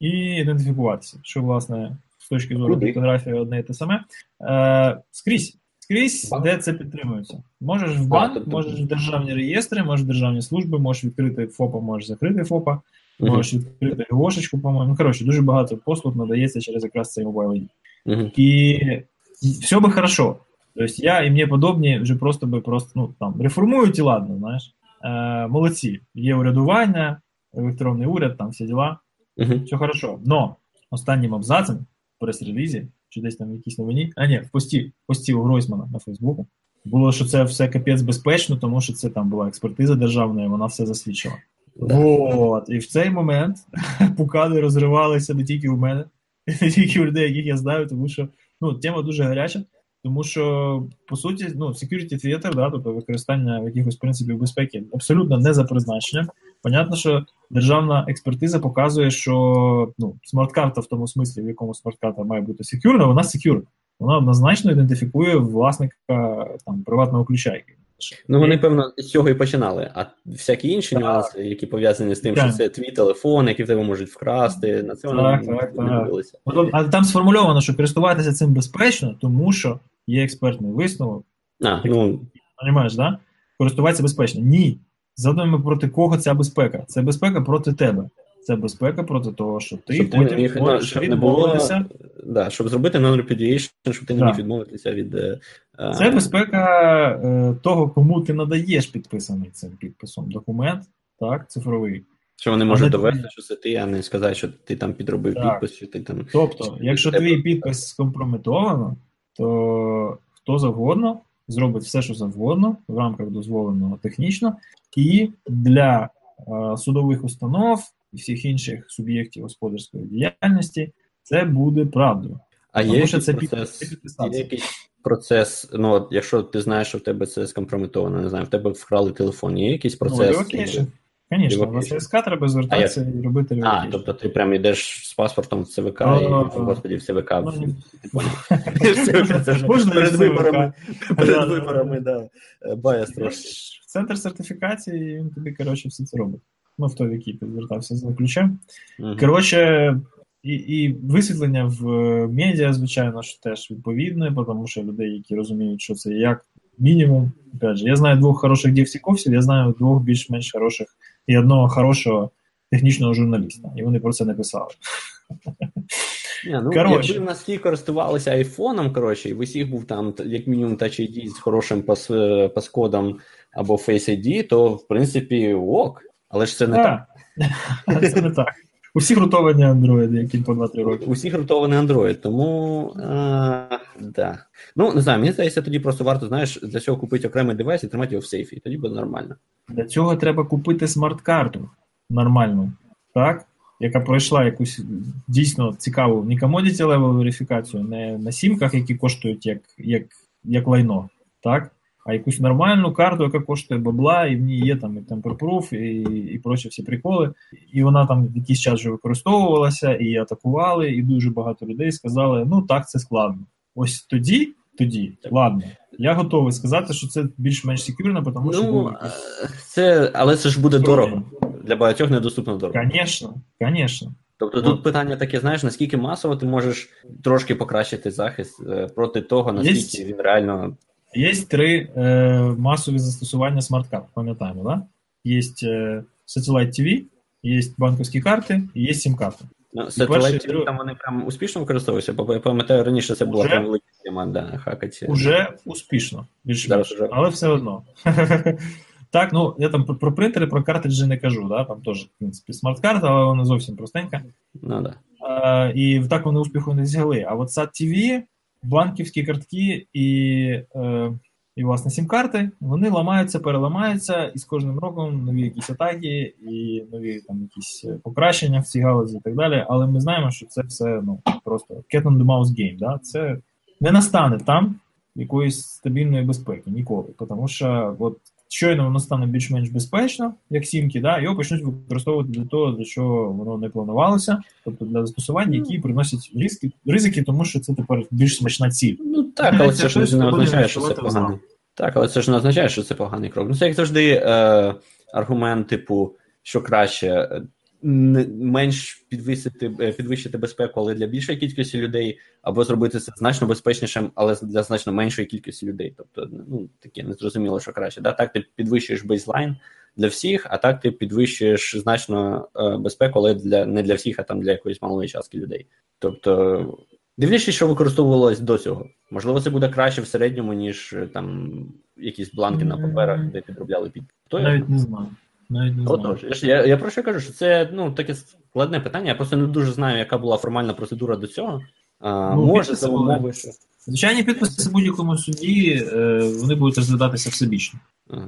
і 0.00 0.08
ідентифікуватися, 0.36 1.18
що, 1.22 1.42
власне, 1.42 1.96
з 2.18 2.28
точки 2.28 2.56
зору 2.56 2.74
Куди? 2.74 2.86
фотографії 2.92 3.34
одне 3.34 3.58
і 3.58 3.62
те 3.62 3.74
саме. 3.74 4.04
Е, 4.40 4.98
скрізь. 5.10 5.58
Скрізь, 5.92 6.28
Банк? 6.30 6.44
де 6.44 6.56
це 6.56 6.72
підтримується. 6.72 7.42
Можеш 7.60 7.96
в 7.98 8.06
банк, 8.06 8.34
тобто- 8.34 8.50
можеш 8.50 8.80
в 8.80 8.86
державні 8.86 9.34
реєстри, 9.34 9.82
можеш 9.84 10.04
в 10.04 10.06
державні 10.06 10.42
служби, 10.42 10.78
можеш 10.78 11.04
відкрити 11.04 11.46
ФОПа, 11.46 11.80
можеш 11.80 12.08
закрити 12.08 12.44
ФОПа, 12.44 12.80
Мгм. 13.20 13.32
можеш 13.32 13.54
відкрити 13.54 14.06
ГОшечку, 14.10 14.58
по-моєму. 14.58 14.90
Ну, 14.90 14.96
коротше, 14.96 15.24
дуже 15.24 15.42
багато 15.42 15.76
послуг 15.76 16.16
надається 16.16 16.60
через 16.60 16.84
якраз 16.84 17.12
цей 17.12 17.24
ID. 17.26 17.68
Мгм. 18.06 18.30
И 18.38 19.02
все 19.42 19.78
бы 19.78 19.90
хорошо. 19.90 20.36
То 20.76 20.84
есть 20.84 21.00
я 21.00 21.26
и 21.26 21.30
мне 21.30 21.46
подобні 21.46 21.98
вже 21.98 22.14
просто 22.16 22.46
би 22.46 22.60
просто 22.60 22.90
ну 22.94 23.14
там 23.20 23.42
реформують 23.42 23.98
і 23.98 24.02
ладно, 24.02 24.38
знаєш. 24.38 24.74
Е, 25.04 25.46
молодці. 25.48 26.00
Є 26.14 26.34
урядування, 26.34 27.20
електронний 27.54 28.06
уряд, 28.06 28.38
там 28.38 28.48
всі 28.50 28.66
діла. 28.66 28.98
Мгм. 29.36 29.62
Все 29.64 29.76
хорошо. 29.76 30.18
Но 30.26 30.56
останнім 30.90 31.34
абзацем 31.34 31.76
в 31.76 32.20
прес-релізі, 32.24 32.86
чи 33.12 33.20
десь 33.20 33.36
там 33.36 33.54
якісь 33.54 33.78
новині, 33.78 34.12
а 34.16 34.26
ні, 34.26 34.38
в 34.38 34.50
пості, 34.50 34.80
в 34.80 35.06
пості 35.06 35.34
у 35.34 35.42
Гройсмана 35.42 35.88
на 35.92 35.98
Фейсбуку, 35.98 36.46
було, 36.84 37.12
що 37.12 37.24
це 37.24 37.44
все 37.44 37.68
капець 37.68 38.02
безпечно, 38.02 38.56
тому 38.56 38.80
що 38.80 38.92
це 38.92 39.10
там 39.10 39.30
була 39.30 39.48
експертиза 39.48 39.94
державна, 39.94 40.44
і 40.44 40.48
вона 40.48 40.66
все 40.66 40.86
засвідчила. 40.86 41.34
Да. 41.76 41.98
Вот. 41.98 42.64
І 42.68 42.78
в 42.78 42.86
цей 42.86 43.10
момент 43.10 43.56
пукани 44.16 44.60
розривалися 44.60 45.34
не 45.34 45.44
тільки 45.44 45.68
у 45.68 45.76
мене, 45.76 46.04
не 46.62 46.70
тільки 46.70 47.00
у 47.00 47.04
людей, 47.04 47.28
яких 47.28 47.46
я 47.46 47.56
знаю, 47.56 47.86
тому 47.86 48.08
що 48.08 48.28
ну, 48.60 48.74
тема 48.74 49.02
дуже 49.02 49.24
гаряча. 49.24 49.62
Тому 50.04 50.24
що, 50.24 50.84
по 51.06 51.16
суті, 51.16 51.48
ну, 51.56 51.66
security 51.66 52.26
theater, 52.26 52.54
да, 52.54 52.70
тобто 52.70 52.92
використання 52.92 53.62
якихось 53.64 53.96
принципів 53.96 54.38
безпеки, 54.38 54.84
абсолютно 54.94 55.38
не 55.38 55.54
за 55.54 55.64
призначенням. 55.64 56.26
Понятно, 56.62 56.96
що 56.96 57.24
державна 57.50 58.04
експертиза 58.08 58.58
показує, 58.58 59.10
що 59.10 59.92
ну, 59.98 60.16
смарт-карта 60.22 60.80
в 60.80 60.86
тому 60.86 61.08
смислі, 61.08 61.42
в 61.42 61.46
якому 61.46 61.74
смарт-карта 61.74 62.22
має 62.22 62.42
бути 62.42 62.64
секюрна, 62.64 63.06
вона 63.06 63.24
секюрна. 63.24 63.62
Вона 64.00 64.18
однозначно 64.18 64.72
ідентифікує 64.72 65.36
власника 65.36 65.96
там 66.66 66.82
приватного 66.82 67.24
ключа. 67.24 67.60
Ну, 68.28 68.40
вони, 68.40 68.58
певно, 68.58 68.92
з 68.96 69.08
цього 69.08 69.28
і 69.28 69.34
починали. 69.34 69.90
А 69.94 70.04
всякі 70.26 70.68
інші 70.68 70.94
так. 70.94 71.04
нюанси, 71.04 71.44
які 71.44 71.66
пов'язані 71.66 72.14
з 72.14 72.20
тим, 72.20 72.34
так. 72.34 72.44
що 72.44 72.56
це 72.56 72.68
твій 72.68 72.90
телефон, 72.90 73.48
який 73.48 73.64
в 73.64 73.68
тебе 73.68 73.82
можуть 73.82 74.08
вкрасти, 74.08 74.82
на 74.82 74.96
це 74.96 75.08
вони 75.08 75.22
так, 75.22 75.74
не, 75.74 76.04
дивилися. 76.04 76.38
А 76.72 76.84
там 76.84 77.04
сформульовано, 77.04 77.60
що 77.60 77.74
користуватися 77.74 78.32
цим 78.32 78.54
безпечно, 78.54 79.14
тому 79.20 79.52
що 79.52 79.80
є 80.06 80.24
експертний 80.24 80.72
висновок. 80.72 81.24
А, 81.64 81.80
ну... 81.84 82.20
Понимаєш, 82.60 82.94
да? 82.94 83.18
Користуватися 83.58 84.02
безпечно. 84.02 84.40
Ні. 84.40 84.78
Задумаємо, 85.16 85.60
проти 85.60 85.88
кого 85.88 86.16
ця 86.16 86.34
безпека. 86.34 86.84
Це 86.88 87.02
безпека 87.02 87.40
проти 87.40 87.72
тебе. 87.72 88.08
Це 88.42 88.56
безпека 88.56 89.02
проти 89.02 89.32
того, 89.32 89.60
що 89.60 89.76
ти 89.76 89.94
щоб 89.94 90.10
потім 90.10 90.36
міг, 90.38 90.56
можеш 90.60 90.90
щоб 90.90 91.02
відмовитися. 91.02 91.78
Не 91.78 91.84
було, 91.84 92.34
да, 92.34 92.50
щоб 92.50 92.68
зробити 92.68 92.98
non-repudiation, 92.98 93.92
щоб 93.92 94.06
ти 94.06 94.14
не 94.14 94.24
міг 94.24 94.36
відмовитися 94.36 94.92
від. 94.92 95.14
е, 95.14 95.38
Це 95.98 96.10
безпека 96.10 97.10
е, 97.24 97.54
того, 97.62 97.88
кому 97.88 98.20
ти 98.20 98.34
надаєш 98.34 98.86
підписаний 98.86 99.50
цим 99.50 99.70
підписом 99.70 100.30
документ, 100.30 100.82
так, 101.20 101.50
цифровий. 101.50 102.04
Що 102.36 102.50
вони 102.50 102.64
можуть 102.64 102.90
довести, 102.90 103.22
ти- 103.22 103.28
що 103.30 103.42
це 103.42 103.56
ти, 103.56 103.74
а 103.74 103.86
не 103.86 104.02
сказати, 104.02 104.34
що 104.34 104.48
ти 104.48 104.76
там 104.76 104.92
підробив 104.92 105.34
Так. 105.34 105.60
підпис, 105.60 105.76
що 105.76 105.86
ти 105.86 106.00
там. 106.00 106.26
Тобто, 106.32 106.78
якщо 106.80 107.10
твій 107.10 107.42
підпис 107.42 107.88
скомпрометовано, 107.88 108.96
то 109.36 110.18
хто 110.32 110.58
завгодно 110.58 111.20
зробить 111.48 111.82
все, 111.82 112.02
що 112.02 112.14
завгодно, 112.14 112.76
в 112.88 112.98
рамках 112.98 113.30
дозволеного 113.30 113.98
технічно, 114.02 114.56
і 114.96 115.30
для 115.46 116.08
е, 116.38 116.76
судових 116.76 117.24
установ 117.24 117.82
і 118.12 118.16
всіх 118.16 118.44
інших 118.44 118.84
суб'єктів 118.88 119.42
господарської 119.42 120.04
діяльності 120.04 120.92
це 121.22 121.44
буде 121.44 121.86
правдою. 121.86 122.40
А 122.72 122.82
Тому 122.82 122.94
є 122.94 123.06
що 123.06 123.16
якийсь 123.16 123.50
це 123.50 123.56
процес, 123.56 123.92
є 124.32 124.38
якийсь 124.38 124.88
процес, 125.02 125.70
ну 125.72 125.90
от 125.90 126.08
якщо 126.10 126.42
ти 126.42 126.60
знаєш, 126.60 126.88
що 126.88 126.98
в 126.98 127.00
тебе 127.00 127.26
це 127.26 127.46
скомпрометовано, 127.46 128.22
не 128.22 128.28
знаю, 128.28 128.44
в 128.44 128.48
тебе 128.48 128.70
вкрали 128.70 129.12
телефон, 129.12 129.58
є 129.58 129.70
якийсь 129.70 129.96
процес. 129.96 130.36
Ну. 130.52 130.86
Звісно, 131.38 131.66
в 131.66 131.76
Revocation. 131.76 132.00
ССК 132.00 132.10
треба 132.10 132.48
звертатися 132.48 133.06
і 133.18 133.22
робити 133.22 133.60
А, 133.64 133.86
тобто 133.86 134.12
ти 134.12 134.28
прям 134.28 134.54
йдеш 134.54 135.08
з 135.08 135.14
паспортом 135.14 135.62
в 135.62 135.68
ЦВК 135.68 136.00
і, 136.00 136.04
А, 136.04 136.42
господі, 136.42 136.96
в 136.96 137.02
ЦВК. 137.02 137.32
Ну, 137.44 137.74
перед 139.92 140.12
виборами, 140.12 140.72
перед 141.16 141.48
виборами, 141.48 142.00
да. 142.00 142.28
Баяс 142.76 143.10
трошки. 143.10 143.48
В 143.82 143.86
центр 143.86 144.18
сертифікації 144.18 145.16
він 145.16 145.30
тобі, 145.30 145.52
коротше, 145.52 145.88
все 145.88 146.04
це 146.04 146.18
робить. 146.18 146.40
Ну, 146.78 146.86
в 146.86 146.94
той, 146.94 147.08
в 147.08 147.12
який 147.12 147.34
ти 147.34 147.46
звертався 147.46 147.96
за 147.96 148.12
ключем. 148.12 148.58
Коротше, 149.20 150.00
і, 150.42 150.54
і 150.54 150.92
висвітлення 150.92 151.64
в 151.64 151.88
е, 151.88 152.26
медіа, 152.26 152.72
звичайно, 152.72 153.22
ж 153.22 153.42
теж 153.42 153.70
відповідне, 153.70 154.32
тому 154.46 154.66
що 154.66 154.82
людей, 154.82 155.12
які 155.12 155.34
розуміють, 155.34 155.80
що 155.80 155.94
це 155.94 156.10
як 156.10 156.46
мінімум. 156.78 157.32
Опять 157.54 157.76
же, 157.76 157.86
я 157.86 157.96
знаю 157.96 158.16
двох 158.16 158.40
хороших 158.40 158.72
дівсіковців, 158.72 159.32
я 159.32 159.42
знаю 159.42 159.74
двох 159.78 160.02
більш-менш 160.02 160.52
хороших 160.52 160.88
і 161.26 161.38
одного 161.38 161.68
хорошого 161.68 162.30
технічного 162.70 163.14
журналіста. 163.14 163.68
І 163.76 163.82
вони 163.82 164.00
про 164.00 164.12
це 164.12 164.24
не 164.24 164.34
писали. 164.34 164.68
Ні, 166.46 166.60
ну, 166.62 166.70
якби 166.72 167.18
в 167.18 167.24
нас 167.24 167.42
всі 167.42 167.58
користувалися 167.58 168.30
айфоном, 168.30 168.92
коротше, 168.92 169.28
і 169.28 169.32
в 169.32 169.40
усіх 169.40 169.70
був 169.70 169.84
там 169.84 170.14
як 170.24 170.46
мінімум 170.46 170.76
Touch 170.76 171.00
ID 171.00 171.28
з 171.28 171.38
хорошим 171.38 171.82
пас, 171.82 172.10
е, 172.10 172.48
паскодом 172.48 173.18
або 173.52 173.74
Face 173.74 174.10
ID, 174.10 174.48
то 174.48 174.68
в 174.68 174.88
принципі 174.88 175.54
ок. 175.54 176.02
Але 176.28 176.46
ж 176.46 176.56
це 176.56 176.66
не 176.66 176.80
а, 176.80 176.84
так. 176.84 177.06
Це 178.14 178.22
не 178.22 178.30
так. 178.30 178.54
Усі 178.94 179.14
рутовані 179.14 179.64
андроїди, 179.64 180.18
які 180.18 180.38
по 180.38 180.52
2-3 180.52 180.84
роки. 180.84 181.04
Усіх 181.06 181.34
рутований 181.34 181.78
Android, 181.78 182.14
тому 182.14 182.88
е, 182.96 183.78
да. 184.00 184.38
Ну, 184.76 184.94
не 184.94 185.00
знаю, 185.00 185.20
мені 185.20 185.32
здається, 185.32 185.62
тоді 185.62 185.78
просто 185.78 186.04
варто, 186.04 186.28
знаєш, 186.28 186.58
для 186.62 186.80
цього 186.80 186.98
купити 186.98 187.28
окремий 187.28 187.56
девайс 187.56 187.84
і 187.84 187.88
тримати 187.88 188.14
його 188.14 188.22
в 188.22 188.26
сейфі, 188.26 188.56
і 188.56 188.60
тоді 188.60 188.76
буде 188.76 188.94
нормально. 188.94 189.36
Для 189.68 189.84
цього 189.84 190.16
треба 190.16 190.44
купити 190.44 190.88
смарт-карту 190.88 191.68
нормальну, 192.10 192.72
так? 193.14 193.46
Яка 193.80 194.00
пройшла 194.00 194.44
якусь 194.44 194.80
дійсно 195.28 195.74
цікаву 195.78 196.24
не 196.24 196.34
commodity 196.34 196.76
level 196.76 197.16
верифікацію, 197.16 197.82
не 197.82 198.18
на 198.18 198.32
сімках, 198.32 198.74
які 198.74 198.94
коштують 198.94 199.46
як, 199.46 199.58
як, 199.78 200.02
як 200.44 200.66
лайно, 200.66 201.08
так? 201.40 201.70
А 202.06 202.12
якусь 202.12 202.40
нормальну 202.40 202.92
карту, 202.92 203.22
яка 203.24 203.40
коштує 203.40 203.80
бабла, 203.80 204.26
і 204.26 204.36
в 204.36 204.40
ній 204.40 204.58
є 204.58 204.76
там 204.76 204.96
і 204.96 205.00
temper-proof, 205.14 205.74
і, 205.76 206.00
і 206.34 206.38
прочі 206.38 206.68
всі 206.68 206.82
приколи. 206.82 207.32
І 207.72 207.82
вона 207.82 208.06
там 208.06 208.28
якийсь 208.34 208.60
час 208.60 208.74
вже 208.80 208.90
використовувалася, 208.90 209.94
і 209.94 210.16
атакували, 210.16 210.90
і 210.90 211.02
дуже 211.02 211.30
багато 211.30 211.66
людей 211.66 211.92
сказали: 211.92 212.44
ну 212.46 212.62
так, 212.62 212.88
це 212.88 212.98
складно. 212.98 213.42
Ось 213.74 214.02
тоді, 214.02 214.52
тоді, 214.78 215.12
ладно. 215.30 215.62
Я 215.98 216.14
готовий 216.14 216.52
сказати, 216.52 216.92
що 216.94 217.06
це 217.08 217.24
більш-менш 217.36 217.84
секюрно, 217.84 218.22
тому 218.22 218.52
що 218.52 218.62
Ну, 218.62 218.84
якийсь 218.92 219.12
е, 219.44 219.48
це, 219.68 220.10
але 220.14 220.36
це 220.36 220.48
ж 220.48 220.60
буде 220.60 220.78
дорого. 220.78 221.22
Для 221.64 221.76
багатьох 221.76 222.10
недоступно 222.10 222.56
дорого. 222.56 222.80
Конечно, 222.88 223.34
конечно. 223.60 224.14
Тобто 224.38 224.62
Ну. 224.62 224.62
тут 224.62 224.82
питання 224.82 225.16
таке, 225.16 225.40
знаєш, 225.40 225.62
наскільки 225.62 225.96
масово 225.96 226.36
ти 226.36 226.46
можеш 226.46 226.90
трошки 227.24 227.54
покращити 227.54 228.10
захист 228.10 228.66
е, 228.66 228.86
проти 228.96 229.20
того, 229.20 229.52
наскільки 229.52 229.78
Єсть. 229.78 230.04
він 230.06 230.16
реально. 230.18 230.76
Є 231.14 231.34
три 231.48 231.88
е, 231.96 232.40
масові 232.58 232.98
застосування 232.98 233.62
смарт-карт, 233.62 234.04
пам'ятаємо, 234.14 234.64
да? 234.64 234.82
Є 235.24 235.40
е, 235.62 236.04
Satellite 236.26 236.80
TV, 236.80 237.02
є 237.42 237.62
банківські 237.78 238.20
карти 238.20 238.62
і 238.74 238.82
є 238.82 238.94
сім-карти. 238.94 239.44
Ну, 239.74 239.82
Satellite 239.82 240.48
TV, 240.48 240.64
там 240.64 240.76
вони 240.76 240.94
прям 240.94 241.26
успішно 241.26 241.60
використовуються, 241.60 242.12
бо 242.12 242.32
я 242.32 242.40
пам'ятаю, 242.40 242.84
раніше 242.84 243.14
це 243.14 243.24
була 243.24 243.40
Уже? 243.40 243.50
прям 243.50 243.64
велика 243.64 243.84
тема, 244.04 244.26
да, 244.26 244.60
хакаті. 244.64 245.06
Уже 245.06 245.52
успішно, 245.64 246.26
більш-менш, 246.44 246.96
але 247.10 247.28
все 247.28 247.48
одно. 247.48 247.82
Так, 249.12 249.32
ну 249.32 249.54
я 249.58 249.68
там 249.68 249.84
про, 249.84 249.94
про 249.94 250.14
принтери, 250.14 250.46
про 250.46 250.64
картриджі 250.64 251.06
не 251.06 251.18
кажу, 251.18 251.48
да? 251.48 251.64
там 251.64 251.82
теж, 251.82 252.04
в 252.04 252.08
принципі, 252.18 252.52
смарт-карта, 252.52 253.06
але 253.08 253.24
вона 253.24 253.44
зовсім 253.44 253.76
простенька. 253.76 254.22
Ну, 254.62 254.80
да. 254.80 254.94
Е, 255.68 255.72
і 255.76 256.02
так 256.10 256.26
вони 256.26 256.40
успіху 256.40 256.74
не 256.74 256.86
зігли. 256.86 257.26
А 257.28 257.34
от 257.34 257.48
SAT 257.48 257.68
TV, 257.82 258.22
банківські 258.62 259.24
картки 259.24 259.86
і, 259.92 260.40
е, 260.74 261.12
і 261.56 261.64
власне 261.64 261.90
сім-карти, 261.90 262.50
вони 262.60 262.90
ламаються, 262.90 263.38
переламаються, 263.38 264.24
і 264.24 264.38
з 264.38 264.44
кожним 264.44 264.78
роком 264.78 265.24
нові 265.24 265.42
якісь 265.42 265.70
атаки, 265.70 266.34
і 266.40 266.82
нові 266.92 267.20
там 267.20 267.42
якісь 267.42 267.86
покращення 268.02 268.60
в 268.60 268.66
цій 268.66 268.80
галузі 268.80 269.16
і 269.16 269.20
так 269.20 269.34
далі. 269.34 269.66
Але 269.68 269.86
ми 269.86 270.00
знаємо, 270.00 270.30
що 270.30 270.46
це 270.46 270.62
все 270.62 271.00
ну, 271.04 271.20
просто 271.44 271.74
cat 271.74 272.02
on 272.02 272.18
the 272.18 272.24
mouse 272.24 272.46
game. 272.46 272.78
Да? 272.78 272.98
Це 273.02 273.38
не 273.80 273.92
настане 273.92 274.38
там 274.38 274.74
якоїсь 275.16 275.62
стабільної 275.62 276.24
безпеки 276.24 276.70
ніколи. 276.70 277.08
Тому 277.28 277.48
що 277.48 277.96
от 277.98 278.18
щойно 278.52 278.84
воно 278.84 278.98
стане 278.98 279.26
більш-менш 279.26 279.68
безпечно, 279.68 280.34
як 280.50 280.66
сімки, 280.66 281.00
да, 281.00 281.20
його 281.20 281.36
почнуть 281.36 281.62
використовувати 281.64 282.28
для 282.30 282.44
того, 282.44 282.70
для 282.70 282.84
чого 282.84 283.32
воно 283.32 283.58
не 283.58 283.68
планувалося, 283.68 284.38
тобто 284.64 284.84
для 284.84 285.00
застосувань, 285.00 285.54
які 285.54 285.78
приносять 285.78 286.32
ризики, 286.36 286.70
ризики, 286.86 287.22
тому 287.22 287.44
що 287.44 287.60
це 287.60 287.74
тепер 287.74 288.02
більш 288.10 288.36
смачна 288.36 288.70
ціль. 288.70 288.96
Ну 289.00 289.22
так, 289.22 289.54
але 289.58 289.72
це 289.72 289.88
ж 289.88 290.16
не 290.16 290.26
означає, 290.26 290.68
що 290.68 290.80
це 290.80 290.94
поганий. 290.94 291.38
Так, 291.74 291.96
але 291.96 292.08
це 292.08 292.22
ж 292.22 292.30
не 292.30 292.36
означає, 292.36 292.68
що 292.68 292.82
це 292.82 292.94
поганий 292.94 293.30
крок. 293.30 293.48
Ну 293.48 293.54
це 293.54 293.66
як 293.66 293.74
завжди 293.74 294.10
е, 294.10 294.74
аргумент, 295.14 295.66
типу, 295.66 296.12
що 296.42 296.60
краще 296.60 297.06
е, 297.08 297.42
менш 297.82 299.04
підвисити, 299.08 299.72
е, 299.80 299.92
підвищити 299.92 300.38
безпеку, 300.38 300.80
але 300.80 300.94
для 300.94 301.06
більшої 301.06 301.38
кількості 301.38 301.78
людей, 301.78 302.18
або 302.42 302.64
зробити 302.64 303.00
це 303.00 303.12
значно 303.16 303.46
безпечнішим, 303.46 304.10
але 304.14 304.36
для 304.42 304.62
значно 304.62 304.92
меншої 304.92 305.26
кількості 305.26 305.66
людей. 305.66 305.94
Тобто, 305.96 306.28
ну 306.48 306.68
таке 306.80 307.02
незрозуміло, 307.02 307.60
що 307.60 307.72
краще. 307.72 308.00
Да? 308.00 308.12
Так 308.12 308.32
ти 308.32 308.44
підвищуєш 308.56 309.04
бейзлайн 309.04 309.56
для 309.96 310.08
всіх, 310.08 310.46
а 310.50 310.58
так 310.58 310.80
ти 310.80 310.90
підвищуєш 310.90 311.76
значно 311.76 312.48
е, 312.56 312.76
безпеку, 312.76 313.18
але 313.18 313.34
для 313.34 313.66
не 313.66 313.82
для 313.82 313.94
всіх, 313.94 314.18
а 314.18 314.22
там 314.22 314.42
для 314.42 314.50
якоїсь 314.50 314.82
малої 314.82 315.08
частки 315.08 315.38
людей. 315.38 315.66
Тобто, 315.98 316.78
дивлячись, 317.18 317.54
що 317.54 317.66
використовувалось 317.66 318.40
до 318.40 318.58
цього. 318.58 318.88
Можливо, 319.10 319.40
це 319.40 319.50
буде 319.50 319.68
краще 319.68 320.02
в 320.02 320.06
середньому, 320.06 320.52
ніж 320.52 320.92
е, 320.92 321.06
там 321.06 321.52
якісь 321.96 322.34
бланки 322.34 322.64
на 322.64 322.78
паперах, 322.78 323.24
де 323.24 323.40
підробляли 323.40 323.90
під. 323.90 324.02
Навіть 324.32 324.68
не 324.68 324.78
знаю. 324.78 325.08
Навіть 325.52 325.76
не 325.76 325.82
знаю. 325.82 326.00
Отож, 326.00 326.42
я, 326.42 326.56
я, 326.56 326.66
я 326.66 326.76
про 326.76 326.90
що 326.90 327.02
кажу, 327.02 327.20
що 327.20 327.32
це 327.32 327.68
ну 327.72 327.92
таке 327.92 328.14
складне 328.14 328.80
питання. 328.80 329.08
Я 329.08 329.14
просто 329.14 329.36
не 329.36 329.46
дуже 329.46 329.72
знаю, 329.72 329.98
яка 329.98 330.18
була 330.18 330.36
формальна 330.36 330.74
процедура 330.74 331.16
до 331.16 331.26
цього. 331.26 331.62
А, 332.00 332.34
Ну, 332.34 332.46
може, 332.46 332.74
за 332.74 332.88
умови, 332.88 333.32
що 333.32 333.48
Звичайні 333.86 334.22
підписи 334.22 334.68
в 334.68 334.72
будь-якому 334.72 335.18
суді 335.18 335.88
е, 335.92 336.18
вони 336.40 336.54
будуть 336.54 336.78
розглядатися 336.78 337.30
всебічно. 337.30 337.80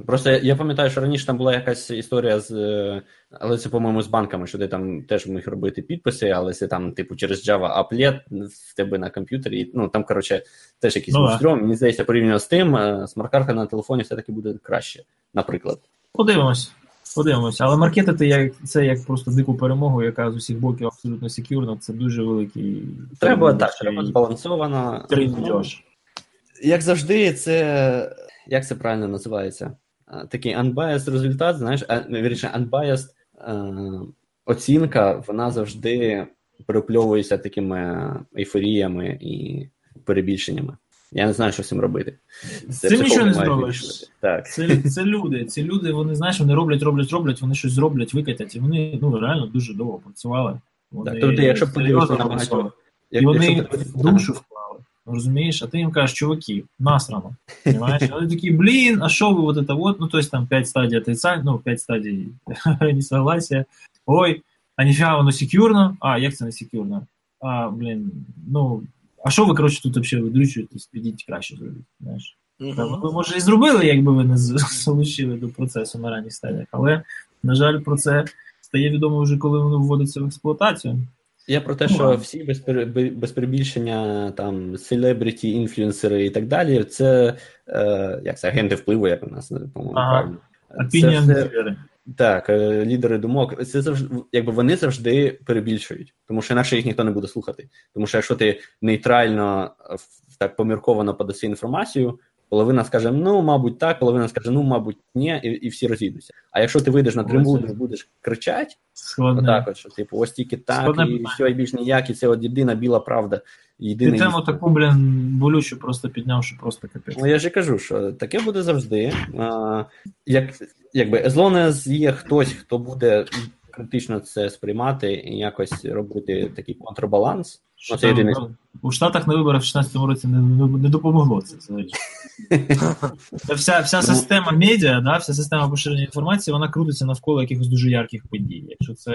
Просто 0.05 0.31
я, 0.31 0.55
пам'ятаю, 0.55 0.89
що 0.89 1.01
раніше 1.01 1.25
там 1.25 1.37
була 1.37 1.53
якась 1.53 1.91
історія 1.91 2.39
з, 2.39 2.51
е, 2.51 3.01
але 3.31 3.57
це, 3.57 3.69
по-моєму, 3.69 4.01
з 4.01 4.07
банками, 4.07 4.47
що 4.47 4.57
ти 4.57 4.67
там 4.67 5.03
теж 5.03 5.27
міг 5.27 5.49
робити 5.49 5.81
підписи, 5.81 6.29
але 6.29 6.53
це 6.53 6.67
там, 6.67 6.91
типу, 6.91 7.15
через 7.15 7.49
Java 7.49 7.83
Applet 7.83 8.19
в 8.47 8.75
тебе 8.75 8.97
на 8.97 9.09
комп'ютері. 9.09 9.71
Ну 9.73 9.87
там, 9.87 10.03
коротше, 10.03 10.43
теж 10.79 10.95
якийсь 10.95 11.17
Ну, 11.41 11.55
Мені 11.55 11.75
здається, 11.75 12.03
порівняно 12.03 12.39
з 12.39 12.47
тим, 12.47 12.75
е, 12.75 13.07
смарт-карта 13.07 13.53
на 13.53 13.65
телефоні 13.65 14.03
все-таки 14.03 14.31
буде 14.31 14.55
краще, 14.63 15.03
наприклад. 15.33 15.79
Подивимось. 16.11 16.71
Подивимось. 17.15 17.61
Але 17.61 17.77
маркетити 17.77 18.27
як 18.27 18.53
це 18.63 18.85
як 18.85 19.05
просто 19.05 19.31
дику 19.31 19.55
перемогу, 19.55 20.03
яка 20.03 20.31
з 20.31 20.35
усіх 20.35 20.59
боків 20.59 20.87
абсолютно 20.87 21.29
секюрна, 21.29 21.77
це 21.77 21.93
дуже 21.93 22.23
великий. 22.23 22.83
Треба 23.19 23.53
так, 23.53 23.77
треба 23.77 24.05
збалансовано. 24.05 25.05
трендьож. 25.09 25.83
Як 26.63 26.81
завжди, 26.81 27.33
це 27.33 28.15
як 28.47 28.67
це 28.67 28.75
правильно 28.75 29.07
називається? 29.07 29.77
Такий 30.29 30.55
unbiased 30.57 31.11
результат, 31.11 31.57
знаєш, 31.57 31.83
вірніше, 32.09 32.51
unbiased 32.57 33.07
е, 33.37 33.73
оцінка, 34.45 35.23
вона 35.27 35.51
завжди 35.51 36.27
перепльовується 36.65 37.37
такими 37.37 38.11
ейфоріями 38.37 39.17
і 39.21 39.67
перебільшеннями. 40.05 40.77
Я 41.15 41.25
не 41.25 41.33
знаю, 41.33 41.51
що 41.51 41.63
з 41.63 41.67
цим 41.67 41.79
робити. 41.79 42.13
З 42.69 42.79
цим 42.79 43.01
нічого 43.01 43.25
не 43.25 43.33
зробиш. 43.33 44.03
Так. 44.19 44.49
Це, 44.49 44.77
це 44.81 45.05
люди. 45.05 45.45
Ці 45.45 45.63
люди, 45.63 45.91
вони 45.91 46.15
знаєш, 46.15 46.39
вони 46.39 46.55
роблять, 46.55 46.83
роблять, 46.83 47.11
роблять, 47.11 47.41
вони 47.41 47.55
щось 47.55 47.71
зроблять, 47.71 48.13
викатять, 48.13 48.55
і 48.55 48.59
вони 48.59 48.99
ну 49.01 49.19
реально 49.19 49.45
дуже 49.45 49.73
довго 49.73 49.97
працювали. 49.97 50.59
Вони 50.91 51.11
Так, 51.11 51.21
тобто, 51.21 51.41
якщо 51.41 51.73
подивитися 51.73 52.13
на 52.13 52.25
багатьох, 52.25 52.77
І 53.11 53.15
як- 53.15 53.25
вони 53.25 53.45
якщо 53.45 53.77
душу 53.95 54.33
вклали. 54.33 54.79
Розумієш, 55.05 55.63
а 55.63 55.67
ти 55.67 55.77
їм 55.77 55.91
кажеш, 55.91 56.17
чуваки, 56.17 56.63
насрано. 56.79 57.35
Понимаєш? 57.63 58.09
Вони 58.11 58.27
такі, 58.27 58.51
блін, 58.51 59.03
а 59.03 59.09
що 59.09 59.31
ви 59.31 59.41
вот 59.41 59.57
это 59.57 59.75
вот? 59.75 59.99
Ну, 59.99 60.07
то 60.07 60.17
есть 60.17 60.31
там 60.31 60.47
5 60.47 60.67
стадій 60.67 60.97
отрицання, 60.97 61.43
ну, 61.45 61.57
5 61.57 61.81
стадій 61.81 62.27
несогласия. 62.81 63.65
Ой, 64.05 64.41
а 64.75 64.83
ніфіга 64.83 65.17
воно 65.17 65.31
секюрно? 65.31 65.97
А, 65.99 66.17
як 66.17 66.35
це 66.35 66.45
не 66.45 66.51
секюрно? 66.51 67.07
А, 67.39 67.69
блін, 67.69 68.11
ну, 68.47 68.81
а 69.25 69.29
що 69.29 69.45
ви, 69.45 69.55
коротше, 69.55 69.83
тут 69.83 69.97
взагалі 69.97 70.23
видручуєтесь, 70.25 70.85
підіть 70.85 71.23
краще 71.27 71.55
зробіть, 71.55 71.85
знаєш. 72.01 72.37
Та 72.75 72.85
Ви, 72.85 73.11
може, 73.11 73.37
і 73.37 73.39
зробили, 73.39 73.85
якби 73.85 74.11
ви 74.11 74.23
не 74.23 74.37
залучили 74.85 75.35
до 75.35 75.49
процесу 75.49 75.99
на 75.99 76.09
ранніх 76.09 76.33
стадіях, 76.33 76.67
але, 76.71 77.01
на 77.43 77.55
жаль, 77.55 77.79
про 77.79 77.97
це 77.97 78.25
стає 78.61 78.89
відомо 78.89 79.21
вже, 79.21 79.37
коли 79.37 79.59
воно 79.59 79.79
вводиться 79.79 80.21
в 80.21 80.25
експлуатацію. 80.25 80.99
Я 81.47 81.61
про 81.61 81.75
те, 81.75 81.87
Ну, 81.89 81.95
що 81.95 82.15
всі 82.15 82.43
без, 82.43 82.63
без 83.11 83.31
перебільшення 83.31 84.31
там 84.31 84.77
селебріті, 84.77 85.51
інфлюенсери 85.51 86.25
і 86.25 86.29
так 86.29 86.47
далі, 86.47 86.83
це 86.83 87.37
е, 87.67 88.21
як 88.23 88.39
це 88.39 88.47
агенти 88.47 88.75
впливу, 88.75 89.07
як 89.07 89.23
у 89.23 89.27
нас 89.27 89.47
по-моєму 89.73 89.99
Ага. 89.99 90.11
правильно. 90.11 90.37
Це 90.91 91.09
все-. 91.09 91.75
Так, 92.17 92.49
е, 92.49 92.85
лідери 92.85 93.17
думок, 93.17 93.65
це 93.65 93.81
завжди, 93.81 94.15
якби 94.31 94.51
вони 94.51 94.75
завжди 94.75 95.39
перебільшують, 95.45 96.15
тому 96.27 96.41
що 96.41 96.53
інакше 96.53 96.75
їх 96.75 96.85
ніхто 96.85 97.03
не 97.03 97.11
буде 97.11 97.27
слухати. 97.27 97.69
Тому 97.93 98.07
що 98.07 98.17
якщо 98.17 98.35
ти 98.35 98.59
нейтрально 98.81 99.75
е, 99.89 99.95
так 100.39 100.55
помірковано 100.55 101.15
подаси 101.15 101.47
інформацію, 101.47 102.19
половина 102.49 102.83
скаже, 102.83 103.11
ну, 103.11 103.41
мабуть, 103.41 103.79
так, 103.79 103.99
половина 103.99 104.27
скаже, 104.27 104.51
ну, 104.51 104.63
мабуть, 104.63 104.97
ні, 105.15 105.41
і, 105.43 105.47
і 105.47 105.69
всі 105.69 105.87
розійдуться. 105.87 106.33
А 106.51 106.61
якщо 106.61 106.81
ти 106.81 106.91
вийдеш 106.91 107.15
на 107.15 107.23
трибуну 107.23 107.67
і 107.69 107.73
будеш 107.73 108.09
кричати, 108.21 108.75
Складне. 108.93 109.41
отак, 109.41 109.67
от, 109.67 109.77
що 109.77 109.89
типу, 109.89 110.17
ось 110.17 110.31
тільки 110.31 110.57
так, 110.57 110.81
Складне 110.81 111.15
і 111.15 111.23
все, 111.23 111.49
і 111.49 111.53
більш 111.53 111.73
ніяк, 111.73 112.09
і 112.09 112.13
це 112.13 112.27
от 112.27 112.43
єдина 112.43 112.75
біла 112.75 112.99
правда. 112.99 113.37
Ти 113.37 113.43
Єдиний 113.85 114.19
тему 114.19 114.41
таку, 114.41 114.69
блін, 114.69 115.37
болючу 115.39 115.79
просто 115.79 116.09
підняв, 116.09 116.43
що 116.43 116.57
просто 116.57 116.87
капець. 116.93 117.15
Ну, 117.19 117.27
я 117.27 117.39
ж 117.39 117.47
і 117.47 117.51
кажу, 117.51 117.79
що 117.79 118.11
таке 118.11 118.39
буде 118.39 118.63
завжди. 118.63 119.13
А, 119.39 119.83
як, 120.25 120.53
якби, 120.93 121.17
as 121.17 121.29
long 121.29 121.67
as 121.67 121.91
є 121.91 122.11
хтось, 122.11 122.53
хто 122.53 122.77
буде 122.77 123.25
критично 123.71 124.19
це 124.19 124.49
сприймати 124.49 125.13
і 125.13 125.37
якось 125.37 125.85
робити 125.85 126.51
такий 126.55 126.75
контрбаланс. 126.75 127.61
Що 127.77 127.97
це 127.97 128.07
єдине. 128.07 128.33
У 128.81 128.91
Штатах 128.91 129.27
на 129.27 129.35
виборах 129.35 129.61
в 129.61 129.65
16-му 129.65 130.07
році 130.07 130.27
не, 130.27 130.67
не, 130.67 130.89
допомогло 130.89 131.41
це. 131.41 131.57
Це 131.57 133.53
вся, 133.53 133.79
вся 133.79 133.97
Ну. 133.97 134.03
система 134.03 134.51
медіа, 134.51 135.01
да, 135.01 135.17
вся 135.17 135.33
система 135.33 135.69
поширення 135.69 136.03
інформації, 136.03 136.53
вона 136.53 136.69
крутиться 136.69 137.05
навколо 137.05 137.41
якихось 137.41 137.67
дуже 137.67 137.89
ярких 137.89 138.27
подій. 138.27 138.65
Якщо 138.69 138.93
це 138.93 139.13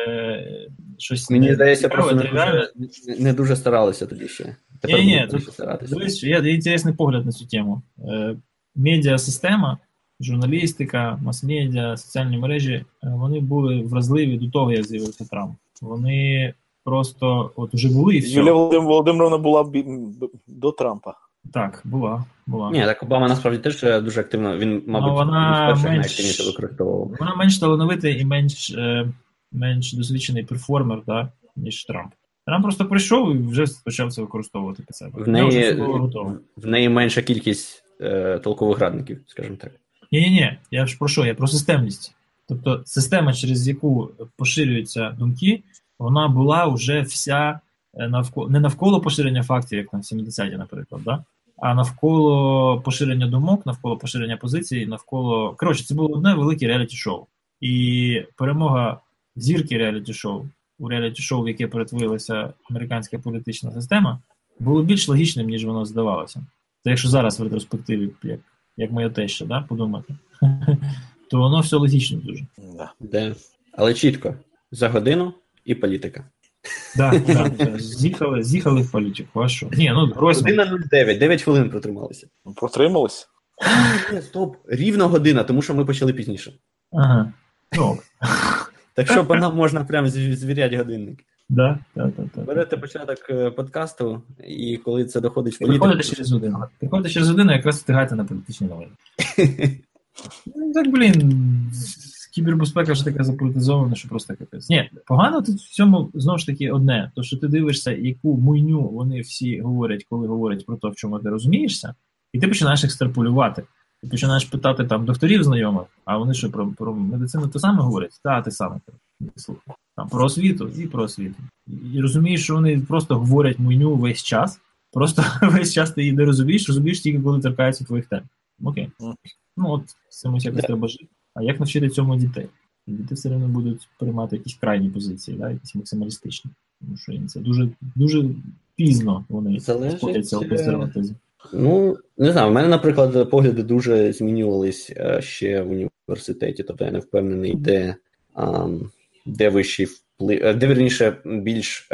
щось 0.99 1.31
Мені 1.31 1.49
не 1.49 1.55
здається, 1.55 1.89
просто 1.89 2.15
не 2.15 2.23
дуже, 2.23 2.71
не 3.19 3.33
дуже 3.33 3.57
старалися 3.57 4.07
тоді 4.07 4.29
ще. 4.29 4.57
Тепер 4.81 4.99
Ні, 5.01 5.07
ні, 5.07 5.27
тут 5.31 5.57
дивись, 5.91 6.23
є 6.23 6.41
є 6.45 6.55
інтересний 6.55 6.95
погляд 6.95 7.27
на 7.27 7.33
цю 7.33 7.47
тему. 7.47 7.83
Е, 7.99 8.37
Медіасистема, 8.75 9.79
журналістика, 10.21 11.19
мас-медіа, 11.23 11.97
соціальні 11.97 12.39
мережі, 12.39 12.73
е, 12.73 12.85
вони 13.03 13.41
були 13.41 13.83
вразливі 13.83 14.37
до 14.37 14.51
того, 14.51 14.73
як 14.73 14.85
з'явився 14.85 15.25
Трамп. 15.25 15.57
Вони 15.83 16.55
просто 16.85 17.51
от 17.57 17.75
уже 17.75 17.89
були 17.89 18.17
і 18.17 18.19
все. 18.19 18.39
Юлія 18.39 18.53
Володим- 18.53 18.85
Володимировна 18.85 19.39
була 19.39 19.65
б 19.65 19.77
б- 19.77 20.31
до 20.47 20.73
Трампа. 20.73 21.15
Так, 21.53 21.81
була. 21.85 22.25
була. 22.47 22.71
Ні, 22.71 22.81
так 22.81 23.03
Обама 23.03 23.29
насправді 23.29 23.59
теж 23.61 23.85
е, 23.85 24.01
дуже 24.01 24.21
активно. 24.21 24.57
Він, 24.59 24.83
мабуть, 24.87 25.09
Ну, 25.09 25.15
вона 25.15 25.75
він 25.75 25.91
менш- 25.93 26.47
використовував. 26.47 27.17
Вона 27.21 27.35
менш 27.35 27.59
талановитий 27.59 28.21
і 28.21 28.25
менш, 28.25 28.71
е, 28.71 29.09
менш 29.53 29.93
досвідчений 29.93 30.45
перформер, 30.45 31.03
да, 31.07 31.29
ніж 31.57 31.85
Трамп. 31.85 32.13
Трамп 32.47 32.63
просто 32.65 32.85
прийшов 32.87 33.35
і 33.35 33.39
вже 33.39 33.65
почав 33.85 34.13
це 34.13 34.21
використовувати 34.23 34.83
під 34.87 34.97
себе. 34.97 35.23
В 35.23 35.29
неї, 35.29 35.73
в 36.57 36.67
неї 36.67 36.89
менша 36.89 37.23
кількість 37.23 37.85
е, 38.01 38.39
толкових 38.39 38.79
радників, 38.79 39.21
скажімо 39.27 39.57
так. 39.61 39.73
Ні, 40.13 40.21
ні, 40.21 40.31
ні, 40.31 40.59
я 40.71 40.87
ж 40.87 40.99
про 40.99 41.09
що? 41.09 41.25
Я 41.27 41.35
про 41.35 41.47
системність. 41.47 42.15
Тобто 42.49 42.83
система, 42.85 43.33
через 43.33 43.69
яку 43.69 44.11
поширюються 44.37 45.11
думки, 45.19 45.63
вона 46.01 46.29
була 46.29 46.67
вже 46.67 47.01
вся 47.01 47.61
е, 47.95 48.09
навколо 48.09 48.49
не 48.49 48.61
навколо 48.61 49.01
поширення 49.01 49.43
фактів, 49.43 49.79
як 49.79 49.93
на 49.93 49.99
70-ті, 49.99 50.57
наприклад, 50.57 51.03
да? 51.05 51.25
а 51.57 51.75
навколо 51.75 52.81
поширення 52.81 53.27
думок, 53.27 53.67
навколо 53.67 53.97
поширення 53.97 54.37
позицій, 54.37 54.87
навколо. 54.87 55.55
Коротше, 55.59 55.85
це 55.85 55.95
було 55.95 56.09
одне 56.09 56.35
велике 56.35 56.67
реаліті-шоу. 56.67 57.27
І 57.61 58.23
перемога 58.37 59.01
зірки 59.37 59.79
реаліті-шоу 59.79 60.45
у 60.79 60.89
реаліті-шоу, 60.89 61.43
в 61.43 61.49
яке 61.49 61.67
перетворилася 61.67 62.53
американська 62.71 63.19
політична 63.19 63.73
система, 63.73 64.19
було 64.59 64.83
більш 64.83 65.09
логічним, 65.09 65.47
ніж 65.47 65.65
воно 65.65 65.85
здавалося. 65.85 66.41
Це 66.85 66.91
якщо 66.91 67.09
зараз 67.09 67.41
в 67.41 67.43
ретроспективі, 67.43 68.11
як, 68.23 68.41
як 68.77 68.91
моя 68.91 69.11
теща, 69.11 69.45
да, 69.45 69.61
подумати, 69.61 70.15
то 71.31 71.39
воно 71.39 71.61
все 71.61 71.77
логічно 71.77 72.19
дуже. 72.19 72.47
Але 73.73 73.95
чітко. 73.95 74.35
За 74.73 74.89
годину 74.89 75.33
і 75.71 75.75
політика. 75.75 76.25
Да, 76.97 77.23
да, 77.27 77.49
да. 77.59 77.79
З'їхали, 77.79 78.43
з'їхали 78.43 78.83
в 78.83 78.91
політику. 78.91 79.41
А 79.43 79.49
що? 79.49 79.69
Ні, 79.73 79.91
ну 79.95 80.07
Гройсман. 80.07 80.59
Година 80.59 80.79
09, 80.91 81.19
9 81.19 81.43
хвилин 81.43 81.71
протрималися. 81.71 82.27
Протримались? 82.57 83.29
Ні, 84.13 84.23
стоп, 84.23 84.57
рівно 84.69 85.09
година, 85.09 85.45
тому 85.45 85.63
що 85.63 85.75
ми 85.75 85.85
почали 85.85 86.13
пізніше. 86.13 86.53
Ага. 86.93 87.33
Ну. 87.77 87.99
Так 88.95 89.11
що 89.11 89.25
по 89.25 89.37
нам 89.37 89.57
можна 89.57 89.85
прямо 89.85 90.09
звіряти 90.09 90.77
годинник. 90.77 91.19
да, 91.49 91.79
да, 91.97 92.13
да, 92.17 92.23
да. 92.35 92.43
Берете 92.43 92.77
початок 92.77 93.19
е, 93.31 93.51
подкасту, 93.51 94.23
і 94.49 94.77
коли 94.85 95.05
це 95.05 95.21
доходить 95.21 95.55
в 95.55 95.59
Приходите 95.59 95.85
політику. 95.87 96.15
через 96.15 96.33
годину. 96.33 96.65
Приходите 96.79 97.11
через 97.11 97.29
годину, 97.31 97.53
якраз 97.53 97.77
встигаєте 97.77 98.15
на 98.15 98.25
політичні 98.25 98.67
новини. 98.67 98.91
Ну, 100.57 100.73
так, 100.73 100.91
блін, 100.91 101.71
кібербезпека 102.31 102.95
ж 102.95 103.05
така 103.05 103.25
заполітизована, 103.25 103.95
що 103.95 104.09
просто 104.09 104.37
капець. 104.37 104.71
Ні, 104.71 104.91
погано 105.07 105.43
тут 105.43 105.57
в 105.57 105.75
цьому 105.75 106.11
знову 106.15 106.39
ж 106.39 106.47
таки 106.47 106.71
одне. 106.71 107.13
То, 107.15 107.23
що 107.23 107.37
ти 107.37 107.49
дивишся, 107.49 107.93
яку 107.93 108.37
муйню 108.37 108.83
вони 108.83 109.21
всі 109.21 109.61
говорять, 109.61 110.07
коли 110.11 110.29
говорять 110.29 110.67
про 110.67 110.77
те, 110.77 110.89
в 110.89 110.95
чому 110.95 111.19
ти 111.19 111.29
розумієшся, 111.29 111.95
і 112.33 112.41
ти 112.41 112.49
починаєш 112.49 112.85
екстраполювати. 112.85 113.63
Ти 114.03 114.09
починаєш 114.09 114.45
питати 114.45 114.85
там 114.85 115.05
докторів 115.05 115.45
знайомих, 115.45 115.87
а 116.05 116.19
вони 116.19 116.35
що 116.35 116.51
про, 116.51 116.69
про 116.69 116.95
медицину 116.95 117.49
те 117.49 117.59
саме 117.59 117.83
говорять? 117.83 118.21
Та, 118.25 118.43
те 118.43 118.51
саме. 118.51 118.81
Там 119.97 120.09
про 120.09 120.25
освіту 120.25 120.69
і 120.69 120.87
про 120.87 121.03
освіту. 121.03 121.43
І 121.95 122.01
розумієш, 122.01 122.45
що 122.45 122.55
вони 122.55 122.81
просто 122.81 123.19
говорять 123.19 123.59
муйню 123.59 123.97
весь 123.97 124.23
час. 124.23 124.61
Просто 124.93 125.25
весь 125.43 125.73
час 125.73 125.91
ти 125.91 126.01
її 126.01 126.13
не 126.13 126.25
розумієш, 126.25 126.69
розумієш 126.69 127.01
тільки 127.01 127.21
коли 127.21 127.41
торкаються 127.41 127.85
твоїх 127.85 128.07
тем. 128.07 128.23
Окей. 128.65 128.91
Ну 129.57 129.71
от 129.71 129.83
з 130.11 130.21
цим 130.21 130.35
ось 130.35 130.45
якось 130.45 130.65
треба 130.65 130.89
жити. 130.89 131.07
А 131.35 131.43
як 131.43 131.61
навчити 131.61 131.89
цьому 131.89 132.17
дітей? 132.17 132.47
Діти 132.87 133.15
все 133.15 133.35
одно 133.35 133.49
будуть 133.49 133.89
приймати 133.99 134.37
якісь 134.37 134.55
крайні 134.55 134.91
позиції, 134.91 135.37
да, 135.37 135.51
якісь 135.51 135.75
максималістичні. 135.75 136.51
Тому 136.81 136.97
що 136.97 137.13
їм 137.13 137.29
це 137.29 137.41
дуже, 137.41 137.69
дуже 137.97 138.25
пізно 138.77 139.25
вони 139.29 139.61
сходяться 139.61 140.39
у 140.39 140.43
е, 140.43 140.49
консерватизм. 140.49 141.15
Ну, 141.53 141.99
не 142.19 142.33
знаю, 142.33 142.51
в 142.51 142.53
мене, 142.53 142.69
наприклад, 142.69 143.31
погляди 143.31 143.63
дуже 143.63 144.13
змінювались 144.13 144.93
е, 144.97 145.23
ще 145.23 145.63
в 145.63 145.71
університеті, 145.71 146.63
тобто 146.63 146.85
я 146.85 146.91
не 146.91 146.99
впевнений, 146.99 147.55
де, 147.55 147.95
де 149.27 149.49
вищий 149.49 149.87
вплив, 149.87 150.41
е, 150.43 150.55
де 150.55 150.67
верніше 150.67 151.17
більш 151.25 151.89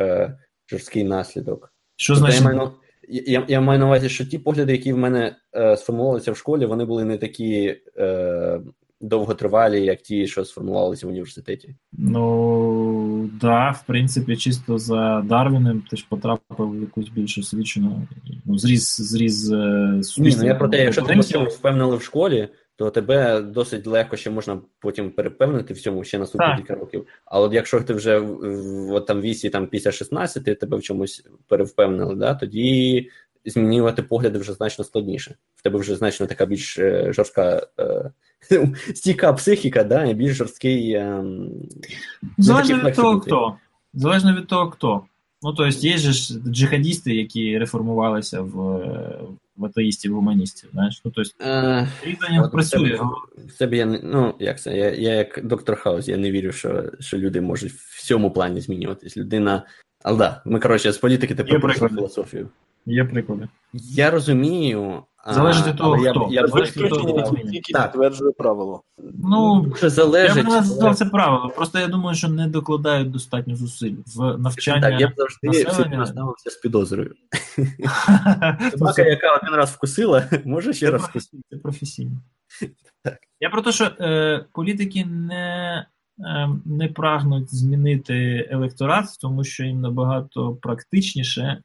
жорсткий 0.71 1.05
наслідок. 1.05 1.73
Що 1.97 2.15
Тобто, 2.15 2.31
значить? 2.31 2.43
я, 2.43 2.55
маю, 2.55 2.71
я, 3.09 3.45
я 3.49 3.61
маю 3.61 3.81
на 3.81 3.87
увазі, 3.87 4.09
що 4.09 4.27
ті 4.27 4.39
погляди, 4.39 4.73
які 4.73 4.93
в 4.93 4.99
мене 4.99 5.37
сформувалися 5.77 6.33
в 6.33 6.37
школі, 6.37 6.67
вони 6.67 6.85
були 6.85 7.05
не 7.05 7.19
такі 7.19 7.77
е, 7.99 8.61
довготривалі, 9.01 9.85
як 9.85 10.03
ті, 10.03 10.27
що 10.27 10.45
сформувалися 10.45 11.07
в 11.07 11.11
університеті. 11.11 11.75
Ну 11.93 13.31
да, 13.41 13.71
в 13.71 13.87
принципі, 13.87 14.37
чисто 14.37 14.79
за 14.79 15.21
Дарвіним 15.21 15.83
ти 15.91 15.97
ж 15.97 16.07
потрапив 16.09 16.71
в 16.71 16.81
якусь 16.81 17.09
більш 17.09 17.39
освічену, 17.39 18.07
ну, 18.45 18.59
зріз, 18.59 18.97
зріз 19.01 19.53
е, 19.53 20.01
Ні, 20.19 20.35
ну 20.39 20.47
я 20.47 20.55
про 20.55 20.69
те, 20.69 20.85
якщо 20.85 21.03
в 21.03 21.25
цьому 21.25 21.47
впевнили 21.47 21.97
в 21.97 22.03
школі, 22.03 22.49
то 22.77 22.91
тебе 22.91 23.41
досить 23.41 23.87
легко 23.87 24.17
ще 24.17 24.31
можна 24.31 24.61
потім 24.81 25.11
перепевнити 25.11 25.75
в 25.75 25.81
цьому 25.81 26.05
ще 26.05 26.19
наступні 26.19 26.57
кілька 26.57 26.75
років. 26.75 27.07
А 27.25 27.41
от 27.41 27.53
якщо 27.53 27.81
ти 27.81 27.95
вже 27.95 28.19
в, 28.19 28.95
в 28.95 29.01
там 29.01 29.21
вісі 29.21 29.51
там 29.51 29.67
після 29.67 29.93
16 29.93 30.59
тебе 30.59 30.77
в 30.77 30.83
чомусь 30.83 31.27
перевпевнили, 31.49 32.15
да, 32.15 32.35
тоді 32.35 33.11
змінювати 33.45 34.03
погляди 34.03 34.39
вже 34.39 34.53
значно 34.53 34.85
складніше. 34.85 35.35
В 35.55 35.63
тебе 35.63 35.79
вже 35.79 35.97
значно 35.97 36.27
така 36.27 36.47
більш 36.47 36.79
е, 36.79 37.13
жорстка 37.13 37.67
е, 37.81 38.11
стійка 38.95 39.33
психіка, 39.33 39.85
да, 39.85 40.05
і 40.05 40.15
більш 40.15 40.37
жорсткий. 40.37 40.93
Е, 40.93 41.25
Залежно 42.39 42.77
від 42.77 42.95
того, 42.95 43.21
хто. 43.21 43.57
Залежно 43.95 44.37
від 44.37 44.47
того, 44.47 44.71
хто. 44.71 45.03
Ну, 45.43 45.53
тобто, 45.53 45.67
є 45.67 45.99
ж 45.99 46.35
джихадісти, 46.47 47.15
які 47.15 47.59
реформувалися 47.59 48.41
в, 48.41 48.55
в 49.57 49.65
атеїстів, 49.65 50.15
гуманістів. 50.15 50.71
Знаєш? 50.73 51.03
Ну, 51.05 51.13
е, 51.41 51.89
різання 52.03 52.49
працює. 52.49 53.01
себе- 53.59 53.77
я 53.77 53.87
ну 53.87 54.35
як 54.39 54.61
це? 54.61 54.77
Я, 54.77 54.91
я 54.91 55.15
як 55.15 55.41
доктор 55.45 55.77
Хаус, 55.77 56.09
я 56.09 56.17
не 56.17 56.31
вірю, 56.31 56.53
що, 56.53 56.93
що 57.01 57.19
люди 57.19 57.41
можуть 57.41 57.73
в 57.73 58.07
цьому 58.07 58.31
плані 58.31 58.61
змінюватись. 58.61 59.17
Людина. 59.17 59.63
Але 60.03 60.19
да, 60.19 60.43
ми 60.45 60.61
коротше 60.61 60.93
з 60.93 60.99
політики 60.99 61.35
тепер 61.35 61.61
пройшли 61.61 61.89
філософію. 61.89 62.49
Є 62.87 63.05
приклади. 63.05 63.49
Я 63.73 64.11
розумію. 64.11 65.03
а, 65.17 65.35
Залежить 65.35 65.67
від 65.67 65.77
того, 65.77 66.05
я, 66.05 66.11
хто. 66.11 66.29
Я, 66.31 66.43
б 66.43 66.49
Залежить 66.49 66.77
від 66.77 66.89
того. 66.91 67.37
Тільки 67.37 67.73
Так. 67.73 67.93
підтверджує 67.93 68.33
правило. 68.33 68.83
Ну, 69.25 69.61
дуже 69.61 70.03
я 70.03 70.35
б 70.35 70.37
не 70.37 70.43
назвав 70.43 70.97
це 70.97 71.05
правило. 71.05 71.49
Просто 71.57 71.79
я 71.79 71.87
думаю, 71.87 72.17
що 72.17 72.29
не 72.29 72.49
докладають 72.49 73.11
достатньо 73.11 73.57
зусиль 73.57 73.95
в 74.17 74.39
навчання. 74.39 74.91
Так, 74.91 75.01
я 75.01 75.09
б 75.09 75.13
завжди 75.17 75.65
населення. 75.69 76.07
ставився 76.07 76.51
з 76.51 76.57
підозрою. 76.57 77.15
Це 77.57 78.71
Собака, 78.79 79.03
яка 79.03 79.37
один 79.43 79.55
раз 79.55 79.71
вкусила, 79.71 80.25
може 80.45 80.73
ще 80.73 80.91
раз 80.91 81.03
вкусити. 81.03 81.43
Це 81.51 81.57
професійно. 81.57 82.17
Так. 83.03 83.19
Я 83.41 83.51
про 83.51 83.63
те, 83.63 83.73
що 83.73 83.85
е, 83.85 84.45
політики 84.53 85.05
не, 85.05 85.87
не 86.65 86.89
прагнуть 86.89 87.55
змінити 87.55 88.49
електорат, 88.51 89.05
тому 89.21 89.45
що 89.45 89.65
їм 89.65 89.81
набагато 89.81 90.55
практичніше 90.63 91.63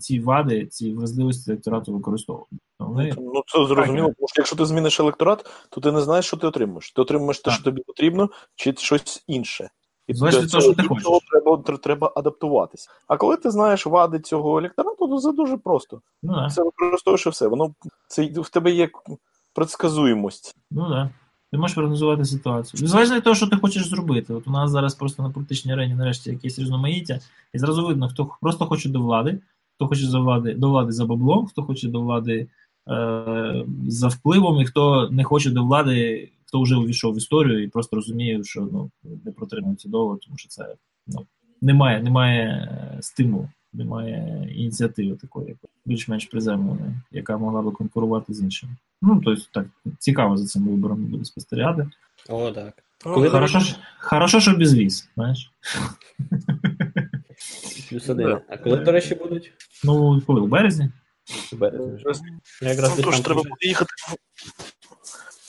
ці 0.00 0.20
вади, 0.20 0.66
ці 0.66 0.94
вразливості 0.94 1.50
електорату 1.50 1.92
використовувати. 1.92 2.56
Вони, 2.78 3.14
Ну 3.18 3.42
це 3.46 3.66
зрозуміло, 3.66 4.12
тому 4.16 4.28
що 4.28 4.40
якщо 4.40 4.56
ти 4.56 4.66
зміниш 4.66 5.00
електорат, 5.00 5.50
то 5.70 5.80
ти 5.80 5.92
не 5.92 6.00
знаєш, 6.00 6.26
що 6.26 6.36
ти 6.36 6.46
отримаєш. 6.46 6.92
Ти 6.92 7.02
отримаєш 7.02 7.40
те, 7.40 7.50
що 7.50 7.64
тобі 7.64 7.82
потрібно, 7.86 8.30
чи 8.54 8.74
щось 8.78 9.24
інше. 9.26 9.70
І 10.06 10.14
до 10.14 10.26
від 10.26 10.50
того, 10.50 10.62
що 10.62 10.74
ти 10.74 10.82
хочеш. 10.82 11.06
Треба, 11.30 11.78
треба 11.78 12.12
адаптуватися. 12.16 12.90
А 13.08 13.16
коли 13.16 13.36
ти 13.36 13.50
знаєш 13.50 13.86
вади 13.86 14.20
цього 14.20 14.58
електорату, 14.58 15.08
то 15.08 15.18
це 15.18 15.32
дуже 15.32 15.56
просто. 15.56 16.00
ну 16.22 16.34
да, 16.34 16.48
Це 16.48 16.62
використовуєш 16.62 17.26
і 17.26 17.30
все. 17.30 17.46
Воно 17.48 17.74
це 18.08 18.24
в 18.24 18.48
тебе 18.48 18.70
є 18.70 18.88
предсказуємость. 19.54 20.56
ну 20.70 20.88
да. 20.88 21.10
Ти 21.52 21.58
можеш 21.58 21.74
прогнозувати 21.74 22.24
ситуацію. 22.24 22.88
Залежно 22.88 23.16
від 23.16 23.24
того, 23.24 23.36
що 23.36 23.46
ти 23.46 23.56
хочеш 23.56 23.86
зробити. 23.86 24.34
От 24.34 24.48
у 24.48 24.50
нас 24.50 24.70
зараз 24.70 24.94
просто 24.94 25.22
на 25.22 25.30
політичній 25.30 25.72
арені 25.72 25.94
нарешті 25.94 26.30
якесь 26.30 26.58
різноманіття, 26.58 27.20
і 27.54 27.58
зразу 27.58 27.86
видно, 27.86 28.08
хто 28.08 28.30
просто 28.40 28.66
хоче 28.66 28.88
до 28.88 29.00
влади, 29.00 29.38
хто 29.74 29.88
хоче 29.88 30.06
за 30.06 30.18
влади, 30.18 30.54
до 30.54 30.70
влади 30.70 30.92
за 30.92 31.06
баблом, 31.06 31.46
хто 31.46 31.62
хоче 31.62 31.88
до 31.88 32.00
влади 32.00 32.48
е, 32.88 33.64
за 33.88 34.08
впливом, 34.08 34.60
і 34.60 34.64
хто 34.64 35.08
не 35.10 35.24
хоче 35.24 35.50
до 35.50 35.64
влади, 35.64 36.28
хто 36.46 36.62
вже 36.62 36.76
увійшов 36.76 37.14
в 37.14 37.16
історію 37.16 37.62
і 37.62 37.68
просто 37.68 37.96
розуміє, 37.96 38.44
що 38.44 38.68
ну, 38.72 38.90
не 39.24 39.32
протримується 39.32 39.88
довго, 39.88 40.18
тому 40.26 40.36
що 40.36 40.48
це 40.48 40.74
ну, 41.06 41.26
немає, 41.60 42.02
немає 42.02 42.42
е, 42.42 43.02
стимулу, 43.02 43.48
немає 43.72 44.48
ініціативи 44.56 45.16
такої, 45.16 45.48
як 45.48 45.56
більш-менш 45.84 46.24
приземленої, 46.26 46.90
яка 47.12 47.36
могла 47.38 47.62
би 47.62 47.70
конкурувати 47.70 48.34
з 48.34 48.40
іншими. 48.40 48.72
Ну, 49.02 49.20
тобто, 49.24 49.42
так, 49.52 49.66
цікаво 49.98 50.36
за 50.36 50.46
цим 50.46 50.68
вибором 50.68 51.04
буде 51.04 51.24
спостерігати. 51.24 51.88
О, 52.28 52.50
так. 52.50 52.82
Ну, 53.06 53.14
Коли 53.14 53.28
Хорошо, 53.30 53.60
ж- 53.60 53.76
хорошо, 53.98 54.40
що 54.40 54.56
без 54.56 54.74
віз, 54.74 55.08
знаєш. 55.14 55.50
Плюс 57.90 58.08
один. 58.08 58.38
А 58.48 58.56
коли, 58.56 58.76
до 58.76 58.92
речі, 58.92 59.14
будуть? 59.14 59.52
Ну, 59.84 60.22
коли 60.26 60.40
у 60.40 60.46
березні. 60.46 60.90
В 61.52 61.56
березні 61.56 61.92
вже. 61.94 62.20
Якраз 62.62 62.98
Ну, 62.98 63.04
тож 63.04 63.20
треба 63.20 63.40
вже- 63.40 63.50
буде 63.50 63.66
їхати. 63.66 63.90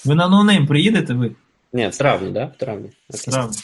Ви 0.05 0.15
на 0.15 0.27
NoName 0.29 0.67
приїдете 0.67 1.13
ви? 1.13 1.31
Ні, 1.73 1.87
в 1.87 1.97
травні, 1.97 2.25
так? 2.25 2.33
Да? 2.33 2.45
В 2.45 2.57
травні. 2.57 2.89
Окей. 3.09 3.21
Травні. 3.33 3.57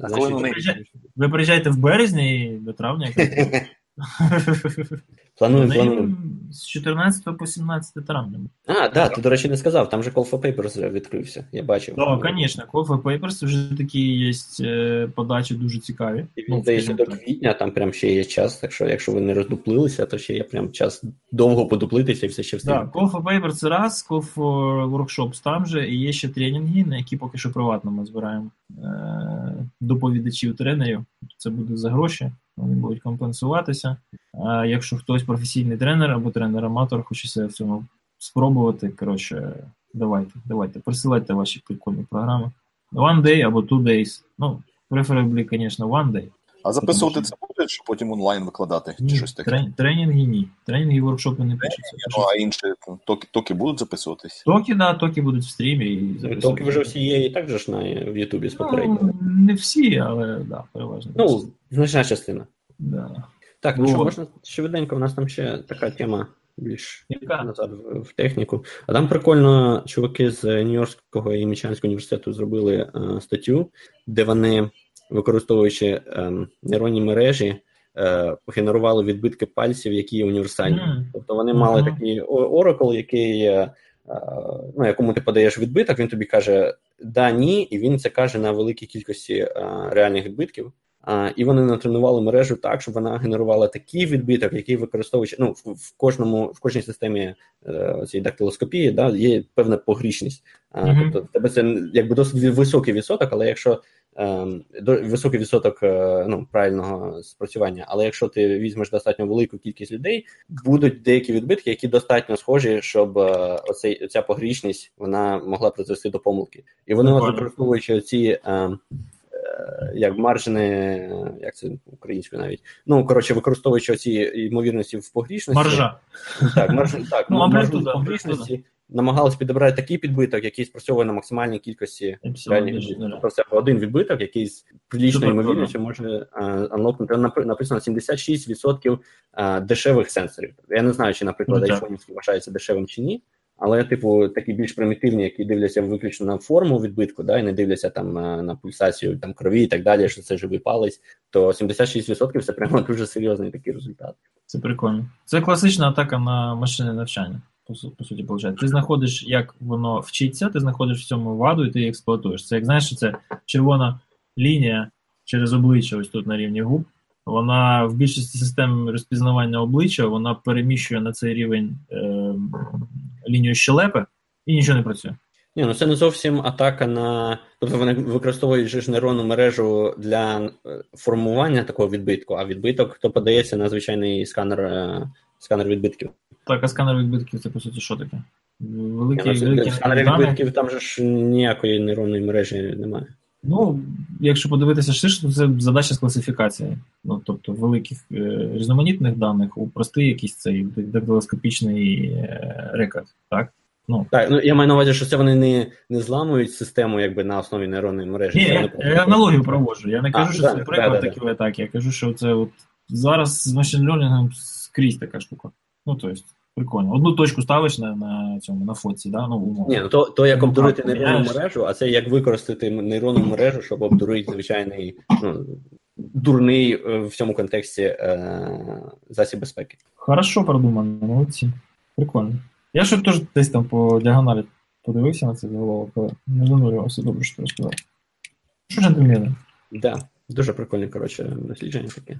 А 0.00 0.08
Значить, 0.08 0.18
коли 0.18 0.30
на 0.30 0.40
неї? 0.40 0.86
Ви 1.16 1.28
приїжджаєте 1.28 1.70
в 1.70 1.76
березні 1.76 2.44
і 2.46 2.58
до 2.58 2.72
травня. 2.72 3.08
Плануємо, 5.38 5.72
плануємо. 5.72 6.16
З 6.50 6.66
14 6.66 7.38
по 7.38 7.46
17 7.46 8.06
травня. 8.06 8.38
А, 8.66 8.88
да, 8.88 9.08
ти, 9.08 9.20
до 9.20 9.30
речі, 9.30 9.48
не 9.48 9.56
сказав, 9.56 9.88
там 9.88 10.02
же 10.02 10.10
Call 10.10 10.30
for 10.30 10.40
Papers 10.40 10.90
відкрився, 10.90 11.44
я 11.52 11.62
бачив. 11.62 11.96
Так, 11.96 12.34
звісно, 12.38 12.64
Call 12.72 12.86
for 12.86 13.02
Papers 13.02 13.44
вже 13.44 13.76
такі 13.76 14.00
є 14.00 14.32
е, 14.60 15.08
подачі 15.14 15.54
дуже 15.54 15.80
цікаві. 15.80 16.26
І 16.36 16.40
він 16.40 16.46
Ну, 16.48 16.62
здається 16.62 16.92
до 16.92 17.04
квітня, 17.06 17.54
там 17.54 17.70
прям 17.70 17.92
ще 17.92 18.12
є 18.12 18.24
час, 18.24 18.56
так 18.56 18.72
що 18.72 18.84
якщо 18.84 19.12
ви 19.12 19.20
не 19.20 19.34
роздуплилися, 19.34 20.06
то 20.06 20.18
ще 20.18 20.34
є 20.34 20.44
прям 20.44 20.72
час 20.72 21.04
довго 21.32 21.66
подуплитися 21.66 22.26
і 22.26 22.28
все 22.28 22.42
ще 22.42 22.56
встигнути. 22.56 22.98
Call 22.98 23.10
for 23.10 23.22
Papers 23.22 23.52
це 23.52 23.68
раз, 23.68 24.06
Call 24.10 24.34
for 24.34 24.90
Workshops 24.90 25.42
там 25.44 25.66
же, 25.66 25.88
і 25.88 25.96
є 25.96 26.12
ще 26.12 26.28
тренінги, 26.28 26.84
на 26.84 26.96
які 26.96 27.16
поки 27.16 27.38
що 27.38 27.52
приватно 27.52 27.90
ми 27.90 28.06
збираємо 28.06 28.50
е- 28.70 29.66
доповідачів 29.80 30.56
тренерів. 30.56 31.04
Це 31.36 31.50
буде 31.50 31.76
за 31.76 31.90
гроші, 31.90 32.30
вони 32.56 32.74
будуть 32.74 33.02
компенсуватися. 33.02 33.96
А 34.44 34.66
якщо 34.66 34.96
хтось 34.96 35.22
професійний 35.22 35.76
тренер 35.76 36.10
або 36.10 36.30
тренер-аматор 36.30 37.02
хоче 37.02 37.28
себе 37.28 37.46
в 37.46 37.52
цьому 37.52 37.84
спробувати, 38.18 38.88
коротше, 38.88 39.54
давайте, 39.94 40.32
давайте, 40.44 40.80
присилайте 40.80 41.34
ваші 41.34 41.62
прикольні 41.66 42.06
програми. 42.10 42.50
One 42.92 43.22
day 43.22 43.40
або 43.40 43.60
two 43.60 43.82
days. 43.82 44.22
Ну, 44.38 44.62
preferably, 44.90 45.48
звісно, 45.50 45.86
one 45.88 46.10
day. 46.12 46.24
А 46.64 46.72
записувати 46.72 47.14
Тому 47.14 47.26
це 47.26 47.36
буде, 47.40 47.68
щоб 47.68 47.86
потім 47.86 48.12
онлайн 48.12 48.44
викладати, 48.44 48.96
чи 49.10 49.16
щось 49.16 49.32
таке. 49.32 49.50
трен- 49.50 49.72
тренінги 49.72 50.22
ні. 50.22 50.48
Тренінги 50.66 50.96
і 50.96 51.00
воркшопи 51.00 51.44
не 51.44 51.56
пишуться. 51.56 51.96
Ну, 52.18 52.24
а 52.24 52.34
інші 52.34 52.60
токи, 53.06 53.28
токи 53.30 53.54
будуть 53.54 53.78
записуватись. 53.78 54.42
Токи, 54.46 54.74
да, 54.74 54.94
токи 54.94 55.22
будуть 55.22 55.44
в 55.44 55.48
стрімі 55.50 55.84
і 55.86 56.18
записувати. 56.18 56.64
Вже 56.64 56.80
всі 56.80 57.04
є 57.04 57.24
і 57.26 57.30
так 57.30 57.48
же 57.48 57.58
ж 57.58 57.70
на 57.70 57.78
в 58.12 58.16
Ютубі 58.16 58.48
з 58.48 58.54
попереднього. 58.54 59.00
Ну, 59.02 59.14
не 59.22 59.54
всі, 59.54 59.96
але 59.98 60.38
да, 60.38 60.64
переважно. 60.72 61.12
Ну, 61.14 61.44
значна 61.72 62.04
частина. 62.04 62.46
да. 62.78 63.24
Так, 63.60 63.78
ну 63.78 63.88
що, 63.88 63.96
можна 63.96 64.26
швиденько, 64.42 64.96
у 64.96 64.98
нас 64.98 65.14
там 65.14 65.28
ще 65.28 65.58
така 65.68 65.90
тема 65.90 66.26
більш 66.56 67.06
Яка? 67.08 67.44
назад 67.44 67.70
в, 67.72 68.00
в 68.00 68.12
техніку. 68.12 68.64
А 68.86 68.92
там 68.92 69.08
прикольно 69.08 69.82
чуваки 69.86 70.30
з 70.30 70.44
Нью-Йоркського 70.44 71.34
і 71.34 71.46
Мічанського 71.46 71.88
університету 71.88 72.32
зробили 72.32 72.76
е, 72.76 73.20
статтю, 73.20 73.70
де 74.06 74.24
вони, 74.24 74.70
використовуючи 75.10 75.86
е, 75.86 76.32
нейронні 76.62 77.00
мережі, 77.00 77.56
е, 77.96 78.36
генерували 78.56 79.04
відбитки 79.04 79.46
пальців, 79.46 79.92
які 79.92 80.16
є 80.16 80.24
універсальні. 80.24 80.76
Мгм. 80.76 81.06
Тобто 81.12 81.34
вони 81.34 81.54
мали 81.54 81.82
такий 81.82 82.20
о- 82.20 82.62
Oracle, 82.62 82.94
який, 82.94 83.42
е, 83.42 83.70
ну, 84.76 84.86
якому 84.86 85.12
ти 85.12 85.20
подаєш 85.20 85.58
відбиток, 85.58 85.98
він 85.98 86.08
тобі 86.08 86.24
каже 86.24 86.74
да, 87.00 87.30
ні, 87.30 87.62
і 87.62 87.78
він 87.78 87.98
це 87.98 88.10
каже 88.10 88.38
на 88.38 88.52
великій 88.52 88.86
кількості 88.86 89.34
е, 89.34 89.88
реальних 89.90 90.24
відбитків. 90.24 90.72
А, 91.02 91.30
і 91.36 91.44
вони 91.44 91.62
натренували 91.62 92.20
мережу 92.20 92.56
так, 92.56 92.82
щоб 92.82 92.94
вона 92.94 93.18
генерувала 93.18 93.68
такий 93.68 94.06
відбиток, 94.06 94.52
який 94.52 94.76
використовуючи 94.76 95.36
ну, 95.38 95.52
в, 95.52 95.72
в 95.72 95.96
кожному 95.96 96.46
в 96.46 96.60
кожній 96.60 96.82
системі 96.82 97.34
е, 97.66 98.04
цієї 98.08 98.24
дактилоскопії, 98.24 98.90
да, 98.90 99.08
є 99.08 99.44
певна 99.54 99.76
погрішність. 99.76 100.44
А, 100.70 100.86
Мгм. 100.86 101.10
Тобто 101.12 101.28
в 101.28 101.32
тебе 101.32 101.48
це 101.48 101.76
якби 101.94 102.14
досить 102.14 102.42
високий 102.42 102.94
відсоток, 102.94 103.28
але 103.32 103.46
якщо 103.46 103.82
е, 104.16 104.46
до, 104.82 105.02
високий 105.02 105.40
відсоток 105.40 105.82
е, 105.82 106.24
ну, 106.28 106.46
правильного 106.52 107.22
спрацювання, 107.22 107.84
але 107.88 108.04
якщо 108.04 108.28
ти 108.28 108.58
візьмеш 108.58 108.90
достатньо 108.90 109.26
велику 109.26 109.58
кількість 109.58 109.92
людей, 109.92 110.26
будуть 110.48 111.02
деякі 111.02 111.32
відбитки, 111.32 111.70
які 111.70 111.88
достатньо 111.88 112.36
схожі, 112.36 112.82
щоб 112.82 113.18
е, 113.18 113.58
оцей, 113.68 114.06
ця 114.06 114.22
погрішність 114.22 114.92
вона 114.98 115.38
могла 115.38 115.70
призвести 115.70 116.10
до 116.10 116.18
помилки. 116.18 116.64
І 116.86 116.94
вони 116.94 117.12
використовуючи 117.12 118.00
ці. 118.00 118.38
Е, 118.46 118.70
як 119.94 120.18
маржини, 120.18 120.66
як 121.40 121.56
це 121.56 121.68
українською 121.86 122.42
навіть. 122.42 122.62
Ну, 122.86 123.06
коротше, 123.06 123.34
використовуючи 123.34 123.96
ці 123.96 124.10
ймовірності 124.34 124.96
в 124.96 125.08
погрішності. 125.08 125.56
Маржа. 125.56 125.98
Так, 126.54 126.70
марж, 126.70 126.92
так, 127.10 127.26
Ну, 127.30 127.38
ну, 127.38 127.48
маржу 127.48 127.80
в 127.80 127.84
погрішності 127.84 128.64
намагалися 128.92 129.38
підібрати 129.38 129.76
такий 129.76 129.98
підбиток, 129.98 130.44
який 130.44 130.64
спрацьовує 130.64 131.06
на 131.06 131.12
максимальній 131.12 131.58
кількості 131.58 132.18
реальних 132.50 132.84
це 133.32 133.44
один 133.50 133.78
відбиток, 133.78 134.20
який 134.20 134.46
з 134.46 134.64
прилічною 134.88 135.32
ймовірністю 135.32 135.80
може 135.80 136.26
е, 136.36 136.42
анлокнути. 136.70 137.16
Написано 137.16 137.80
76% 137.80 138.98
е, 139.34 139.60
дешевих 139.60 140.10
сенсорів. 140.10 140.54
Я 140.68 140.82
не 140.82 140.92
знаю, 140.92 141.14
чи, 141.14 141.24
наприклад, 141.24 141.60
Дуже. 141.60 141.72
айфонівський 141.72 142.14
вважається 142.14 142.50
дешевим 142.50 142.86
чи 142.86 143.02
ні. 143.02 143.22
Але, 143.64 143.84
типу, 143.84 144.28
такі 144.28 144.52
більш 144.52 144.72
примітивні, 144.72 145.22
які 145.22 145.44
дивляться 145.44 145.82
виключно 145.82 146.26
на 146.26 146.38
форму 146.38 146.78
відбитку, 146.78 147.22
да, 147.22 147.38
і 147.38 147.42
не 147.42 147.52
дивляться 147.52 147.90
там 147.90 148.12
на, 148.12 148.42
на 148.42 148.56
пульсацію 148.56 149.18
там, 149.18 149.32
крові 149.32 149.62
і 149.62 149.66
так 149.66 149.82
далі, 149.82 150.08
що 150.08 150.22
це 150.22 150.36
живий 150.36 150.58
палець, 150.58 151.00
то 151.30 151.46
76% 151.48 152.42
це 152.42 152.52
прямо 152.52 152.80
дуже 152.88 153.06
серйозний 153.06 153.50
такий 153.50 153.72
результат. 153.72 154.14
Це 154.46 154.58
прикольно. 154.58 155.04
Це 155.24 155.40
класична 155.40 155.88
атака 155.88 156.18
на 156.18 156.54
машини 156.54 156.92
навчання. 156.92 157.40
По, 157.66 157.74
су- 157.74 157.90
по 157.90 158.04
суті, 158.04 158.22
виходить. 158.22 158.58
Ти 158.58 158.68
знаходиш, 158.68 159.24
як 159.26 159.54
воно 159.60 160.00
вчиться, 160.00 160.48
ти 160.48 160.60
знаходиш 160.60 161.02
в 161.02 161.06
цьому 161.06 161.36
ваду 161.36 161.64
і 161.64 161.70
ти 161.70 161.78
її 161.78 161.88
експлуатуєш. 161.88 162.46
Це 162.46 162.54
як 162.54 162.64
знаєш, 162.64 162.86
що 162.86 162.96
це 162.96 163.14
червона 163.46 164.00
лінія 164.38 164.90
через 165.24 165.52
обличчя, 165.52 165.96
ось 165.96 166.08
тут 166.08 166.26
на 166.26 166.36
рівні 166.36 166.62
губ. 166.62 166.84
Вона 167.26 167.84
в 167.84 167.94
більшості 167.94 168.38
систем 168.38 168.88
розпізнавання 168.88 169.60
обличчя 169.60 170.06
вона 170.06 170.34
переміщує 170.34 171.00
на 171.00 171.12
цей 171.12 171.34
рівень 171.34 171.76
е, 171.92 172.34
лінію 173.28 173.54
щелепи 173.54 174.04
і 174.46 174.54
нічого 174.54 174.78
не 174.78 174.84
працює. 174.84 175.14
Ні, 175.56 175.64
ну 175.64 175.74
це 175.74 175.86
не 175.86 175.96
зовсім 175.96 176.40
атака 176.40 176.86
на. 176.86 177.38
Тобто 177.60 177.78
вони 177.78 177.92
використовують 177.92 178.68
ж 178.68 178.90
нейронну 178.90 179.24
мережу 179.24 179.94
для 179.98 180.40
е, 180.40 180.50
формування 180.94 181.62
такого 181.62 181.88
відбитку, 181.88 182.34
а 182.34 182.44
відбиток 182.44 182.98
то 182.98 183.10
подається 183.10 183.56
на 183.56 183.68
звичайний 183.68 184.26
сканер, 184.26 184.60
е, 184.60 185.08
сканер 185.38 185.66
відбитків. 185.66 186.10
Так, 186.46 186.64
а 186.64 186.68
сканер 186.68 186.96
відбитків 186.96 187.40
це 187.40 187.50
по 187.50 187.60
суті 187.60 187.80
що 187.80 187.96
таке? 187.96 188.22
Великі, 188.60 189.28
Ні, 189.28 189.40
ну, 189.40 189.50
великі 189.50 189.70
в 189.70 189.74
сканері 189.74 190.04
відбитків 190.04 190.52
там 190.52 190.70
же 190.70 190.80
ж 190.80 191.02
ніякої 191.02 191.80
нейронної 191.80 192.22
мережі 192.22 192.74
немає. 192.78 193.06
Ну, 193.44 193.80
якщо 194.20 194.48
подивитися 194.48 194.92
ширше, 194.92 195.22
то 195.22 195.32
це 195.32 195.48
задача 195.58 195.94
з 195.94 195.98
класифікації. 195.98 196.78
Ну, 197.04 197.22
тобто 197.24 197.52
великих 197.52 197.98
е, 198.12 198.50
різноманітних 198.54 199.16
даних 199.16 199.58
у 199.58 199.68
простий 199.68 200.08
якийсь 200.08 200.36
цей 200.36 200.62
дактилоскопічний 200.76 202.04
е, 202.04 202.70
рекорд, 202.74 203.06
так? 203.30 203.52
Ну, 203.88 204.06
Так, 204.10 204.30
ну 204.30 204.40
я 204.40 204.54
маю 204.54 204.68
на 204.68 204.74
увазі, 204.74 204.94
що 204.94 205.06
це 205.06 205.16
вони 205.16 205.34
не, 205.34 205.66
не 205.90 206.00
зламують 206.00 206.52
систему 206.52 207.00
якби 207.00 207.24
на 207.24 207.38
основі 207.38 207.68
нейронної 207.68 208.10
мережі. 208.10 208.38
ні, 208.38 208.44
я, 208.44 208.72
я 208.78 209.04
аналогію 209.04 209.42
проводжу. 209.42 209.90
Я 209.90 210.02
не 210.02 210.12
кажу, 210.12 210.30
А, 210.30 210.32
що 210.32 210.42
да, 210.42 210.54
це 210.54 210.64
приклад 210.64 210.92
да, 210.92 211.00
да. 211.00 211.10
такої 211.10 211.32
атаки. 211.32 211.62
Я 211.62 211.68
кажу, 211.68 211.92
що 211.92 212.12
це 212.12 212.32
от 212.32 212.50
зараз 212.88 213.42
з 213.42 213.52
машин 213.52 213.90
лернінгом 213.90 214.30
скрізь 214.34 214.96
така 214.96 215.20
штука. 215.20 215.50
Ну, 215.86 215.94
тобто, 215.94 216.22
прикольно. 216.54 216.94
Одну 216.94 217.12
точку 217.12 217.42
ставиш 217.42 217.78
на, 217.78 217.96
на 217.96 218.40
цьому 218.40 218.64
на 218.64 218.74
фоці, 218.74 219.10
да? 219.10 219.26
ну, 219.28 219.36
умовно. 219.36 219.74
Ні, 219.74 219.80
ну 219.80 219.88
то, 219.88 220.04
то 220.04 220.26
як 220.26 220.42
Ну, 220.42 220.48
обдурити 220.48 220.84
нейронну 220.84 221.24
мережу, 221.24 221.66
а 221.66 221.74
це 221.74 221.88
як 221.88 222.08
використати 222.08 222.70
нейронну 222.70 223.26
мережу, 223.26 223.62
щоб 223.62 223.82
обдурити 223.82 224.32
звичайний 224.32 224.96
ну, 225.22 225.46
дурний 225.96 226.72
е, 226.72 227.00
в 227.00 227.10
цьому 227.10 227.34
контексті 227.34 227.82
е, 227.82 228.82
засіб 229.10 229.40
безпеки. 229.40 229.78
Хорошо 229.94 230.44
продумано, 230.44 231.06
молодці. 231.06 231.50
Прикольно. 231.96 232.34
Я 232.74 232.84
ще 232.84 232.98
теж 232.98 233.20
десь 233.34 233.48
там 233.48 233.64
по 233.64 234.00
діагоналі 234.00 234.44
подивився 234.82 235.26
на 235.26 235.34
цей 235.34 235.50
заголовок, 235.50 235.90
але 235.96 236.10
не 236.26 236.46
занурювався, 236.46 237.02
добре, 237.02 237.24
що 237.24 237.36
ти 237.36 237.42
розказав. 237.42 237.72
Що 238.68 238.80
джентльмени? 238.80 239.34
Да, 239.72 240.02
дуже 240.28 240.52
прикольне, 240.52 240.88
коротше, 240.88 241.24
дослідження 241.24 241.88
таке. 241.94 242.18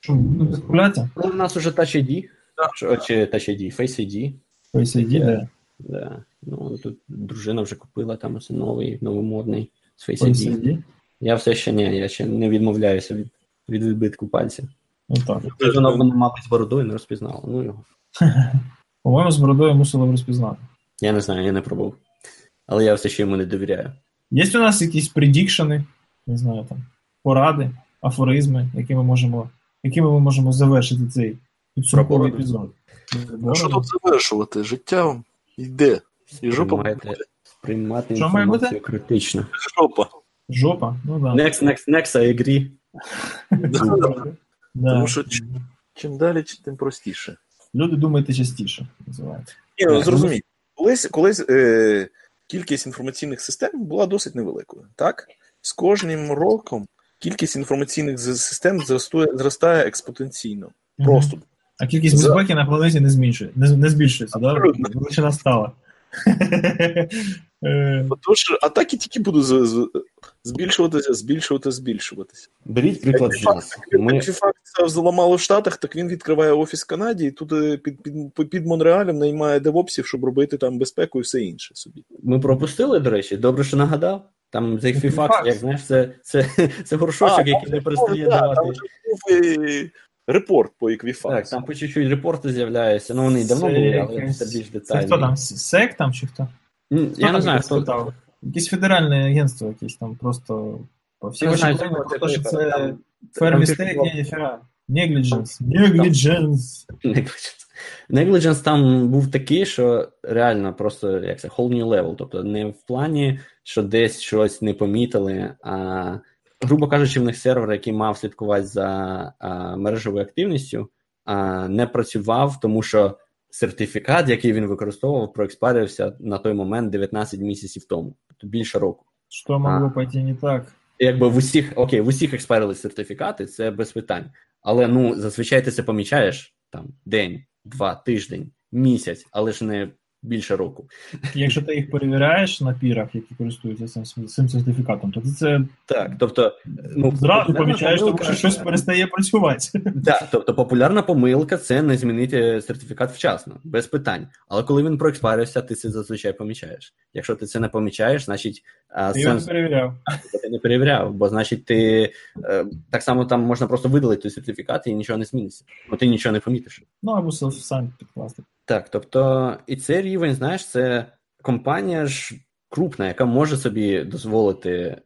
Що, 0.00 0.12
ну, 0.14 0.56
куляття? 0.66 1.08
Ну, 1.16 1.30
у 1.30 1.34
нас 1.34 1.56
уже 1.56 1.70
Touch 1.70 1.96
ID, 1.96 2.28
Що- 2.74 2.96
чи 2.96 3.24
Touch 3.24 3.50
ID, 3.50 3.80
Face 3.80 4.00
ID. 4.00 4.32
Face 4.74 4.96
ID, 4.96 5.24
де? 5.24 5.48
Да. 5.78 6.24
Ну, 6.42 6.78
тут 6.78 6.98
дружина 7.08 7.62
вже 7.62 7.76
купила 7.76 8.16
там 8.16 8.34
ось 8.34 8.50
новий, 8.50 8.98
новомодний 9.00 9.70
з 9.96 10.08
Face 10.08 10.22
Face 10.22 10.34
ID. 10.34 10.62
ID? 10.62 10.82
Я 11.20 11.34
все 11.34 11.54
ще 11.54 11.72
ні, 11.72 11.96
я 11.96 12.08
ще 12.08 12.26
не 12.26 12.48
відмовляюся 12.48 13.14
від, 13.14 13.28
від 13.68 13.84
відбитку 13.84 14.28
пальця. 14.28 14.62
Ну 15.08 15.16
так. 15.26 15.42
Дружина 15.60 15.90
в 15.90 15.96
мене, 15.96 16.14
мабуть, 16.14 16.44
з 16.44 16.48
бородою 16.48 16.84
не 16.84 16.92
розпізнала. 16.92 17.42
Ну 17.46 17.62
його. 17.64 17.84
По-моєму, 19.02 19.30
з 19.30 19.38
бородою 19.38 19.74
мусили 19.74 20.06
б 20.06 20.10
розпізнати. 20.10 20.58
Я 21.00 21.12
не 21.12 21.20
знаю, 21.20 21.44
я 21.44 21.52
не 21.52 21.60
пробував. 21.60 21.94
Але 22.66 22.84
я 22.84 22.94
все 22.94 23.08
ще 23.08 23.22
йому 23.22 23.36
не 23.36 23.46
довіряю. 23.46 23.92
Є 24.30 24.50
у 24.54 24.58
нас 24.58 24.82
якісь 24.82 25.08
предікшени, 25.08 25.84
не 26.26 26.36
знаю, 26.36 26.66
там, 26.68 26.84
поради, 27.22 27.70
афоризми, 28.00 28.68
які 28.74 28.94
ми 28.94 29.02
можемо, 29.02 29.50
якими 29.82 30.10
ми 30.10 30.20
можемо 30.20 30.52
завершити 30.52 31.06
цей 31.06 31.38
підсумковий 31.76 32.32
епізод. 32.32 32.70
Ну, 33.38 33.54
що 33.54 33.68
тут 33.68 33.84
завершувати? 33.86 34.64
Життя 34.64 35.22
йде. 35.56 36.00
І 36.40 36.50
жопа 36.50 36.76
буде. 36.76 37.16
сприймати 37.44 38.16
Що 38.16 38.24
інформацію 38.24 38.80
критично. 38.80 39.46
Жопа. 39.78 40.08
Жопа, 40.48 40.96
ну 41.04 41.18
да. 41.18 41.34
Next, 41.34 41.62
next, 41.62 41.88
next, 41.88 42.16
I 42.16 42.40
agree. 42.40 42.70
Да. 44.74 44.90
Тому 44.90 45.06
що 45.06 45.24
чим 45.94 46.18
далі, 46.18 46.44
тим 46.64 46.76
простіше. 46.76 47.36
Люди 47.74 47.96
думайте 47.96 48.34
частіше, 48.34 48.86
називається. 49.06 49.54
Ні, 49.78 49.86
ну 49.86 50.02
Так. 50.02 50.42
Колись, 50.74 51.06
колись 51.06 51.44
е, 51.48 52.08
кількість 52.46 52.86
інформаційних 52.86 53.40
систем 53.40 53.70
була 53.84 54.06
досить 54.06 54.34
невеликою. 54.34 54.86
Так? 54.96 55.28
З 55.60 55.72
кожним 55.72 56.32
роком 56.32 56.86
кількість 57.18 57.56
інформаційних 57.56 58.20
систем 58.20 58.80
зростає, 58.80 59.36
зростає 59.36 59.84
експотенційно. 59.86 60.70
Просто. 60.98 61.38
А 61.78 61.86
кількість 61.86 62.16
За- 62.16 62.28
безпеки 62.34 62.54
на 62.54 62.66
планеті 62.66 63.00
не 63.00 63.10
зменшує, 63.10 63.50
не, 63.56 63.76
не 63.76 63.88
збільшується, 63.88 64.38
да? 64.38 64.62
Величина 64.94 65.32
стала. 65.32 65.72
Е, 67.64 68.06
Тож 68.20 68.38
атаки 68.62 68.96
тільки 68.96 69.20
будуть 69.20 69.44
з- 69.44 69.66
з- 69.66 69.88
збільшуватися, 70.44 71.14
збільшуватися, 71.14 71.76
збільшуватися. 71.76 72.48
Беріть 72.64 73.02
приклад 73.02 73.32
з 73.32 73.42
нас. 73.44 73.78
Ми, 73.92 74.20
Фіфакт 74.20 74.58
зламали 74.86 75.36
в 75.36 75.40
Штатах, 75.40 75.76
так 75.76 75.96
він 75.96 76.08
відкриває 76.08 76.52
офіс 76.52 76.84
в 76.84 76.86
Канаді, 76.86 77.24
і 77.24 77.30
тут 77.30 77.52
е, 77.52 77.76
під, 77.76 78.02
під, 78.02 78.50
під 78.50 78.66
Монреалем 78.66 79.18
наймає 79.18 79.60
девопсів, 79.60 80.06
щоб 80.06 80.24
робити 80.24 80.56
там 80.56 80.78
безпеку 80.78 81.18
і 81.18 81.22
все 81.22 81.40
інше 81.42 81.74
собі. 81.74 82.04
ми 82.22 82.40
пропустили, 82.40 83.00
до 83.00 83.10
речі, 83.10 83.36
добре, 83.36 83.64
що 83.64 83.76
нагадав. 83.76 84.28
Там 84.50 84.80
цей 84.80 84.94
фіфакс, 84.94 85.46
як 85.46 85.56
знаєш, 85.56 85.84
це, 85.84 86.10
це, 86.22 86.46
це 86.84 86.96
горшочок, 86.96 87.38
А, 87.38 87.48
який 87.48 87.70
не 87.70 87.80
перестає 87.80 88.24
Да, 88.24 88.40
давати. 88.40 88.78
Там 90.26 90.34
репорт 90.34 90.72
по 90.78 90.90
Equifax. 90.90 91.22
Так, 91.22 91.48
там 91.48 91.64
по 91.64 91.74
чуть-чуть 91.74 92.08
репорти 92.10 92.52
з'являються. 92.52 93.14
Ну, 93.14 93.22
вони 93.22 93.40
і 93.40 93.44
давно 93.44 93.66
були, 93.68 94.06
але 94.10 94.32
це 94.32 94.44
більш 94.58 94.66
Це 94.66 94.72
детально. 94.72 95.06
хто 95.06 95.18
там? 95.18 95.36
SEC 95.36 95.94
там 95.94 96.12
чи 96.12 96.26
хто? 96.26 96.48
М, 96.92 97.12
Я 97.16 97.32
не 97.32 97.40
знаю, 97.40 97.60
хто. 97.60 97.76
спитав. 97.76 98.12
Якесь 98.42 98.68
федеральне 98.68 99.24
агентство, 99.26 99.68
якесь 99.68 99.96
там 99.96 100.16
просто 100.16 100.78
по 101.20 101.28
всі 101.28 101.44
Я 101.44 101.54
знаю, 101.56 101.74
України 101.74 101.96
це 102.10 102.18
про 102.18 102.28
те, 102.28 102.34
що 102.34 102.42
це 102.42 102.70
там- 102.70 102.98
fair 103.40 103.58
mistake, 103.58 103.88
типу- 103.88 104.04
ні, 104.04 104.14
ніфіга. 104.14 104.58
Negligence. 104.88 105.62
Negligence. 105.62 106.86
Negligence. 107.04 107.56
Negligence 108.10 108.62
там 108.64 109.08
був 109.08 109.30
такий, 109.30 109.66
що 109.66 110.08
реально 110.22 110.74
просто 110.74 111.18
як 111.18 111.40
це, 111.40 111.48
whole 111.48 111.68
new 111.74 111.84
level. 111.86 112.14
Тобто 112.18 112.44
не 112.44 112.66
в 112.66 112.74
плані, 112.86 113.40
що 113.62 113.82
десь 113.82 114.20
щось 114.20 114.62
не 114.62 114.74
помітили, 114.74 115.54
а 115.64 116.14
грубо 116.60 116.88
кажучи, 116.88 117.20
в 117.20 117.24
них 117.24 117.36
сервер, 117.36 117.72
який 117.72 117.92
мав 117.92 118.18
слідкувати 118.18 118.66
за 118.66 118.86
а, 119.38 119.76
мережевою 119.76 120.24
активністю, 120.24 120.88
а, 121.24 121.68
не 121.68 121.86
працював, 121.86 122.60
тому 122.60 122.82
що 122.82 123.18
сертифікат, 123.50 124.28
який 124.28 124.52
він 124.52 124.66
використовував, 124.66 125.32
проекспарився 125.32 126.16
на 126.20 126.38
той 126.38 126.54
момент 126.54 126.90
19 126.90 127.40
місяців 127.40 127.84
тому, 127.88 128.16
тобто 128.28 128.46
більше 128.46 128.78
року. 128.78 129.04
Що 129.28 129.58
могло 129.58 129.90
пойти 129.90 130.22
не 130.22 130.34
так? 130.34 130.72
Якби 130.98 131.28
в 131.28 131.36
усіх, 131.36 131.72
окей, 131.76 132.00
в 132.00 132.06
усіх 132.06 132.34
експарили 132.34 132.74
сертифікати, 132.74 133.46
це 133.46 133.70
без 133.70 133.92
питань. 133.92 134.30
Але 134.62 134.88
ну 134.88 135.14
зазвичай 135.14 135.64
ти 135.64 135.70
це 135.70 135.82
помічаєш 135.82 136.56
там 136.70 136.88
день, 137.04 137.44
два, 137.64 137.94
тиждень, 137.94 138.50
місяць, 138.72 139.26
але 139.32 139.52
ж 139.52 139.64
не 139.64 139.88
більше 140.26 140.56
року. 140.56 140.84
Якщо 141.34 141.62
ти 141.62 141.74
їх 141.74 141.90
перевіряєш 141.90 142.60
на 142.60 142.72
пірах, 142.72 143.14
які 143.14 143.34
користуються 143.34 144.02
цим, 144.02 144.26
цим 144.26 144.48
сертифікатом, 144.48 145.12
то 145.12 145.20
ти 145.20 145.28
це 145.28 145.60
Так, 145.86 146.12
тобто, 146.18 146.52
ну 146.96 147.16
зразу 147.16 147.54
помічаєш, 147.54 148.00
тому 148.00 148.12
помилка- 148.12 148.24
що 148.24 148.34
щось 148.34 148.56
перестає 148.56 149.06
працювати. 149.06 149.80
Так, 150.04 150.28
тобто 150.30 150.54
популярна 150.54 151.02
помилка 151.02 151.56
це 151.56 151.82
не 151.82 151.96
змінити 151.96 152.62
сертифікат 152.62 153.12
вчасно, 153.12 153.56
без 153.64 153.86
питань. 153.86 154.26
Але 154.48 154.62
коли 154.62 154.82
він 154.82 154.98
проекспарився, 154.98 155.62
ти 155.62 155.74
це 155.74 155.90
зазвичай 155.90 156.32
помічаєш. 156.32 156.94
Якщо 157.14 157.34
ти 157.34 157.46
це 157.46 157.60
не 157.60 157.68
помічаєш, 157.68 158.24
значить 158.24 158.62
а, 158.88 159.12
Ти 159.12 159.20
його 159.20 159.32
сенс 159.32 159.46
не 159.46 159.52
перевіряв. 159.52 159.94
ти 160.42 160.50
не 160.50 160.58
перевіряв, 160.58 161.14
бо 161.14 161.28
значить 161.28 161.64
ти 161.64 162.12
е, 162.44 162.66
так 162.90 163.02
само 163.02 163.24
там 163.24 163.40
можна 163.40 163.66
просто 163.66 163.88
видалити 163.88 164.22
той 164.22 164.30
сертифікат 164.30 164.86
і 164.86 164.94
нічого 164.94 165.18
не 165.18 165.24
зміниться, 165.24 165.64
бо 165.90 165.96
ти 165.96 166.06
нічого 166.06 166.32
не 166.32 166.40
помітиш. 166.40 166.82
Ну 167.02 167.12
або 167.12 167.32
сам 167.32 167.92
підкласти. 167.98 168.42
Так, 168.66 168.88
тобто, 168.88 169.52
і 169.66 169.76
цей 169.76 170.02
рівень, 170.02 170.34
знаєш, 170.34 170.66
це 170.66 171.06
компанія 171.42 172.06
ж 172.06 172.34
крупна, 172.68 173.06
яка 173.06 173.24
може 173.24 173.56
собі 173.56 174.04
дозволити 174.04 174.70
е, 174.70 175.00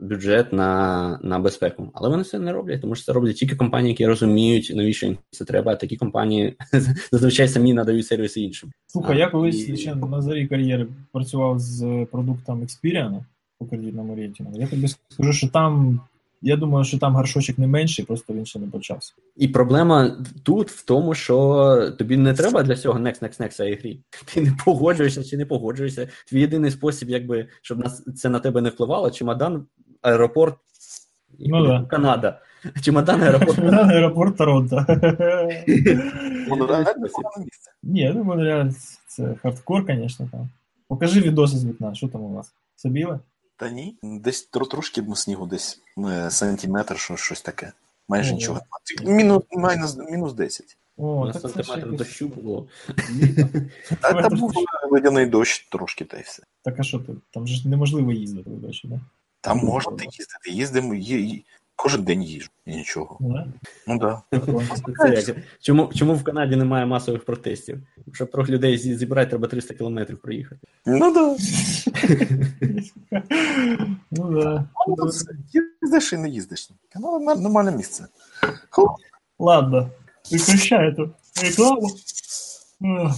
бюджет 0.00 0.52
на 0.52 1.20
на 1.22 1.38
безпеку. 1.38 1.90
Але 1.94 2.08
вони 2.08 2.24
це 2.24 2.38
не 2.38 2.52
роблять, 2.52 2.80
тому 2.80 2.94
що 2.94 3.04
це 3.04 3.12
роблять 3.12 3.36
тільки 3.36 3.56
компанії, 3.56 3.90
які 3.90 4.06
розуміють, 4.06 4.72
навіщо 4.74 5.06
їм 5.06 5.18
це 5.30 5.44
треба. 5.44 5.72
а 5.72 5.76
Такі 5.76 5.96
компанії 5.96 6.56
зазвичай 7.12 7.48
самі 7.48 7.72
надають 7.74 8.06
сервіси 8.06 8.40
іншим. 8.40 8.70
Слухай, 8.86 9.18
я 9.18 9.28
колись 9.28 9.68
і... 9.68 9.76
ще 9.76 9.94
на 9.94 10.22
зарі 10.22 10.46
кар'єри 10.46 10.86
працював 11.12 11.58
з 11.58 12.06
продуктом 12.10 12.62
Experian 12.62 13.24
по 13.58 13.66
кредитному 13.66 14.16
рейтингу. 14.16 14.52
Я 14.56 14.66
тобі 14.66 14.88
скажу, 15.08 15.32
що 15.32 15.48
там 15.48 16.00
я 16.46 16.56
думаю, 16.56 16.84
що 16.84 16.98
там 16.98 17.16
гаршочок 17.16 17.58
не 17.58 17.66
менший, 17.66 18.04
просто 18.04 18.34
він 18.34 18.46
ще 18.46 18.58
не 18.58 18.66
почався. 18.66 19.14
І 19.36 19.48
проблема 19.48 20.16
тут 20.42 20.70
в 20.70 20.84
тому, 20.84 21.14
що 21.14 21.90
тобі 21.98 22.16
не 22.16 22.34
треба 22.34 22.62
для 22.62 22.76
цього 22.76 22.98
next, 22.98 23.22
next, 23.22 23.42
next 23.42 23.56
цієї 23.56 23.76
грі. 23.76 24.00
Ти 24.34 24.40
не 24.40 24.52
погоджуєшся 24.64 25.24
чи 25.24 25.36
не 25.36 25.46
погоджуєшся. 25.46 26.08
Твій 26.28 26.40
єдиний 26.40 26.70
спосіб, 26.70 27.10
якби 27.10 27.48
щоб 27.62 27.78
нас 27.78 28.04
це 28.16 28.28
на 28.28 28.40
тебе 28.40 28.60
не 28.60 28.68
впливало, 28.68 29.10
чемодан, 29.10 29.66
аеропорт 30.02 30.56
ну, 31.38 31.66
да. 31.66 31.82
Канада. 31.90 32.40
Чемодан, 32.82 33.22
аеропорт. 33.22 33.54
Чемодан, 33.54 33.90
аеропорт 33.96 34.36
Торонто. 34.36 34.86
Ні, 37.82 38.00
я 38.00 38.12
думаю, 38.12 38.74
це 39.06 39.34
хардкор, 39.42 39.84
звісно. 39.88 40.28
там. 40.32 40.48
Покажи 40.88 41.20
відоси 41.20 41.56
з 41.56 41.66
вікна, 41.66 41.94
що 41.94 42.08
там 42.08 42.22
у 42.22 42.34
вас? 42.34 42.52
Все 42.76 42.88
біле? 42.88 43.18
Та 43.56 43.70
ні, 43.70 43.96
десь 44.02 44.42
трошки 44.42 45.04
снігу, 45.14 45.46
десь 45.46 45.80
е, 45.98 46.30
сантиметр, 46.30 46.98
що, 46.98 47.16
щось 47.16 47.42
таке. 47.42 47.72
Майже 48.08 48.32
О, 48.32 48.34
нічого. 48.34 48.60
Мінус, 49.04 49.42
мінус, 49.52 49.96
мінус 49.96 50.32
10. 50.32 50.76
О, 50.96 51.32
так 51.32 51.42
сантиметр 51.42 51.92
дощу 51.92 52.28
було. 52.28 52.68
А 54.00 54.22
там 54.22 54.38
був 54.38 54.52
ледяний 54.90 55.26
дощ 55.26 55.68
трошки, 55.70 56.04
та 56.04 56.18
й 56.18 56.22
все. 56.22 56.42
Так 56.62 56.74
а 56.78 56.82
що 56.82 56.98
ти? 56.98 57.12
Там 57.30 57.46
же 57.46 57.54
ж 57.54 57.68
неможливо 57.68 58.12
їздити 58.12 58.50
в 58.50 58.60
дощі, 58.60 58.88
да? 58.88 59.00
Там 59.40 59.58
можна 59.58 59.92
їздити. 59.92 60.50
Їздимо, 60.50 60.94
кожен 61.76 62.02
день 62.02 62.22
їжджу. 62.22 62.50
І 62.66 62.76
нічого. 62.76 63.18
Ну, 63.86 63.98
да? 63.98 64.22
Ну. 64.32 64.62
Це 64.98 65.08
як? 65.08 65.36
Чому, 65.60 65.90
чому 65.94 66.14
в 66.14 66.24
Канаді 66.24 66.56
немає 66.56 66.86
масових 66.86 67.24
протестів? 67.24 67.78
Щоб 68.12 68.30
трохи 68.30 68.52
людей 68.52 68.78
зібрати, 68.78 69.30
треба 69.30 69.48
300 69.48 69.74
кілометрів 69.74 70.18
проїхати. 70.18 70.60
Ну 70.86 71.14
так. 71.14 71.38
Ну 74.10 74.40
да. 74.42 74.68
Ну, 74.86 75.10
їздиш 75.82 76.12
і 76.12 76.16
не 76.16 76.28
їздиш. 76.28 76.70
Ну, 76.96 77.18
нормальне 77.20 77.72
місце. 77.72 78.06
Ладно, 79.38 79.90
прекращай 80.30 80.90
эту 80.90 81.10
рекламу. 81.42 81.88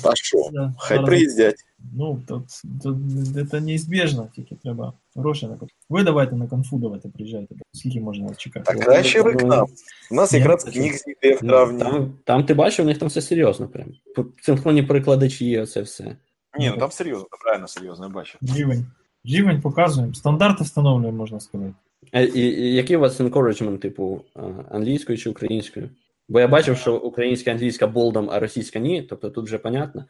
Та 0.02 0.14
що? 0.14 0.50
Хай 0.78 1.04
приїздять. 1.04 1.64
Ну, 1.92 2.22
тут, 2.28 2.44
тут 2.82 3.50
це 3.50 3.60
неізбіжно, 3.60 4.28
тільки 4.34 4.54
треба 4.54 4.92
гроші 5.16 5.46
на. 5.46 5.58
Ви 5.88 6.04
давайте 6.04 6.36
на 6.36 6.46
конфу 6.46 6.78
давайте 6.78 7.08
приїжджайте. 7.08 7.54
Скільки 7.72 8.00
можна 8.00 8.26
вас 8.26 8.36
чекати? 8.36 8.74
Так 8.74 8.84
краще 8.84 9.22
ви 9.22 9.34
к 9.34 9.46
нам. 9.46 9.66
У 10.10 10.14
нас 10.14 10.32
якраз 10.32 10.64
книг 10.64 10.92
зійде 10.92 11.34
в 11.34 11.38
травні. 11.38 11.78
Там, 11.78 12.12
там 12.24 12.44
ти 12.44 12.54
бачив, 12.54 12.84
у 12.84 12.88
них 12.88 12.98
там 12.98 13.08
все 13.08 13.20
серйозно. 13.20 13.68
Прям. 13.68 13.86
Синхронні 14.42 14.82
перекладачі, 14.82 15.58
оце 15.58 15.82
все. 15.82 16.16
Ні, 16.58 16.70
ну 16.70 16.76
там 16.76 16.90
серйозно, 16.90 17.26
правильно 17.42 17.68
серйозно, 17.68 18.06
я 18.06 18.12
бачу. 18.12 18.38
Рівень. 18.56 18.86
Рівень 19.24 19.60
показуємо. 19.60 20.14
Стандарти 20.14 20.64
встановлюємо, 20.64 21.18
можна 21.18 21.40
сказати. 21.40 21.74
А, 22.12 22.20
і, 22.20 22.40
і 22.40 22.74
який 22.74 22.96
у 22.96 23.00
вас 23.00 23.20
encouragement, 23.20 23.78
типу, 23.78 24.20
англійською 24.70 25.18
чи 25.18 25.30
українською? 25.30 25.90
Бо 26.28 26.40
я 26.40 26.48
бачив, 26.48 26.76
що 26.76 26.96
українська 26.96 27.50
англійська 27.50 27.86
болдом, 27.86 28.28
а 28.30 28.38
російська 28.38 28.78
ні, 28.78 29.02
тобто 29.02 29.30
тут 29.30 29.44
вже 29.44 29.58
понятно. 29.58 30.04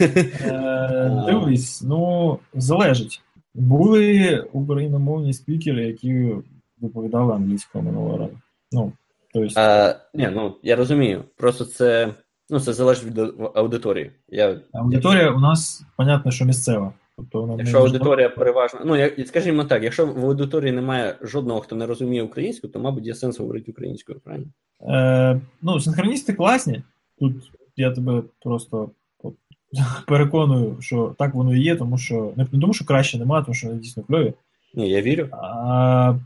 Е, 0.00 1.22
дивись, 1.26 1.82
ну, 1.82 2.38
залежить. 2.54 3.22
Були 3.54 4.40
україномовні 4.52 5.32
спікери, 5.32 5.86
які 5.86 6.34
доповідали 6.78 7.34
англійською 7.34 7.84
минулого 7.84 8.18
разу. 8.18 8.38
Ну, 8.72 8.92
тобто, 9.32 9.60
А, 9.60 9.94
ні, 10.14 10.28
ну 10.34 10.56
я 10.62 10.76
розумію. 10.76 11.24
Просто 11.36 11.64
це, 11.64 12.14
ну, 12.50 12.60
це 12.60 12.72
залежить 12.72 13.04
від 13.04 13.18
аудиторії. 13.54 14.12
Я, 14.28 14.60
аудиторія 14.72 15.30
у 15.30 15.40
нас, 15.40 15.84
понятно, 15.96 16.30
що 16.30 16.44
місцева. 16.44 16.92
Тобто 17.16 17.40
вона 17.40 17.54
якщо 17.58 17.78
аудиторія 17.78 18.28
переважно. 18.28 18.80
Ну, 18.84 18.96
я, 18.96 19.26
скажімо 19.26 19.64
так, 19.64 19.82
якщо 19.82 20.06
в 20.06 20.26
аудиторії 20.26 20.72
немає 20.72 21.18
жодного, 21.20 21.60
хто 21.60 21.76
не 21.76 21.86
розуміє 21.86 22.22
українську, 22.22 22.68
то, 22.68 22.80
мабуть, 22.80 23.06
є 23.06 23.14
сенс 23.14 23.38
говорити 23.38 23.70
українською, 23.70 24.20
правильно? 24.24 24.46
Е, 24.80 25.40
ну, 25.62 25.80
синхроністи 25.80 26.32
класні. 26.32 26.82
Тут 27.18 27.52
я 27.76 27.90
тебе 27.90 28.22
просто 28.40 28.90
переконую, 30.06 30.76
що 30.80 31.14
так 31.18 31.34
воно 31.34 31.56
і 31.56 31.60
є, 31.60 31.76
тому 31.76 31.98
що 31.98 32.32
не 32.36 32.44
тому, 32.44 32.72
що 32.72 32.84
краще 32.84 33.18
немає, 33.18 33.44
тому 33.44 33.54
що 33.54 33.68
вони 33.68 33.80
дійсно 33.80 34.02
кльові. 34.02 34.34
Ні, 34.74 34.90
я 34.90 35.02
вірю. 35.02 35.28
А, 35.32 36.18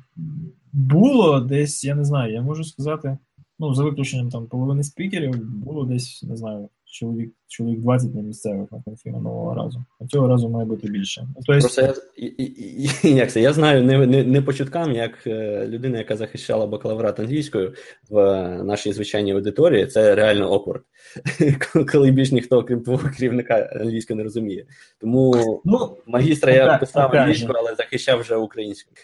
було 0.72 1.40
десь, 1.40 1.84
я 1.84 1.94
не 1.94 2.04
знаю, 2.04 2.32
я 2.32 2.42
можу 2.42 2.64
сказати, 2.64 3.18
ну, 3.58 3.74
за 3.74 3.84
виключенням 3.84 4.30
там 4.30 4.46
половини 4.46 4.82
спікерів, 4.82 5.44
було 5.44 5.84
десь, 5.84 6.22
не 6.22 6.36
знаю, 6.36 6.68
чоловік, 6.90 7.32
чоловік 7.48 7.80
20 7.80 8.14
на 8.14 8.22
місцевих 8.22 8.72
на 8.72 8.82
конфі 8.82 9.10
минулого 9.10 9.54
разу. 9.54 9.84
А 10.00 10.06
цього 10.06 10.28
разу 10.28 10.48
має 10.48 10.66
бути 10.66 10.88
більше. 10.88 11.26
Ну, 11.36 11.42
то 11.46 11.60
Просто 11.60 11.82
я, 11.82 11.94
і, 12.16 12.26
і, 13.04 13.14
як 13.14 13.32
це, 13.32 13.40
я 13.40 13.52
знаю 13.52 13.84
не, 13.84 14.06
не, 14.06 14.24
не 14.24 14.42
по 14.42 14.52
чуткам, 14.52 14.92
як 14.92 15.26
е, 15.26 15.66
людина, 15.66 15.98
яка 15.98 16.16
захищала 16.16 16.66
бакалаврат 16.66 17.20
англійською 17.20 17.74
в 18.10 18.18
е, 18.18 18.62
нашій 18.64 18.92
звичайній 18.92 19.32
аудиторії, 19.32 19.86
це 19.86 20.14
реально 20.14 20.50
опорт, 20.52 20.82
коли 21.92 22.10
більш 22.10 22.32
ніхто, 22.32 22.64
крім 22.64 22.80
твого 22.80 23.10
керівника, 23.18 23.70
англійською 23.80 24.16
не 24.16 24.22
розуміє. 24.22 24.66
Тому 25.00 25.60
ну, 25.64 25.96
магістра 26.06 26.52
я 26.52 26.66
опять- 26.66 26.80
писав 26.80 27.08
опять 27.08 27.20
англійською, 27.20 27.58
але 27.58 27.74
захищав 27.74 28.20
вже 28.20 28.36
українською. 28.36 28.96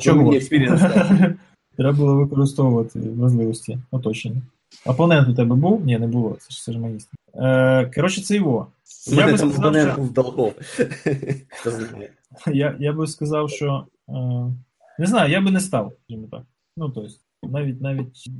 Чому? 0.00 0.34
Треба 1.76 1.98
було 1.98 2.16
використовувати 2.16 2.98
можливості 2.98 3.78
оточення. 3.90 4.42
Опонент 4.86 5.28
у 5.28 5.34
тебе 5.34 5.54
був? 5.54 5.86
Ні, 5.86 5.98
не 5.98 6.06
було. 6.06 6.36
Це 6.40 6.54
ж 6.54 6.64
це 6.64 6.72
ж 6.72 6.78
магістр. 6.78 7.16
Е, 7.34 7.90
коротше, 7.94 8.22
це 8.22 8.36
його. 8.36 8.66
Я 9.06 9.26
би 9.26 9.38
сказав, 9.38 9.74
що-. 9.74 10.54
Я, 12.52 12.76
я 12.80 12.92
би 12.92 13.06
сказав, 13.06 13.50
що 13.50 13.86
е, 14.08 14.12
не 14.98 15.06
знаю, 15.06 15.32
я 15.32 15.40
би 15.40 15.50
не 15.50 15.60
став, 15.60 15.92
скажімо 16.04 16.28
так. 16.30 16.42
Ну, 16.76 16.90
тобто, 16.90 17.10
навіть 17.42 17.80
навіть 17.80 18.30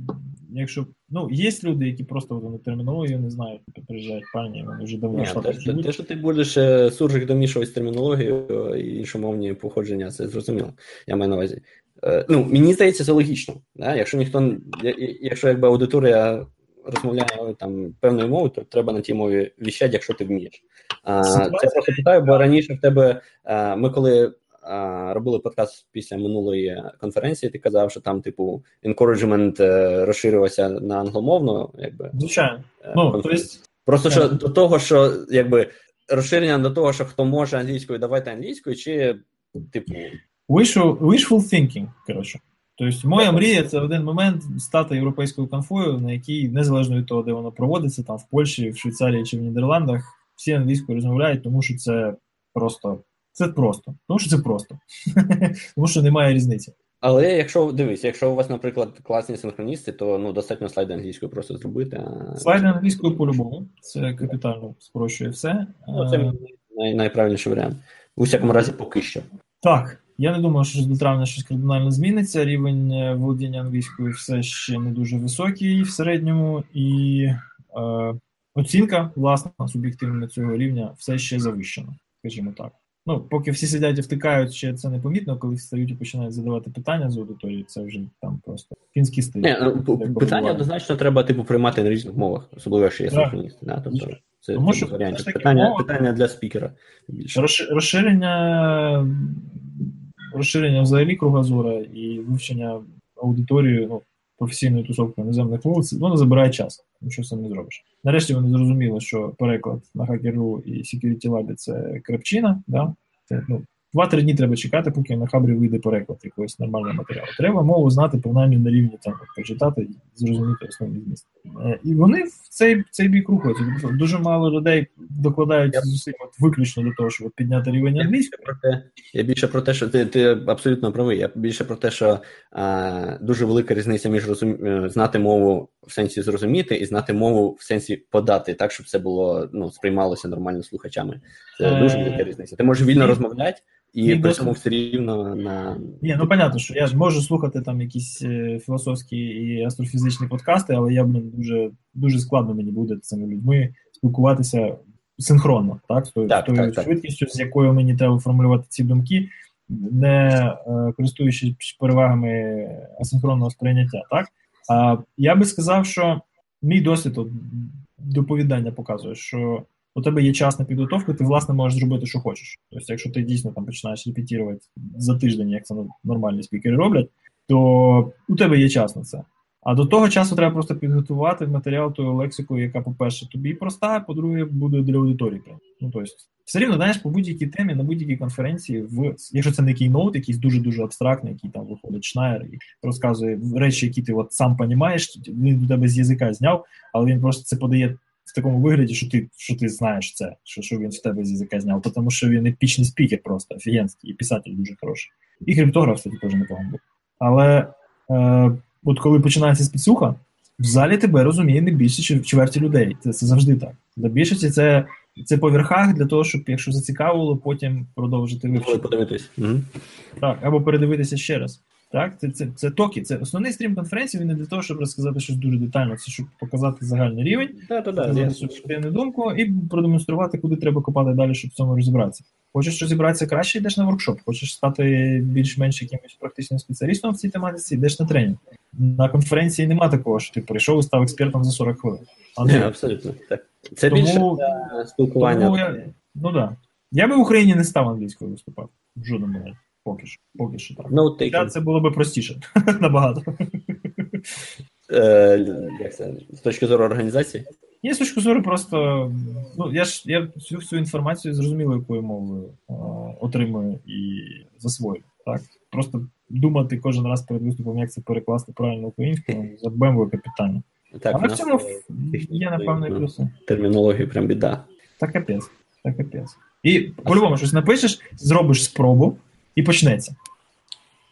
якщо. 0.49 0.85
Ну, 1.09 1.29
є 1.31 1.51
люди, 1.63 1.87
які 1.87 2.03
просто 2.03 2.39
вони 2.39 2.57
термінологію 2.57 3.19
не 3.19 3.29
знають, 3.29 3.61
типу, 3.65 3.87
приїжджають 3.87 4.23
пані, 4.33 4.63
вони 4.67 4.83
вже 4.83 4.97
давно 4.97 5.19
Ні, 5.19 5.25
те, 5.43 5.53
те, 5.53 5.83
те, 5.83 5.91
що 5.91 6.03
ти 6.03 6.15
будеш 6.15 6.57
е, 6.57 6.91
суржик 6.91 7.25
домішувати 7.25 7.71
з 7.71 7.73
термінологією 7.73 8.75
і 8.75 8.97
іншомовні 8.97 9.53
походження, 9.53 10.11
це 10.11 10.27
зрозуміло. 10.27 10.73
Я 11.07 11.15
маю 11.15 11.29
на 11.29 11.35
увазі. 11.35 11.61
Е, 12.03 12.25
Ну, 12.29 12.43
мені 12.43 12.73
здається, 12.73 13.03
це 13.05 13.11
логічно. 13.11 13.53
Да? 13.75 13.95
Якщо 13.95 14.17
ніхто 14.17 14.55
я- 14.83 14.95
я- 14.97 15.15
якщо 15.21 15.47
якби 15.47 15.67
аудиторія 15.67 16.45
розмовляє 16.85 17.55
там 17.59 17.93
певною 18.01 18.27
мовою, 18.27 18.49
то 18.49 18.61
треба 18.61 18.93
на 18.93 19.01
тій 19.01 19.13
мові 19.13 19.51
віщати, 19.59 19.93
якщо 19.93 20.13
ти 20.13 20.25
вмієш. 20.25 20.63
А, 21.03 21.23
це 21.23 21.67
просто 21.67 21.91
питаю, 21.97 22.21
бо 22.21 22.37
раніше 22.37 22.73
в 22.73 22.81
тебе 22.81 23.21
е, 23.45 23.75
ми 23.75 23.89
коли. 23.89 24.33
Робили 25.13 25.39
подкаст 25.39 25.87
після 25.91 26.17
минулої 26.17 26.83
конференції. 26.99 27.49
Ти 27.49 27.59
казав, 27.59 27.91
що 27.91 27.99
там, 27.99 28.21
типу, 28.21 28.63
encouragement 28.83 29.63
е, 29.63 30.05
розширювався 30.05 30.69
на 30.69 30.99
англомовну, 30.99 31.69
якби 31.77 32.11
Звичайно. 32.13 32.63
е, 32.85 32.93
Ну, 32.95 33.11
конференцію. 33.11 33.49
тобто, 33.51 33.69
Просто 33.85 34.09
що 34.09 34.27
до 34.29 34.49
того, 34.49 34.79
що 34.79 35.13
якби 35.29 35.69
розширення 36.09 36.57
до 36.57 36.71
того, 36.71 36.93
що 36.93 37.05
хто 37.05 37.25
може 37.25 37.57
англійською, 37.57 37.99
давайте 37.99 38.31
англійською, 38.31 38.75
чи 38.75 39.15
типу. 39.73 39.93
Wishful, 40.49 40.97
wishful 40.99 41.39
thinking, 41.53 41.87
коротше. 42.07 42.39
Тобто, 42.77 43.07
моя 43.09 43.31
мрія 43.31 43.63
це 43.63 43.79
в 43.79 43.83
один 43.83 44.03
момент 44.03 44.43
стати 44.59 44.95
європейською 44.95 45.47
конфою, 45.47 45.97
на 45.97 46.11
якій, 46.11 46.49
незалежно 46.49 46.97
від 46.97 47.05
того, 47.05 47.23
де 47.23 47.31
воно 47.33 47.51
проводиться, 47.51 48.03
там 48.03 48.17
в 48.17 48.29
Польщі, 48.29 48.69
в 48.69 48.77
Швейцарії 48.77 49.23
чи 49.23 49.37
в 49.37 49.41
Нідерландах, 49.41 50.03
всі 50.35 50.51
англійською 50.51 50.95
розмовляють, 50.95 51.43
тому 51.43 51.61
що 51.61 51.75
це 51.77 52.13
просто. 52.53 52.99
Це 53.31 53.47
просто. 53.47 53.95
Тому 54.07 54.19
що 54.19 54.29
це 54.29 54.37
просто. 54.37 54.79
тому 55.75 55.87
що 55.87 56.01
немає 56.01 56.33
різниці. 56.33 56.73
Але 56.99 57.33
якщо 57.37 57.71
дивись, 57.71 58.03
якщо 58.03 58.31
у 58.31 58.35
вас, 58.35 58.49
наприклад, 58.49 58.89
класні 59.03 59.37
синхроністи, 59.37 59.91
то 59.91 60.17
ну 60.17 60.33
достатньо 60.33 60.69
слайди 60.69 60.93
англійською 60.93 61.31
просто 61.31 61.57
зробити. 61.57 61.97
А... 61.97 62.35
Слайди 62.35 62.67
англійською 62.67 63.17
по-любому. 63.17 63.67
Це 63.81 64.13
капітально 64.13 64.75
спрощує 64.79 65.29
все. 65.29 65.67
Ну, 65.87 66.09
це 66.09 66.17
Е, 66.17 66.33
най- 66.77 66.95
найправильніший 66.95 67.53
варіант. 67.53 67.77
У 68.15 68.23
всякому 68.23 68.53
разі, 68.53 68.71
поки 68.71 69.01
що. 69.01 69.21
Так, 69.61 70.03
я 70.17 70.31
не 70.31 70.39
думаю, 70.39 70.65
що 70.65 70.85
до 70.85 70.97
травня 70.97 71.25
щось 71.25 71.43
кардинально 71.43 71.91
зміниться. 71.91 72.45
Рівень 72.45 72.91
е, 72.91 73.13
володіння 73.13 73.61
англійською 73.61 74.11
все 74.11 74.43
ще 74.43 74.79
не 74.79 74.91
дуже 74.91 75.17
високий 75.17 75.81
в 75.81 75.89
середньому, 75.89 76.63
і 76.73 77.21
е, 77.77 78.13
оцінка, 78.55 79.11
власна, 79.15 79.51
суб'єктивна 79.67 80.27
цього 80.27 80.57
рівня 80.57 80.91
все 80.97 81.17
ще 81.17 81.39
завищена, 81.39 81.95
скажімо 82.19 82.53
так. 82.57 82.71
Ну, 83.09 83.19
поки 83.19 83.51
всі 83.51 83.67
сидять 83.67 83.97
і 83.97 84.01
втикають, 84.01 84.53
ще 84.53 84.73
це 84.73 84.89
непомітно, 84.89 85.37
коли 85.37 85.55
встають 85.55 85.91
і 85.91 85.93
починають 85.93 86.33
задавати 86.33 86.69
питання 86.69 87.09
з 87.09 87.17
аудиторії, 87.17 87.63
це 87.67 87.83
вже 87.83 87.99
там 88.21 88.41
просто 88.45 88.75
фінський 88.93 89.23
стиль. 89.23 89.41
Ні, 89.41 89.55
ну, 89.61 89.83
питання 89.83 90.13
буває. 90.13 90.51
однозначно 90.51 90.95
треба 90.95 91.23
типу 91.23 91.43
приймати 91.43 91.83
на 91.83 91.89
різних 91.89 92.15
мовах, 92.15 92.49
особливо 92.57 92.83
якщо 92.83 93.03
є 93.03 93.09
Так. 93.09 93.35
Да? 93.61 93.81
Тобто, 93.83 94.07
це 94.39 94.53
Тому 94.53 94.67
один 94.91 95.15
що 95.15 95.25
таки 95.25 95.39
Питання, 95.39 95.69
мова- 95.69 95.77
питання 95.77 96.11
для 96.11 96.27
спікера 96.27 96.71
Розширення, 97.71 99.07
розширення 100.37 100.81
взагалі 100.81 101.15
кругозора 101.15 101.73
і 101.73 102.19
вивчення 102.19 102.81
аудиторії 103.15 103.87
ну, 103.89 104.01
професійної 104.37 104.83
тусовки 104.83 105.21
іноземних 105.21 105.65
мов, 105.65 105.83
воно 105.99 106.17
забирає 106.17 106.49
час. 106.49 106.85
Нічого 107.01 107.25
з 107.25 107.31
не 107.31 107.49
зробиш. 107.49 107.83
Нарешті 108.03 108.33
вони 108.33 108.49
зрозуміли, 108.49 108.99
що 108.99 109.29
переклад 109.29 109.81
на 109.95 110.05
Хакеру 110.05 110.63
і 110.65 110.71
Security 110.71 111.29
Lab 111.29 111.55
це 111.55 111.99
крепчина. 112.03 112.63
Да? 112.67 112.93
Це, 113.25 113.43
ну, 113.49 113.61
Два-три 113.97 114.21
дні 114.21 114.35
треба 114.35 114.55
чекати, 114.55 114.91
поки 114.91 115.17
на 115.17 115.27
хабрі 115.27 115.53
вийде 115.53 115.79
переклад 115.79 116.19
якогось 116.23 116.59
нормального 116.59 116.93
матеріалу. 116.93 117.27
Треба 117.37 117.63
мову 117.63 117.89
знати 117.89 118.17
принаймні 118.17 118.57
на 118.57 118.69
рівні 118.69 118.97
там 119.01 119.13
прочитати 119.35 119.81
і 119.81 119.89
зрозуміти 120.15 120.65
основний 120.69 121.01
зміст. 121.01 121.27
Е, 121.65 121.79
І 121.83 121.93
вони 121.93 122.23
в 122.23 122.49
цей, 122.49 122.83
цей 122.91 123.07
бік 123.07 123.29
рухаються. 123.29 123.63
Дуже 123.93 124.19
мало 124.19 124.51
людей 124.51 124.87
докладають 125.09 125.75
зусиль 125.83 126.13
виключно 126.39 126.83
для 126.83 126.91
того, 126.91 127.09
щоб 127.09 127.31
підняти 127.35 127.71
рівень 127.71 127.99
англійської. 127.99 128.43
я 129.13 129.23
більше 129.23 129.47
про 129.47 129.61
те, 129.61 129.73
що 129.73 129.87
ти, 129.87 130.05
ти 130.05 130.37
абсолютно 130.47 130.91
правий. 130.91 131.19
Я 131.19 131.29
більше 131.35 131.63
про 131.63 131.75
те, 131.75 131.91
що 131.91 132.19
а, 132.51 133.17
дуже 133.21 133.45
велика 133.45 133.73
різниця 133.73 134.09
між 134.09 134.27
розум... 134.27 134.65
е, 134.65 134.89
знати 134.89 135.19
мову 135.19 135.69
в 135.87 135.91
сенсі 135.91 136.21
зрозуміти 136.21 136.75
і 136.75 136.85
знати 136.85 137.13
мову 137.13 137.55
в 137.59 137.63
сенсі 137.63 137.95
подати, 138.11 138.53
так, 138.53 138.71
щоб 138.71 138.87
це 138.87 138.99
було 138.99 139.49
ну, 139.53 139.71
сприймалося 139.71 140.27
нормально 140.27 140.63
слухачами. 140.63 141.21
Це 141.57 141.65
Е, 141.65 141.79
дуже 141.79 141.97
велика 141.97 142.23
різниця. 142.23 142.55
Ти 142.55 142.63
можеш 142.63 142.87
вільно 142.87 143.07
розмовляти, 143.07 143.61
і 143.93 144.15
при 144.15 144.33
цьому 144.33 144.51
все 144.51 144.69
рівно 144.69 145.35
на 145.35 145.77
Ні, 146.01 146.15
ну 146.19 146.27
понятно, 146.27 146.59
що 146.59 146.73
я 146.73 146.87
ж 146.87 146.97
можу 146.97 147.21
слухати 147.21 147.61
там 147.61 147.81
якісь 147.81 148.21
е, 148.21 148.59
філософські 148.59 149.17
і 149.17 149.63
астрофізичні 149.63 150.27
подкасти, 150.27 150.73
але 150.73 150.93
я 150.93 151.03
блін 151.03 151.31
дуже 151.35 151.71
дуже 151.93 152.19
складно 152.19 152.53
мені 152.53 152.71
буде 152.71 152.95
з 152.95 152.99
цими 152.99 153.27
людьми 153.27 153.73
спілкуватися 153.91 154.75
синхронно, 155.19 155.79
так, 155.87 156.05
з 156.05 156.11
тою, 156.11 156.27
Так, 156.27 156.43
з 156.43 156.45
тою 156.45 156.71
так, 156.71 156.85
так. 156.85 157.29
з 157.29 157.39
якою 157.39 157.73
мені 157.73 157.95
треба 157.95 158.19
формулювати 158.19 158.65
ці 158.69 158.83
думки, 158.83 159.29
не 159.69 160.27
е, 160.67 160.93
користуючись 160.97 161.77
перевагами 161.79 162.67
асинхронного 162.99 163.51
сприйняття. 163.51 164.01
Так? 164.09 164.27
Я 165.17 165.35
би 165.35 165.45
сказав, 165.45 165.85
що 165.85 166.21
мій 166.61 166.81
досвід 166.81 167.19
доповідання 167.97 168.71
показує, 168.71 169.15
що 169.15 169.63
у 169.95 170.01
тебе 170.01 170.23
є 170.23 170.33
час 170.33 170.59
на 170.59 170.65
підготовку, 170.65 171.13
ти 171.13 171.23
власне 171.23 171.55
можеш 171.55 171.79
зробити, 171.79 172.05
що 172.05 172.19
хочеш. 172.19 172.59
Тобто, 172.71 172.85
якщо 172.89 173.11
ти 173.11 173.21
дійсно 173.21 173.51
там 173.51 173.65
починаєш 173.65 174.07
репетірувати 174.07 174.59
за 174.97 175.17
тиждень, 175.17 175.49
як 175.49 175.65
це 175.65 175.75
нормальні 176.03 176.43
спікери 176.43 176.75
роблять, 176.75 177.09
то 177.47 178.11
у 178.29 178.35
тебе 178.35 178.59
є 178.59 178.69
час 178.69 178.95
на 178.95 179.01
це. 179.01 179.23
А 179.67 179.73
до 179.73 179.85
того 179.85 180.09
часу 180.09 180.35
треба 180.35 180.53
просто 180.53 180.75
підготувати 180.75 181.47
матеріал 181.47 181.93
тою 181.93 182.13
лексикою, 182.13 182.63
яка, 182.63 182.81
по-перше, 182.81 183.29
тобі 183.29 183.53
проста, 183.53 183.87
а 183.87 183.99
по-друге, 183.99 184.45
буде 184.45 184.81
для 184.81 184.97
аудиторії. 184.97 185.41
Ну, 185.81 185.89
тобто, 185.93 186.11
все 186.45 186.59
рівно, 186.59 186.75
знаєш, 186.75 186.97
по 186.97 187.09
будь-якій 187.09 187.47
темі, 187.47 187.75
на 187.75 187.83
будь-якій 187.83 188.17
конференції, 188.17 188.81
в 188.81 189.15
якщо 189.31 189.51
це 189.51 189.61
не 189.61 189.73
кейноут, 189.73 190.15
якийсь 190.15 190.37
дуже-дуже 190.37 190.83
абстрактний, 190.83 191.33
який 191.33 191.49
там 191.49 191.65
виходить 191.65 192.03
Шнайер 192.03 192.41
і 192.41 192.57
розказує 192.83 193.39
речі, 193.55 193.85
які 193.85 194.01
ти 194.01 194.13
от 194.13 194.33
сам 194.33 194.57
понімаєш, 194.57 195.19
він 195.27 195.59
до 195.59 195.67
тебе 195.67 195.87
з 195.87 195.97
язика 195.97 196.33
зняв, 196.33 196.65
але 196.93 197.05
він 197.05 197.21
просто 197.21 197.43
це 197.43 197.55
подає 197.55 197.97
в 198.25 198.35
такому 198.35 198.59
вигляді, 198.59 198.93
що 198.93 199.09
ти 199.09 199.29
що 199.37 199.55
ти 199.55 199.69
знаєш 199.69 200.13
це, 200.13 200.35
що, 200.43 200.61
що 200.61 200.77
він 200.77 200.91
з 200.91 200.99
тебе 200.99 201.25
з 201.25 201.31
язика 201.31 201.59
зняв, 201.59 201.81
тому 201.81 202.11
що 202.11 202.29
він 202.29 202.45
епічний 202.45 202.87
спікер 202.87 203.19
просто 203.23 203.55
офігенський, 203.55 204.11
і 204.11 204.13
писатель 204.13 204.55
дуже 204.55 204.75
хороший. 204.81 205.11
І 205.45 205.55
криптограф, 205.55 205.97
кстати, 205.97 206.17
теж 206.21 206.33
непоганий 206.33 206.71
був. 206.71 206.79
Але 207.19 207.67
е, 208.09 208.51
от 208.87 208.99
коли 208.99 209.19
починається 209.19 209.63
спецуха, 209.63 210.15
в 210.59 210.63
залі 210.63 210.97
тебе 210.97 211.23
розуміє 211.23 211.61
не 211.61 211.71
більше 211.71 212.19
чверті 212.19 212.59
людей. 212.59 212.97
Це, 213.03 213.13
це 213.13 213.25
завжди 213.25 213.55
так. 213.55 213.71
Для 213.97 214.09
більшості 214.09 214.49
це, 214.49 214.85
це 215.25 215.37
по 215.37 215.49
верхах 215.49 215.93
для 215.93 216.05
того, 216.05 216.23
щоб, 216.23 216.41
якщо 216.47 216.71
зацікавило, 216.71 217.37
потім 217.37 217.87
продовжити 217.95 218.49
вивчити. 218.49 218.77
подивитись. 218.77 219.29
Угу. 219.37 219.59
Так, 220.19 220.39
або 220.41 220.61
передивитися 220.61 221.17
ще 221.17 221.39
раз. 221.39 221.61
Так, 221.91 222.19
це, 222.19 222.29
це, 222.29 222.47
це 222.55 222.71
токи. 222.71 223.01
Це 223.01 223.17
основний 223.17 223.53
стрім 223.53 223.75
конференції. 223.75 224.21
Він 224.21 224.27
не 224.27 224.35
для 224.35 224.45
того, 224.45 224.61
щоб 224.61 224.79
розказати 224.79 225.19
щось 225.19 225.35
дуже 225.35 225.57
детально, 225.57 225.97
це 225.97 226.11
щоб 226.11 226.25
показати 226.39 226.85
загальний 226.85 227.23
рівень, 227.23 227.49
так, 227.69 227.85
так. 227.85 227.95
показати 227.95 228.29
суб'єктивну 228.29 228.91
думку 228.91 229.31
і 229.31 229.53
продемонструвати, 229.69 230.37
куди 230.37 230.55
треба 230.55 230.81
копати 230.81 231.13
далі, 231.13 231.35
щоб 231.35 231.51
в 231.51 231.53
цьому 231.53 231.75
розібратися. 231.75 232.23
Хочеш 232.57 232.81
розібратися 232.81 233.27
краще, 233.27 233.57
йдеш 233.57 233.77
на 233.77 233.85
воркшоп. 233.85 234.19
Хочеш 234.25 234.53
стати 234.53 234.83
більш-менш 235.23 235.81
якимось 235.81 236.17
практичним 236.19 236.59
спеціалістом 236.59 237.13
в 237.13 237.17
цій 237.17 237.29
тематиці, 237.29 237.75
йдеш 237.75 237.99
на 237.99 238.05
тренінг. 238.05 238.37
На 238.73 239.09
конференції 239.09 239.67
нема 239.67 239.89
такого, 239.89 240.19
що 240.19 240.33
ти 240.33 240.41
прийшов 240.41 240.79
і 240.79 240.83
став 240.83 241.03
експертом 241.03 241.43
за 241.43 241.51
40 241.51 241.79
хвилин. 241.79 241.99
А 242.37 242.45
ні. 242.45 242.57
абсолютно. 242.57 243.11
Так. 243.29 243.45
Це 243.75 243.89
Тому- 243.89 244.01
більше 244.01 244.19
для 244.19 244.85
спілкування. 244.87 245.45
Тому 245.45 245.57
я, 245.57 245.85
ну 246.15 246.31
да. 246.31 246.55
Я 246.91 247.07
би 247.07 247.15
в 247.15 247.19
Україні 247.19 247.55
не 247.55 247.63
став 247.63 247.89
англійською 247.89 248.31
виступати. 248.31 248.69
В 248.95 249.05
жодному 249.05 249.39
разі. 249.39 249.57
Поки 249.83 250.05
що. 250.05 250.21
Поки 250.37 250.59
що 250.59 250.75
так. 250.75 250.91
No 250.91 251.29
Для 251.29 251.45
це 251.45 251.59
було 251.59 251.79
би 251.79 251.91
простіше. 251.91 252.39
Набагато. 252.81 253.21
Е, 254.91 255.45
як 255.81 255.95
це? 255.95 256.13
З 256.33 256.39
точки 256.39 256.67
зору 256.67 256.85
організації? 256.85 257.45
Є 257.83 257.93
з 257.93 257.97
точки 257.97 258.21
зору 258.21 258.43
просто. 258.43 259.11
Ну, 259.57 259.73
я 259.73 259.85
ж 259.85 260.03
я 260.05 260.27
всю 260.35 260.59
всю 260.59 260.79
інформацію 260.79 261.33
зрозуміло, 261.33 261.75
якою 261.75 262.01
мовою 262.01 262.49
отримую 263.21 263.79
і 263.87 264.21
засвоюю. 264.59 265.03
Так? 265.25 265.41
Просто 265.71 266.07
думати 266.29 266.77
кожен 266.77 267.07
раз 267.07 267.21
перед 267.21 267.43
виступом, 267.43 267.77
як 267.77 267.91
це 267.91 268.01
перекласти 268.01 268.51
правильно 268.55 268.87
українською, 268.87 269.49
забембує 269.61 270.09
питання. 270.09 270.61
Так, 270.99 271.15
Але 271.19 271.27
в 271.27 271.37
цьому 271.37 271.61
є, 272.29 272.49
напевно, 272.49 272.87
і 272.87 272.89
ну, 272.89 272.97
плюси. 272.97 273.27
термінологія 273.47 274.07
прям 274.07 274.27
біда. 274.27 274.63
Та 274.99 275.07
капець. 275.07 275.51
Та 275.83 275.93
капець. 275.93 276.37
І 276.63 276.79
по-любому 276.79 277.37
щось 277.37 277.53
напишеш, 277.53 277.99
зробиш 278.15 278.63
спробу 278.63 279.17
і 279.55 279.63
почнеться. 279.63 280.15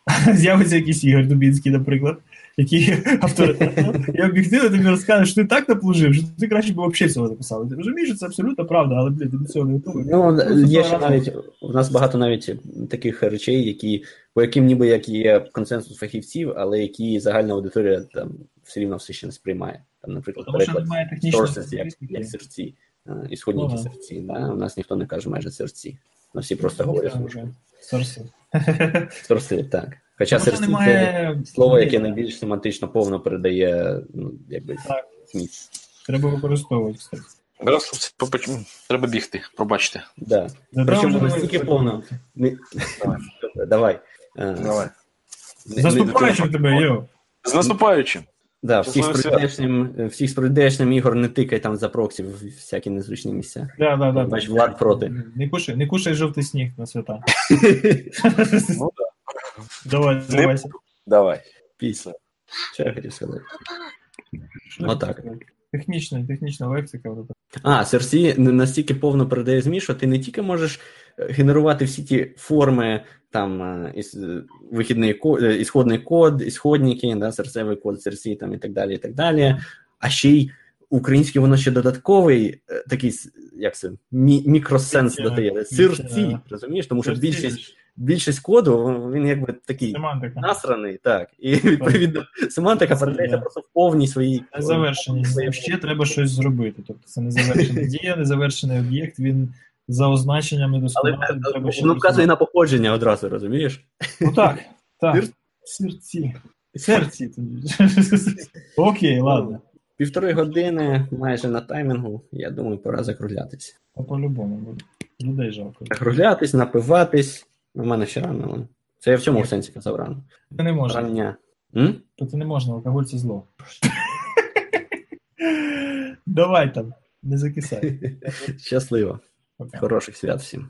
З'явиться 0.34 0.76
якийсь 0.76 1.04
Ігор 1.04 1.28
Дубінський, 1.28 1.72
наприклад, 1.72 2.18
який 2.57 2.98
авторитетно 3.22 3.94
і 4.14 4.22
об'єктивно 4.22 4.69
тобі 4.69 4.88
розкаже, 4.88 5.26
що 5.26 5.41
ти 5.41 5.48
так 5.48 5.69
наплужив, 5.69 6.14
що 6.14 6.23
ти 6.40 6.48
краще 6.48 6.73
б 6.73 6.76
взагалі 6.76 7.14
цього 7.14 7.27
записав. 7.27 7.69
Ти 7.69 7.76
розумієш, 7.76 8.10
що 8.10 8.18
це 8.18 8.26
абсолютно 8.26 8.65
правда, 8.65 8.95
але 8.95 9.10
блін, 9.10 9.30
ти 9.30 9.38
до 9.38 9.45
цього 9.45 9.65
не 9.65 9.73
готовий. 9.73 10.06
Ну, 10.07 10.40
є 10.65 10.84
ще 10.84 10.98
навіть 10.98 11.32
у 11.61 11.73
нас 11.73 11.91
багато 11.91 12.18
навіть 12.18 12.52
таких 12.90 13.23
речей, 13.23 13.68
які 13.68 14.03
по 14.34 14.41
яким 14.41 14.65
ніби 14.65 14.88
як 14.88 15.10
є 15.10 15.40
консенсус 15.52 15.98
фахівців, 15.98 16.53
але 16.57 16.80
які 16.80 17.19
загальна 17.19 17.53
аудиторія 17.53 18.02
там 18.02 18.32
все 18.64 18.80
рівно 18.80 18.95
все 18.98 19.14
ще 19.14 19.27
не 19.27 19.34
сприймає. 19.34 19.82
Там, 20.02 20.14
наприклад, 20.14 20.45
Тому 20.45 20.61
що 20.61 20.80
немає 20.80 21.10
технічної 21.10 21.49
як, 21.72 21.88
як 22.02 22.26
серці, 22.26 22.73
е, 23.07 23.27
ісходники 23.30 23.73
Ну, 23.76 23.77
серці. 23.77 24.23
Да? 24.27 24.34
У 24.34 24.56
нас 24.56 24.77
ніхто 24.77 24.95
не 24.95 25.06
каже 25.06 25.30
майже 25.30 25.52
серці. 25.52 25.98
У 26.34 26.38
нас 26.38 26.45
всі 26.45 26.56
просто 26.56 26.84
говорять. 26.84 27.14
Сорси. 27.82 28.22
Сорси, 29.23 29.64
так. 29.64 29.98
Хоча 30.18 30.36
Тому 30.36 30.46
серці 30.46 30.60
це 30.60 30.68
немає 30.68 31.42
слово, 31.46 31.80
яке 31.80 32.00
найбільш 32.00 32.40
семантично 32.40 32.88
повно 32.88 33.20
передає, 33.20 34.02
ну, 34.14 34.32
якби 34.50 34.76
Так. 34.88 35.06
зміст. 35.32 35.72
Треба 36.06 36.30
використовувати, 36.30 37.00
побач- 38.20 38.86
треба 38.90 39.08
бігти, 39.08 39.42
пробачте. 39.56 40.04
Да. 40.18 40.48
Причому 40.74 41.20
настільки 41.20 41.60
повно. 41.60 42.04
Ми... 42.36 42.58
Давай. 43.68 44.00
Е, 44.38 44.52
Давай. 44.64 44.88
З 45.66 45.84
наступаючим 45.84 46.52
тебе, 46.52 46.82
йо. 46.82 47.06
З 47.44 47.54
наступаючим. 47.54 48.24
Да, 48.64 48.82
всіх 48.82 49.06
з 49.06 50.06
всіх 50.08 50.30
з 50.30 50.34
прийдешнім 50.34 50.94
ігор 50.94 51.16
не 51.16 51.28
тикай 51.28 51.60
там 51.60 51.76
за 51.76 51.90
проксі 51.90 52.24
в 52.24 52.46
всякі 52.46 52.90
незручні 52.90 53.34
місця. 53.34 53.70
Да, 53.80 53.96
да, 53.96 54.12
да, 54.12 54.24
Бач, 54.24 54.48
да. 54.48 54.54
Влад 54.54 54.80
проти. 54.80 55.14
Не 55.36 55.50
кушай, 55.50 55.76
не 55.76 55.88
кушай 55.88 56.14
жовтий 56.14 56.44
сніг 56.44 56.72
на 56.78 56.86
свята. 56.86 57.20
Ну, 58.80 58.92
Давай, 59.86 60.22
давай. 60.30 60.57
Давай. 61.07 61.41
Після. 61.77 62.14
Що 62.73 62.84
я 62.84 62.94
хотів 62.94 63.14
сказати? 63.14 63.41
Отак. 64.80 65.22
Технічна, 65.72 66.26
технічна 66.27 66.68
лексика. 66.68 67.10
А, 67.64 67.69
CRC 67.84 68.40
настільки 68.40 68.95
повно 68.95 69.27
передає 69.30 69.61
змі, 69.61 69.82
що 69.82 69.94
ти 69.94 70.07
не 70.07 70.19
тільки 70.19 70.41
можеш 70.41 70.80
е, 71.19 71.26
генерувати 71.32 71.86
всі 71.86 72.03
ті 72.03 72.32
форми, 72.38 73.03
там 73.30 73.61
е, 73.61 73.94
іс- 73.98 74.38
е, 74.38 74.44
вихідний 74.72 75.14
код, 75.14 75.44
ісходний 75.44 75.99
код, 75.99 76.41
ісходники, 76.41 77.15
да, 77.15 77.32
серцевий 77.32 77.76
код 77.76 77.95
CRC 78.07 78.38
там, 78.40 78.53
і 78.53 78.57
так 78.57 78.72
далі, 78.73 78.95
і 78.95 78.98
так 78.98 79.14
далі. 79.14 79.57
А 79.99 80.10
ще 80.10 80.30
й 80.30 80.52
український 80.90 81.41
воно 81.41 81.57
ще 81.57 81.72
додатковий 81.72 82.61
такий, 82.90 83.14
як 83.57 83.76
це, 83.76 83.88
мі- 84.11 84.48
мікросенс 84.48 85.15
додає. 85.15 85.65
Сирці, 85.65 86.38
розумієш? 86.49 86.88
Тому 86.88 87.03
що 87.03 87.11
більшість, 87.22 87.76
більшість 87.97 88.39
коду, 88.39 89.01
він 89.13 89.27
якби 89.27 89.53
такий 89.65 89.91
Семантика. 89.91 90.39
насраний, 90.39 90.97
так. 91.03 91.30
І 91.39 91.55
відповідно 91.55 92.23
семантика 92.49 92.95
передається 92.95 93.38
просто 93.38 93.59
в 93.59 93.73
повній 93.73 94.07
своїй 94.07 94.43
Незавершеність. 94.55 95.53
Ще 95.53 95.77
треба 95.77 96.05
щось 96.05 96.30
зробити. 96.31 96.84
Тобто 96.88 97.03
це 97.05 97.22
незавершена 97.22 97.81
дія, 97.84 98.15
незавершений 98.15 98.80
об'єкт, 98.80 99.19
він 99.19 99.53
за 99.88 100.07
означеннями 100.09 100.73
Але 100.73 100.81
досконало. 100.81 101.51
треба 101.51 101.72
ще 101.72 101.81
воно 101.81 101.93
вказує 101.93 102.27
на 102.27 102.35
походження 102.35 102.93
одразу, 102.93 103.30
розумієш? 103.30 103.85
Ну 104.22 104.34
так, 104.34 104.59
так. 104.99 105.23
Серці. 105.63 106.35
Серці. 106.76 107.31
Окей, 108.77 109.19
ладно. 109.19 109.59
Півтори 109.97 110.34
години 110.34 111.07
майже 111.11 111.47
на 111.47 111.61
таймінгу. 111.61 112.22
Я 112.31 112.49
думаю, 112.49 112.77
пора 112.77 113.03
закруглятись. 113.03 113.76
А 113.95 114.03
по-любому 114.03 114.55
буде. 114.55 114.84
Людей 115.22 115.51
жалко. 115.51 115.85
Закруглятись, 115.91 116.53
напиватись. 116.53 117.47
У 117.76 117.85
мене 117.85 118.06
ще 118.06 118.22
рано. 118.22 118.68
Це 118.99 119.11
я 119.11 119.18
в 119.18 119.22
цьому 119.22 119.45
сенсі 119.45 119.72
казав 119.72 119.95
рано. 119.95 120.23
Це 120.57 120.64
не 120.64 120.73
можна. 120.73 121.02
Рання. 121.02 121.38
М? 121.76 122.02
То 122.15 122.26
це 122.26 122.38
не 122.38 122.45
можна, 122.45 122.73
алкоголь 122.73 123.03
це 123.03 123.18
зло. 123.18 123.47
Давай 126.26 126.73
там, 126.73 126.93
не 127.23 127.38
закисай. 127.38 127.99
Щасливо. 128.57 129.19
Пока. 129.57 129.77
Хороших 129.80 130.18
свят 130.18 130.39
всім. 130.41 130.69